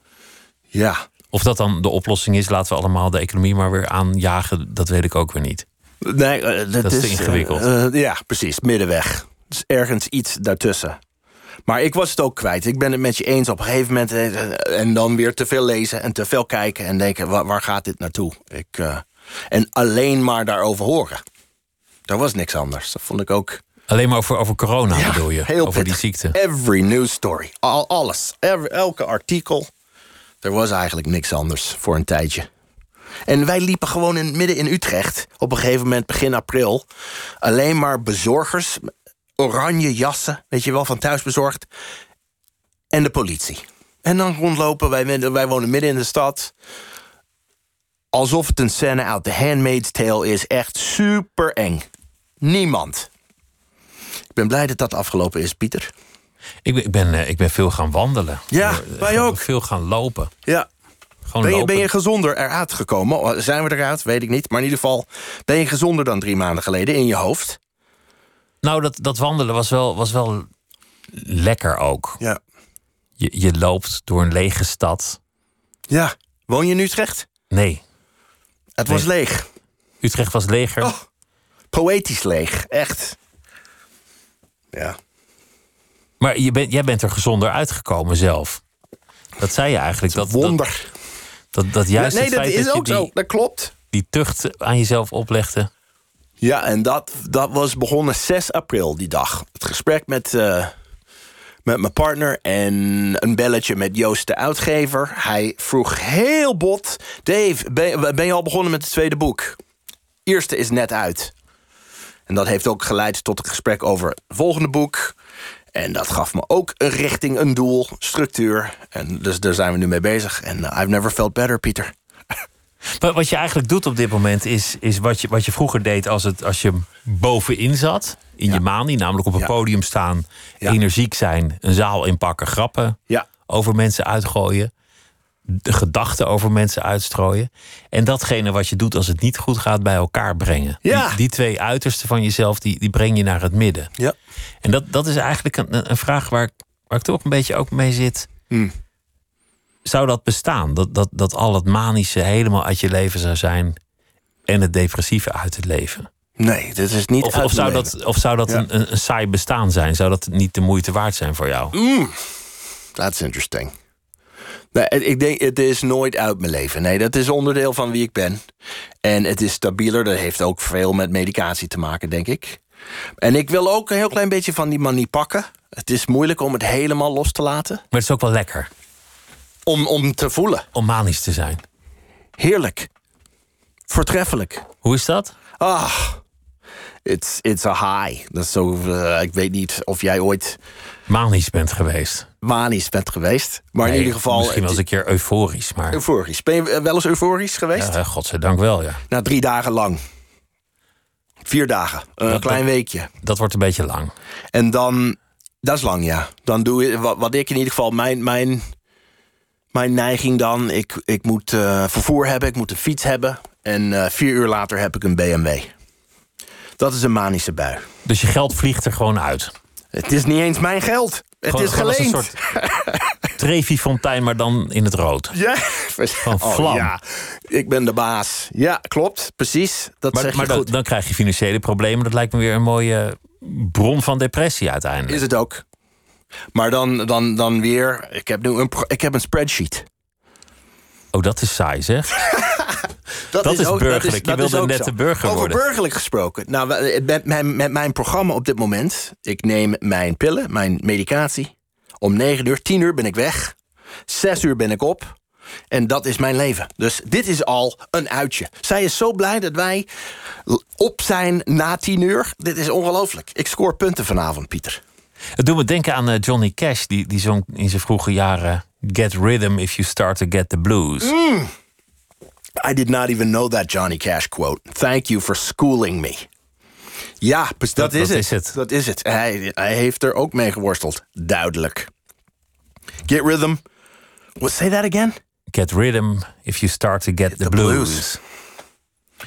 Ja. 0.67 0.95
Of 1.29 1.43
dat 1.43 1.57
dan 1.57 1.81
de 1.81 1.89
oplossing 1.89 2.35
is, 2.35 2.49
laten 2.49 2.73
we 2.75 2.79
allemaal 2.81 3.09
de 3.09 3.19
economie 3.19 3.55
maar 3.55 3.71
weer 3.71 3.87
aanjagen, 3.87 4.73
dat 4.73 4.89
weet 4.89 5.03
ik 5.03 5.15
ook 5.15 5.31
weer 5.31 5.41
niet. 5.41 5.65
Nee, 5.99 6.41
eh, 6.41 6.71
dat, 6.71 6.81
Dat 6.83 6.91
is 6.91 6.99
te 6.99 7.09
ingewikkeld. 7.09 7.61
eh, 7.61 7.85
eh, 7.85 7.93
ja, 7.93 8.17
precies. 8.27 8.59
Middenweg. 8.59 9.27
Dus 9.51 9.63
ergens 9.67 10.07
iets 10.07 10.33
daartussen. 10.41 10.99
Maar 11.65 11.81
ik 11.81 11.93
was 11.93 12.09
het 12.09 12.19
ook 12.19 12.35
kwijt. 12.35 12.65
Ik 12.65 12.79
ben 12.79 12.91
het 12.91 13.01
met 13.01 13.17
je 13.17 13.23
eens 13.23 13.49
op 13.49 13.59
een 13.59 13.65
gegeven 13.65 13.93
moment. 13.93 14.11
eh, 14.11 14.79
En 14.79 14.93
dan 14.93 15.15
weer 15.15 15.33
te 15.33 15.45
veel 15.45 15.63
lezen 15.65 16.01
en 16.01 16.11
te 16.13 16.25
veel 16.25 16.45
kijken. 16.45 16.85
En 16.85 16.97
denken, 16.97 17.27
waar, 17.29 17.45
waar 17.45 17.61
gaat 17.61 17.83
dit 17.85 17.99
naartoe? 17.99 18.33
Ik, 18.47 18.67
eh, 18.71 18.97
en 19.49 19.67
alleen 19.69 20.23
maar 20.23 20.45
daarover 20.45 20.85
horen. 20.85 21.19
Er 22.05 22.17
was 22.17 22.33
niks 22.33 22.55
anders. 22.55 22.91
Dat 22.91 23.01
vond 23.01 23.21
ik 23.21 23.29
ook... 23.29 23.59
Alleen 23.85 24.09
maar 24.09 24.17
over, 24.17 24.37
over 24.37 24.55
corona 24.55 25.07
bedoel 25.11 25.29
je? 25.29 25.43
heel 25.45 25.67
over 25.67 25.83
die 25.83 25.95
ziekte. 25.95 26.29
Every 26.31 26.81
news 26.81 27.11
story. 27.11 27.51
Al, 27.59 27.87
alles. 27.89 28.35
Every- 28.39 28.65
elke 28.67 29.05
artikel. 29.05 29.67
Er 30.39 30.51
was 30.51 30.71
eigenlijk 30.71 31.07
niks 31.07 31.33
anders 31.33 31.75
voor 31.79 31.95
een 31.95 32.03
tijdje. 32.05 32.49
En 33.25 33.45
wij 33.45 33.59
liepen 33.59 33.87
gewoon 33.87 34.17
in, 34.17 34.37
midden 34.37 34.55
in 34.55 34.67
Utrecht. 34.67 35.27
Op 35.37 35.51
een 35.51 35.57
gegeven 35.57 35.81
moment, 35.83 36.05
begin 36.05 36.33
april. 36.33 36.85
Alleen 37.39 37.79
maar 37.79 38.01
bezorgers. 38.01 38.77
Oranje 39.35 39.93
jassen, 39.93 40.45
weet 40.49 40.63
je 40.63 40.71
wel, 40.71 40.85
van 40.85 40.97
thuisbezorgd. 40.97 41.65
En 42.87 43.03
de 43.03 43.09
politie. 43.09 43.59
En 44.01 44.17
dan 44.17 44.35
rondlopen, 44.35 44.89
wij, 44.89 45.31
wij 45.31 45.47
wonen 45.47 45.69
midden 45.69 45.89
in 45.89 45.95
de 45.95 46.03
stad. 46.03 46.53
Alsof 48.09 48.47
het 48.47 48.59
een 48.59 48.69
scène 48.69 49.03
uit 49.03 49.23
The 49.23 49.31
Handmaid's 49.33 49.91
Tale 49.91 50.27
is. 50.31 50.47
Echt 50.47 50.77
super 50.77 51.53
eng. 51.53 51.81
Niemand. 52.37 53.09
Ik 54.27 54.33
ben 54.33 54.47
blij 54.47 54.67
dat 54.67 54.77
dat 54.77 54.93
afgelopen 54.93 55.41
is, 55.41 55.53
Pieter. 55.53 55.89
Ik 56.61 56.73
ben, 56.73 56.83
ik, 56.85 56.91
ben, 56.91 57.13
eh, 57.13 57.29
ik 57.29 57.37
ben 57.37 57.49
veel 57.49 57.71
gaan 57.71 57.91
wandelen. 57.91 58.39
Ja, 58.47 58.69
Eh, 58.71 58.77
wij 58.99 59.21
ook. 59.21 59.37
Veel 59.37 59.61
gaan 59.61 59.81
lopen. 59.81 60.29
Ja. 60.39 60.69
Gewoon 61.23 61.41
Ben 61.41 61.51
je, 61.51 61.57
lopen. 61.57 61.73
ben 61.75 61.83
je 61.83 61.89
gezonder 61.89 62.37
eruit 62.37 62.73
gekomen? 62.73 63.43
Zijn 63.43 63.63
we 63.63 63.71
eruit? 63.75 64.03
Weet 64.03 64.23
ik 64.23 64.29
niet. 64.29 64.49
Maar 64.49 64.59
in 64.59 64.65
ieder 64.65 64.79
geval, 64.79 65.05
ben 65.45 65.55
je 65.55 65.65
gezonder 65.65 66.05
dan 66.05 66.19
drie 66.19 66.35
maanden 66.35 66.63
geleden 66.63 66.95
in 66.95 67.05
je 67.05 67.15
hoofd? 67.15 67.59
Nou, 68.61 68.81
dat, 68.81 68.97
dat 69.01 69.17
wandelen 69.17 69.55
was 69.55 69.69
wel, 69.69 69.95
was 69.95 70.11
wel 70.11 70.45
lekker 71.23 71.77
ook. 71.77 72.15
Ja. 72.19 72.39
Je, 73.13 73.39
je 73.39 73.53
loopt 73.57 74.01
door 74.03 74.21
een 74.21 74.31
lege 74.31 74.63
stad. 74.63 75.21
Ja. 75.81 76.15
Woon 76.45 76.67
je 76.67 76.73
in 76.73 76.79
Utrecht? 76.79 77.27
Nee, 77.47 77.81
Het 78.73 78.87
was 78.87 79.03
Nee. 79.03 79.17
leeg. 79.17 79.47
Utrecht 79.99 80.33
was 80.33 80.45
leger. 80.45 80.83
Oh, 80.83 80.99
poëtisch 81.69 82.23
leeg. 82.23 82.65
Echt. 82.65 83.17
Ja. 84.69 84.95
Maar 86.17 86.37
je 86.39 86.51
bent, 86.51 86.71
jij 86.71 86.83
bent 86.83 87.01
er 87.01 87.11
gezonder 87.11 87.49
uitgekomen 87.49 88.15
zelf. 88.15 88.63
Dat 89.39 89.53
zei 89.53 89.71
je 89.71 89.77
eigenlijk. 89.77 90.13
Dat, 90.13 90.31
dat, 90.31 90.41
Wonder. 90.41 90.91
dat, 91.49 91.73
dat 91.73 91.89
juist 91.89 92.15
nee, 92.15 92.25
het 92.25 92.33
dat 92.35 92.45
is 92.45 92.65
dat 92.65 92.75
ook 92.75 92.87
zo. 92.87 93.09
Dat 93.13 93.25
klopt. 93.25 93.75
die 93.89 94.07
tucht 94.09 94.59
aan 94.61 94.77
jezelf 94.77 95.11
oplegde. 95.11 95.71
Ja, 96.41 96.65
en 96.65 96.81
dat, 96.81 97.11
dat 97.29 97.51
was 97.51 97.77
begonnen 97.77 98.15
6 98.15 98.51
april, 98.51 98.95
die 98.95 99.07
dag. 99.07 99.43
Het 99.51 99.65
gesprek 99.65 100.07
met, 100.07 100.33
eh, 100.33 100.67
met 101.63 101.77
mijn 101.77 101.93
partner 101.93 102.39
en 102.41 102.73
een 103.23 103.35
belletje 103.35 103.75
met 103.75 103.97
Joost 103.97 104.27
de 104.27 104.35
uitgever. 104.35 105.11
Hij 105.13 105.53
vroeg 105.55 105.99
heel 105.99 106.57
bot... 106.57 106.95
Dave, 107.23 107.71
ben, 107.71 108.25
je 108.25 108.31
al 108.31 108.41
begonnen 108.41 108.71
met 108.71 108.81
het 108.81 108.91
tweede 108.91 109.15
boek? 109.17 109.55
Eerste 110.23 110.57
is 110.57 110.69
net 110.69 110.91
uit. 110.91 111.33
En 112.25 112.35
dat 112.35 112.47
heeft 112.47 112.67
ook 112.67 112.83
geleid 112.83 113.23
tot 113.23 113.39
een 113.39 113.49
gesprek 113.49 113.83
over 113.83 114.09
het 114.09 114.21
volgende 114.27 114.69
boek. 114.69 115.13
En 115.71 115.93
dat 115.93 116.07
gaf 116.07 116.33
me 116.33 116.43
ook 116.47 116.73
een 116.77 116.89
richting, 116.89 117.39
een 117.39 117.53
doel, 117.53 117.87
structuur. 117.99 118.77
En 118.89 119.19
dus 119.19 119.39
daar 119.39 119.53
zijn 119.53 119.71
we 119.71 119.77
nu 119.77 119.87
mee 119.87 119.99
bezig. 119.99 120.41
En 120.41 120.57
uh, 120.57 120.63
I've 120.63 120.89
never 120.89 121.11
felt 121.11 121.33
better, 121.33 121.59
Pieter. 121.59 121.93
Wat 122.99 123.13
wat 123.13 123.29
je 123.29 123.35
eigenlijk 123.35 123.67
doet 123.67 123.85
op 123.85 123.95
dit 123.95 124.09
moment 124.09 124.45
is, 124.45 124.75
is 124.79 124.97
wat, 124.97 125.21
je, 125.21 125.27
wat 125.27 125.45
je 125.45 125.51
vroeger 125.51 125.83
deed 125.83 126.07
als, 126.07 126.23
het, 126.23 126.43
als 126.43 126.61
je 126.61 126.79
bovenin 127.03 127.75
zat. 127.77 128.17
In 128.35 128.47
Ja. 128.47 128.53
je 128.53 128.59
manie, 128.59 128.97
namelijk 128.97 129.27
op 129.27 129.33
een 129.33 129.39
Ja. 129.39 129.45
podium 129.45 129.81
staan, 129.81 130.25
Ja. 130.59 130.71
energiek 130.71 131.13
zijn, 131.13 131.57
een 131.59 131.73
zaal 131.73 132.05
inpakken, 132.05 132.47
grappen 132.47 132.97
over 133.45 133.75
mensen 133.75 134.05
uitgooien. 134.05 134.73
De 135.41 135.73
gedachten 135.73 136.27
over 136.27 136.51
mensen 136.51 136.83
uitstrooien. 136.83 137.51
En 137.89 138.03
datgene 138.03 138.51
wat 138.51 138.67
je 138.67 138.75
doet 138.75 138.95
als 138.95 139.07
het 139.07 139.21
niet 139.21 139.37
goed 139.37 139.57
gaat, 139.57 139.83
bij 139.83 139.95
elkaar 139.95 140.35
brengen. 140.37 140.77
Ja. 140.81 141.07
Die, 141.07 141.17
die 141.17 141.29
twee 141.29 141.61
uitersten 141.61 142.07
van 142.07 142.23
jezelf, 142.23 142.59
die, 142.59 142.79
die 142.79 142.89
breng 142.89 143.17
je 143.17 143.23
naar 143.23 143.41
het 143.41 143.53
midden. 143.53 143.89
ja. 143.93 144.13
En 144.61 144.71
dat, 144.71 144.83
dat 144.91 145.07
is 145.07 145.15
eigenlijk 145.15 145.57
een, 145.57 145.89
een 145.91 145.97
vraag 145.97 146.29
waar, 146.29 146.43
ik- 146.43 146.63
waar 146.87 146.97
ik 146.97 147.03
toch 147.03 147.23
een 147.23 147.29
beetje 147.29 147.55
ook 147.55 147.71
mee 147.71 147.91
zit. 147.91 148.27
Hmm. 148.47 148.71
Zou 149.83 150.07
dat 150.07 150.23
bestaan? 150.23 150.73
Dat, 150.73 150.93
dat, 150.93 151.07
dat 151.11 151.33
al 151.35 151.53
het 151.55 151.65
manische 151.65 152.19
helemaal 152.19 152.65
uit 152.65 152.79
je 152.79 152.89
leven 152.89 153.19
zou 153.19 153.35
zijn 153.35 153.73
en 154.45 154.61
het 154.61 154.73
depressieve 154.73 155.31
uit 155.31 155.55
het 155.55 155.65
leven? 155.65 156.11
Nee, 156.35 156.73
dit 156.73 156.91
is 156.91 157.05
niet 157.05 157.23
Of, 157.23 157.37
of 157.43 157.51
zou 157.51 157.71
dat, 157.71 158.05
of 158.05 158.17
zou 158.17 158.37
dat 158.37 158.49
Ja. 158.49 158.57
een, 158.57 158.75
een, 158.75 158.91
een 158.91 158.99
saai 158.99 159.27
bestaan 159.27 159.71
zijn? 159.71 159.95
Zou 159.95 160.09
dat 160.09 160.27
niet 160.31 160.53
de 160.53 160.61
moeite 160.61 160.91
waard 160.91 161.15
zijn 161.15 161.35
voor 161.35 161.47
jou? 161.47 161.77
leven. 161.77 162.09
That's 162.93 163.21
interesting. 163.21 163.71
Nee, 164.71 164.85
ik 164.87 165.19
denk, 165.19 165.41
het 165.41 165.59
is 165.59 165.81
nooit 165.81 166.17
uit 166.17 166.39
mijn 166.39 166.51
leven. 166.51 166.81
Nee, 166.81 166.97
dat 166.97 167.15
is 167.15 167.29
onderdeel 167.29 167.73
van 167.73 167.91
wie 167.91 168.03
ik 168.03 168.11
ben. 168.11 168.41
En 169.01 169.23
het 169.23 169.41
is 169.41 169.53
stabieler. 169.53 170.03
Dat 170.03 170.17
heeft 170.17 170.41
ook 170.41 170.61
veel 170.61 170.93
met 170.93 171.09
medicatie 171.09 171.67
te 171.67 171.77
maken, 171.79 172.09
denk 172.09 172.27
ik. 172.27 172.59
En 173.15 173.35
ik 173.35 173.49
wil 173.49 173.71
ook 173.71 173.89
een 173.89 173.97
heel 173.97 174.09
klein 174.09 174.29
beetje 174.29 174.53
van 174.53 174.69
die 174.69 174.79
manie 174.79 175.07
pakken. 175.07 175.45
Het 175.69 175.89
is 175.89 176.05
moeilijk 176.05 176.41
om 176.41 176.53
het 176.53 176.65
helemaal 176.65 177.13
los 177.13 177.31
te 177.31 177.41
laten. 177.41 177.75
Maar 177.75 177.85
het 177.89 178.01
is 178.03 178.11
ook 178.11 178.21
wel 178.21 178.31
lekker 178.31 178.67
Om, 179.63 179.87
om 179.87 180.13
te 180.15 180.29
voelen. 180.29 180.63
om 180.71 180.85
manisch 180.85 181.21
te 181.21 181.31
zijn. 181.31 181.59
Heerlijk. 182.35 182.87
Voortreffelijk. 183.85 184.63
Hoe 184.79 184.93
is 184.95 185.05
dat? 185.05 185.35
Ah, 185.57 185.93
it's, 187.03 187.37
it's 187.41 187.65
a 187.65 188.03
high. 188.05 188.25
Dat 188.29 188.43
is 188.43 188.51
zo, 188.51 188.81
eh, 188.85 189.21
ik 189.21 189.33
weet 189.33 189.51
niet 189.51 189.77
of 189.83 190.01
jij 190.01 190.19
ooit 190.19 190.57
Manisch 191.05 191.49
bent 191.49 191.71
geweest. 191.71 192.27
manisch 192.39 192.89
bent 192.89 193.09
geweest. 193.09 193.61
Maar 193.71 193.87
in 193.87 193.95
ieder 193.97 194.13
geval... 194.13 194.37
Misschien 194.37 194.59
wel 194.61 194.69
eens 194.69 194.79
een 194.79 194.85
keer 194.85 195.07
euforisch, 195.09 195.73
maar. 195.73 195.93
Euforisch. 195.93 196.43
Ben 196.43 196.55
je 196.55 196.81
wel 196.81 196.95
eens 196.95 197.05
euforisch 197.05 197.57
geweest? 197.57 197.93
Ja, 197.93 198.03
godzijdank 198.03 198.59
wel, 198.59 198.83
ja. 198.83 198.95
Nou, 199.09 199.23
drie 199.23 199.41
dagen 199.41 199.71
lang. 199.71 199.99
Vier 201.43 201.67
dagen. 201.67 202.01
Een 202.15 202.29
Dat- 202.29 202.41
klein 202.41 202.65
dat- 202.65 202.73
weekje. 202.73 203.09
Dat 203.21 203.37
wordt 203.37 203.53
een 203.53 203.59
beetje 203.59 203.85
lang. 203.85 204.11
En 204.49 204.69
dan... 204.69 205.15
Dat 205.61 205.77
is 205.77 205.83
lang, 205.83 206.05
ja. 206.05 206.27
Dan 206.43 206.63
doe 206.63 206.83
je... 206.83 206.97
Wat, 206.99 207.17
wat 207.17 207.33
ik 207.35 207.49
in 207.49 207.55
ieder 207.55 207.69
geval... 207.73 207.91
Mijn, 207.91 208.23
mijn, 208.23 208.61
mijn 209.71 209.93
neiging 209.93 210.39
dan... 210.39 210.69
Ik, 210.69 211.01
ik 211.05 211.23
moet 211.23 211.53
eh, 211.53 211.83
vervoer 211.87 212.27
hebben. 212.27 212.49
Ik 212.49 212.55
moet 212.55 212.71
een 212.71 212.77
fiets 212.77 213.03
hebben. 213.03 213.39
En 213.61 214.03
eh, 214.03 214.09
vier 214.09 214.33
uur 214.33 214.47
later 214.47 214.77
heb 214.79 214.95
ik 214.95 215.03
een 215.03 215.15
BMW. 215.15 215.57
Dat 216.75 216.93
is 216.93 217.03
een 217.03 217.11
manische 217.11 217.51
bui. 217.53 217.77
Dus 218.03 218.21
je 218.21 218.27
geld 218.27 218.55
vliegt 218.55 218.85
er 218.85 218.93
gewoon 218.93 219.19
uit. 219.19 219.51
Het 219.89 220.11
is 220.11 220.25
niet 220.25 220.37
eens 220.39 220.59
mijn 220.59 220.81
geld. 220.81 221.23
Het 221.39 221.49
Gewoon- 221.49 221.65
is 221.65 221.71
geleend. 221.71 221.99
een 221.99 222.05
soort 222.09 222.33
Trevi-fontein, 223.37 224.23
maar 224.23 224.37
dan 224.37 224.71
in 224.71 224.83
het 224.83 224.93
rood. 224.93 225.29
Ja, 225.33 225.55
Van 226.05 226.39
vlam. 226.39 226.75
ja, 226.75 227.01
ik 227.41 227.69
ben 227.69 227.85
de 227.85 227.93
baas. 227.93 228.47
Ja, 228.51 228.79
klopt, 228.87 229.31
precies. 229.35 229.89
Dat 229.99 230.13
Maar, 230.13 230.23
zeg 230.23 230.33
maar 230.33 230.41
je 230.41 230.47
dan, 230.47 230.57
goed. 230.57 230.71
dan 230.71 230.83
krijg 230.83 231.07
je 231.07 231.13
financiële 231.13 231.59
problemen. 231.59 232.03
Dat 232.03 232.13
lijkt 232.13 232.33
me 232.33 232.39
weer 232.39 232.53
een 232.53 232.61
mooie 232.61 233.17
bron 233.71 234.01
van 234.01 234.17
depressie 234.17 234.71
uiteindelijk. 234.71 235.13
Is 235.13 235.21
het 235.21 235.33
ook. 235.33 235.63
Maar 236.51 236.69
dan, 236.69 237.05
dan, 237.05 237.35
dan 237.35 237.61
weer, 237.61 238.07
ik 238.11 238.27
heb 238.27 238.41
nu 238.41 238.49
een, 238.49 238.71
ik 238.87 239.01
heb 239.01 239.13
een 239.13 239.21
spreadsheet. 239.21 239.83
Oh, 241.11 241.21
dat 241.21 241.41
is 241.41 241.55
saai 241.55 241.81
zeg. 241.81 242.09
Dat, 243.31 243.43
Dat 243.43 243.59
is 243.59 243.77
burgerlijk. 243.77 244.25
Je 244.25 244.35
wilde 244.35 244.59
ook 244.59 244.67
net 244.67 244.83
de 244.83 244.93
burger 244.93 245.25
Over 245.25 245.39
worden. 245.39 245.57
burgerlijk 245.57 245.93
gesproken. 245.93 246.45
Nou, 246.47 246.67
met 247.03 247.25
mijn, 247.25 247.55
met 247.55 247.71
mijn 247.71 247.91
programma 247.91 248.33
op 248.33 248.45
dit 248.45 248.59
moment... 248.59 249.13
ik 249.21 249.43
neem 249.43 249.75
mijn 249.79 250.17
pillen, 250.17 250.51
mijn 250.51 250.79
medicatie... 250.83 251.57
om 251.99 252.13
9 252.13 252.45
uur, 252.45 252.61
10 252.61 252.81
uur 252.81 252.93
ben 252.93 253.05
ik 253.05 253.15
weg. 253.15 253.55
6 254.05 254.43
uur 254.43 254.55
ben 254.55 254.71
ik 254.71 254.81
op. 254.81 255.19
En 255.67 255.87
dat 255.87 256.05
is 256.05 256.17
mijn 256.17 256.35
leven. 256.35 256.67
Dus 256.75 257.01
dit 257.05 257.27
is 257.27 257.45
al 257.45 257.79
een 257.89 258.09
uitje. 258.09 258.49
Zij 258.61 258.83
is 258.83 258.97
zo 258.97 259.11
blij 259.11 259.39
dat 259.39 259.55
wij 259.55 259.87
op 260.75 261.01
zijn 261.01 261.41
na 261.43 261.75
10 261.75 262.01
uur. 262.01 262.33
Dit 262.37 262.57
is 262.57 262.69
ongelooflijk. 262.69 263.29
Ik 263.33 263.47
scoor 263.47 263.75
punten 263.75 264.05
vanavond, 264.05 264.47
Pieter. 264.47 264.81
Het 265.35 265.45
doet 265.45 265.55
me 265.55 265.63
denken 265.63 265.95
aan 265.95 266.09
eh, 266.09 266.19
Johnny 266.19 266.51
Cash. 266.55 266.85
Die, 266.85 267.07
die 267.07 267.19
zong 267.19 267.43
in 267.53 267.69
zijn 267.69 267.81
vroege 267.81 268.11
jaren... 268.13 268.63
Get 268.87 269.13
rhythm 269.13 269.57
if 269.57 269.73
you 269.73 269.87
start 269.87 270.17
to 270.17 270.25
get 270.29 270.49
the 270.49 270.57
blues. 270.57 271.03
Mm. 271.03 271.47
I 272.69 272.73
did 272.73 272.89
not 272.89 273.09
even 273.09 273.27
know 273.29 273.49
that 273.49 273.71
Johnny 273.71 273.97
Cash 273.97 274.27
quote. 274.27 274.59
Thank 274.71 275.05
you 275.05 275.21
for 275.21 275.35
schooling 275.35 275.99
me. 276.01 276.15
Ja, 277.17 277.49
dat, 277.57 277.75
Dat- 277.75 277.93
is, 277.93 277.99
dat 278.07 278.09
het. 278.09 278.17
is 278.17 278.29
het. 278.29 278.51
Dat 278.53 278.71
is 278.71 278.85
het. 278.87 278.99
Hij, 279.03 279.51
hij 279.53 279.73
heeft 279.73 280.03
er 280.03 280.13
ook 280.13 280.33
mee 280.33 280.51
geworsteld. 280.51 281.03
Duidelijk. 281.11 281.87
Get 283.05 283.21
rhythm. 283.25 283.55
What, 284.33 284.51
say 284.51 284.69
that 284.69 284.83
again? 284.93 285.13
Get 285.51 285.71
rhythm 285.71 286.15
if 286.43 286.57
you 286.57 286.71
start 286.71 287.03
to 287.03 287.11
get 287.15 287.29
the, 287.37 287.43
The 287.43 287.49
blues. 287.49 287.89
blues. 287.89 288.17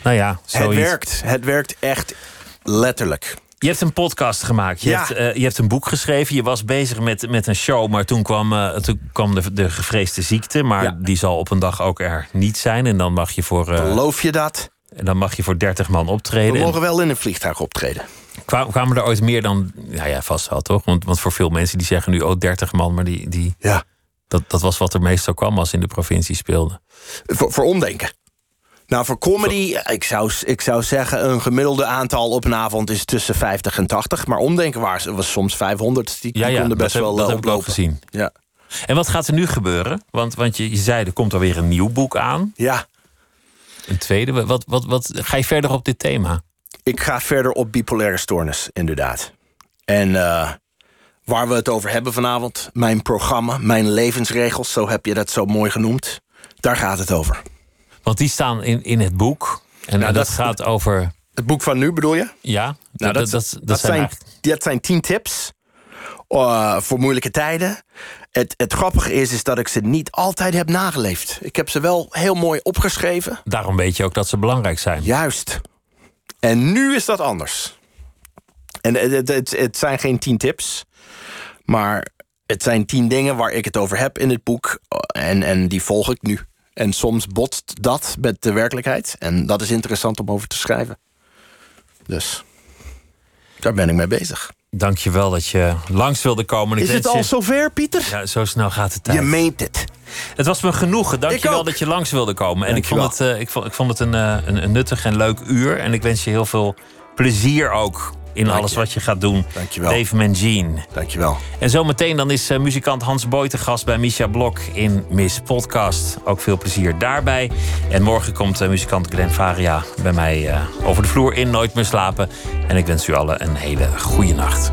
Nou 0.03 0.16
ja, 0.16 0.40
Het 0.51 0.74
werkt. 0.74 1.20
Het 1.24 1.45
werkt 1.45 1.76
echt 1.78 2.14
letterlijk. 2.62 3.34
Je 3.59 3.66
hebt 3.66 3.80
een 3.80 3.92
podcast 3.92 4.42
gemaakt. 4.42 4.82
Je, 4.82 4.90
Ja. 4.90 4.98
hebt, 4.98 5.11
eh, 5.18 5.34
je 5.34 5.42
hebt 5.42 5.59
een 5.59 5.68
boek 5.68 5.86
geschreven. 5.88 6.34
Je 6.34 6.42
was 6.42 6.64
bezig 6.64 7.00
met, 7.00 7.30
met 7.30 7.46
een 7.46 7.55
show, 7.57 7.90
maar 7.90 8.05
toen 8.05 8.22
kwam, 8.22 8.52
eh, 8.52 8.70
toen 8.76 9.00
kwam 9.12 9.34
de, 9.34 9.52
de 9.52 9.70
gevreesde 9.70 10.22
ziekte. 10.22 10.62
Maar 10.62 10.82
Ja. 10.82 10.98
die 11.02 11.16
zal 11.16 11.38
op 11.38 11.50
een 11.50 11.59
dag 11.59 11.82
ook 11.82 12.00
er 12.00 12.28
niet 12.32 12.57
zijn. 12.57 12.86
En 12.86 12.96
dan 12.96 13.12
mag 13.12 13.30
je 13.30 13.42
voor, 13.42 13.72
eh, 13.72 13.78
Geloof 13.78 14.22
je 14.22 14.32
dat? 14.32 14.70
en 14.96 15.05
dan 15.05 15.16
mag 15.16 15.36
je 15.36 15.42
voor 15.42 15.59
30 15.59 15.88
man 15.88 16.05
We 16.07 16.12
optreden. 16.12 16.55
En 16.57 16.61
mogen 16.62 16.80
wel 16.80 17.00
in 17.00 17.09
een 17.09 17.16
vliegtuig 17.16 17.61
optreden. 17.61 18.02
kwa- 18.44 18.64
kwamen 18.66 18.96
er 18.96 19.05
ooit 19.05 19.20
meer 19.20 19.42
dan. 19.42 19.72
Nou 19.74 20.09
ja, 20.09 20.22
vast 20.22 20.48
wel 20.48 20.61
toch? 20.61 20.84
Want, 20.84 21.05
want 21.05 21.20
voor 21.20 21.32
veel 21.32 21.48
mensen 21.48 21.78
die 21.78 21.86
zeggen 21.86 22.12
nu 22.12 22.20
oh 22.20 22.38
30 22.38 22.72
man, 22.72 22.94
maar 22.94 23.05
die, 23.05 23.28
die, 23.28 23.55
Ja. 23.59 23.84
dat, 24.28 24.42
dat 24.50 24.61
was 24.61 24.78
wat 24.78 24.94
er 24.94 25.00
meestal 25.00 25.34
kwam 25.34 25.59
als 25.59 25.72
in 25.72 25.80
de 25.80 25.86
provincie 25.86 26.34
speelde. 26.36 26.80
Voor, 27.26 27.52
voor 27.52 27.64
omdenken. 27.64 28.11
Nou, 28.87 29.05
voor 29.05 29.18
comedy, 29.18 29.76
ik 29.91 30.05
zou, 30.05 30.32
ik 30.45 30.61
zou 30.61 30.82
zeggen... 30.82 31.30
een 31.30 31.43
gemiddelde 31.43 31.85
aantal 31.85 32.30
op 32.30 32.45
een 32.45 32.55
avond 32.55 32.91
is 32.91 33.05
tussen 33.05 33.35
50 33.35 33.78
en 33.78 33.87
80. 33.87 34.26
Maar 34.26 34.39
omdenken 34.39 34.80
was, 34.80 35.05
was 35.05 35.30
soms 35.30 35.57
500. 35.57 36.20
Die, 36.20 36.39
Ja, 36.39 36.47
ja, 36.47 36.61
konden 36.61 36.78
best 36.78 36.93
heb, 36.93 37.03
wel 37.03 37.14
dat 37.14 37.28
eh, 37.28 37.35
heb 37.35 37.45
ik 37.45 37.47
ook 37.47 37.53
oplopen. 37.53 37.72
gezien. 37.72 38.01
Ja. 38.11 38.32
En 38.87 38.95
wat 38.95 39.09
gaat 39.09 39.26
er 39.26 39.35
nu 39.35 39.47
gebeuren? 39.47 40.03
Want, 40.11 40.35
want 40.35 40.57
je, 40.57 40.70
je 40.70 40.76
zei, 40.76 41.05
er 41.05 41.12
komt 41.12 41.35
alweer 41.35 41.57
een 41.57 41.68
nieuw 41.68 41.89
boek 41.89 42.16
aan. 42.16 42.53
ja, 42.57 42.87
Een 43.87 43.99
tweede. 43.99 44.47
Wat, 44.47 44.64
wat, 44.66 44.85
wat, 44.85 45.11
ga 45.14 45.37
je 45.37 45.45
verder 45.45 45.70
op 45.70 45.85
dit 45.85 45.99
thema? 45.99 46.43
ik 46.82 47.01
ga 47.01 47.20
verder 47.20 47.53
op 47.53 47.72
bipolaire 47.72 48.16
stoornis, 48.16 48.68
inderdaad. 48.72 49.32
En 49.85 50.16
eh, 50.16 50.51
waar 51.24 51.49
we 51.49 51.55
het 51.55 51.68
over 51.68 51.91
hebben 51.91 52.12
vanavond... 52.12 52.70
mijn 52.72 53.03
programma, 53.03 53.59
mijn 53.59 53.91
levensregels, 53.91 54.72
zo 54.72 54.89
heb 54.89 55.07
je 55.07 55.14
dat 55.14 55.30
zo 55.30 55.45
mooi 55.45 55.70
genoemd... 55.70 56.20
daar 56.61 56.76
gaat 56.76 56.99
het 56.99 57.12
over. 57.12 57.43
Want 58.05 58.18
die 58.18 58.28
staan 58.28 58.62
in, 58.62 58.84
in 58.84 59.00
het 59.00 59.16
boek. 59.16 59.62
En 59.86 59.98
Nou, 60.00 60.12
dat, 60.12 60.26
dat- 60.26 60.34
gaat 60.34 60.62
over. 60.62 61.12
Het 61.34 61.46
boek 61.46 61.62
van 61.62 61.78
nu 61.78 61.92
bedoel 61.92 62.14
je? 62.14 62.28
Ja, 62.40 62.76
Nou, 62.92 63.12
dat, 63.12 63.30
dat, 63.30 63.59
dat, 63.62 63.80
zijn, 63.80 63.92
eigenlijk- 63.92 64.30
dat 64.40 64.62
zijn 64.62 64.80
tien 64.80 65.00
tips 65.00 65.52
eh, 66.28 66.80
voor 66.80 66.98
moeilijke 66.98 67.30
tijden. 67.30 67.82
Het, 68.30 68.55
het 68.57 68.72
grappige 68.72 69.12
is, 69.12 69.32
is 69.32 69.42
dat 69.42 69.59
ik 69.59 69.68
ze 69.68 69.80
niet 69.80 70.11
altijd 70.11 70.55
heb 70.55 70.68
nageleefd. 70.68 71.38
Ik 71.42 71.57
heb 71.57 71.68
ze 71.70 71.80
wel 71.80 72.07
heel 72.11 72.34
mooi 72.34 72.61
opgeschreven. 72.62 73.38
Daarom 73.44 73.76
weet 73.76 73.96
je 73.96 74.05
ook 74.05 74.14
dat 74.14 74.28
ze 74.28 74.38
belangrijk 74.38 74.78
zijn. 74.78 75.02
Juist. 75.02 75.61
En 76.40 76.72
nu 76.72 76.94
is 76.94 77.05
dat 77.05 77.20
anders. 77.20 77.78
En 78.80 78.94
het, 78.94 79.11
het, 79.12 79.28
het, 79.28 79.50
het 79.59 79.76
zijn 79.76 79.98
geen 79.98 80.18
tien 80.18 80.38
tips, 80.38 80.84
maar 81.64 82.07
het 82.46 82.62
zijn 82.62 82.86
tien 82.86 83.09
dingen 83.09 83.36
waar 83.36 83.50
ik 83.50 83.64
het 83.64 83.76
over 83.76 83.98
heb 83.98 84.18
in 84.18 84.30
het 84.30 84.42
boek. 84.44 84.78
En, 85.07 85.42
en 85.42 85.68
die 85.68 85.82
volg 85.82 86.11
ik 86.11 86.22
nu. 86.22 86.40
En 86.75 86.93
soms 86.93 87.27
botst 87.27 87.83
dat 87.83 88.16
met 88.20 88.43
de 88.43 88.53
werkelijkheid. 88.53 89.16
En 89.18 89.47
dat 89.47 89.62
is 89.62 89.70
interessant 89.70 90.20
om 90.20 90.31
over 90.31 90.49
te 90.49 90.57
schrijven. 90.57 90.99
Dus 92.07 92.45
daar 93.61 93.75
ben 93.75 93.89
ik 93.89 93.95
mee 93.95 94.07
bezig. 94.07 94.53
Dank 94.70 94.99
je 94.99 95.11
wel 95.11 95.31
dat 95.31 95.47
je 95.47 95.75
langs 95.91 96.22
wilde 96.22 96.45
komen. 96.45 96.79
Ik 96.79 96.85
Is 96.85 96.93
het 96.93 97.07
al 97.07 97.16
je- 97.16 97.22
zover, 97.22 97.72
Pieter? 97.72 98.07
Ja, 98.11 98.27
zo 98.27 98.45
snel 98.45 98.70
gaat 98.70 98.93
de 98.95 99.01
tijd. 99.01 99.18
Je 99.18 99.22
meent 99.25 99.61
het. 99.61 99.85
Het 100.37 100.47
was 100.47 100.62
me 100.62 100.72
genoegen. 100.72 101.20
Dank 101.20 101.33
Ik 101.33 101.43
je 101.43 101.49
wel 101.49 101.59
ook. 101.59 101.64
dat 101.64 101.79
je 101.79 101.87
langs 101.87 102.11
wilde 102.11 102.35
komen. 102.35 102.68
En 102.68 102.77
ik 102.77 102.85
vond, 102.85 103.01
Dankjewel. 103.01 103.29
het, 103.29 103.37
eh, 103.37 103.43
ik, 103.43 103.51
vond, 103.51 103.66
ik 103.66 103.72
vond 103.72 103.91
het 103.91 103.99
een, 104.01 104.14
eh, 104.14 104.37
een, 104.47 104.62
een 104.62 104.72
nuttig 104.72 105.05
en 105.05 105.16
leuk 105.16 105.39
uur. 105.47 105.79
En 105.79 105.93
ik 105.93 106.03
wens 106.03 106.25
je 106.25 106.31
heel 106.31 106.47
veel 106.47 106.75
plezier 107.14 107.70
ook 107.70 108.12
in 108.35 108.45
Dank 108.45 108.59
alles 108.59 108.70
je. 108.70 108.76
wat 108.76 108.93
je 108.93 109.01
gaat 109.01 109.20
doen. 109.20 109.45
Dankjewel. 109.53 109.91
Dave 109.91 110.16
Mangine. 110.16 110.72
Dankjewel. 110.93 111.37
En 111.59 111.70
zometeen 111.70 112.16
dan 112.16 112.30
is 112.30 112.51
eh, 112.51 112.59
muzikant 112.59 113.03
Hans 113.03 113.28
Boy 113.28 113.49
te 113.49 113.59
gast 113.59 113.85
bij 113.85 113.99
Misha 113.99 114.26
Blok 114.26 114.59
in 114.72 115.05
Miss 115.09 115.41
Podcast. 115.41 116.16
Ook 116.24 116.41
veel 116.41 116.59
plezier 116.59 116.99
daarbij. 116.99 117.51
En 117.91 118.03
morgen 118.03 118.32
komt 118.32 118.61
eh, 118.61 118.68
muzikant 118.68 119.09
Glenn 119.09 119.30
Faria 119.30 119.82
bij 120.03 120.12
mij 120.12 120.49
eh, 120.49 120.61
over 120.85 121.03
de 121.03 121.09
vloer 121.09 121.35
in 121.35 121.51
Nooit 121.51 121.74
meer 121.74 121.85
slapen. 121.85 122.28
En 122.68 122.76
ik 122.76 122.87
wens 122.87 123.09
u 123.09 123.14
allen 123.14 123.43
een 123.43 123.55
hele 123.55 123.89
goede 123.99 124.35
nacht. 124.35 124.72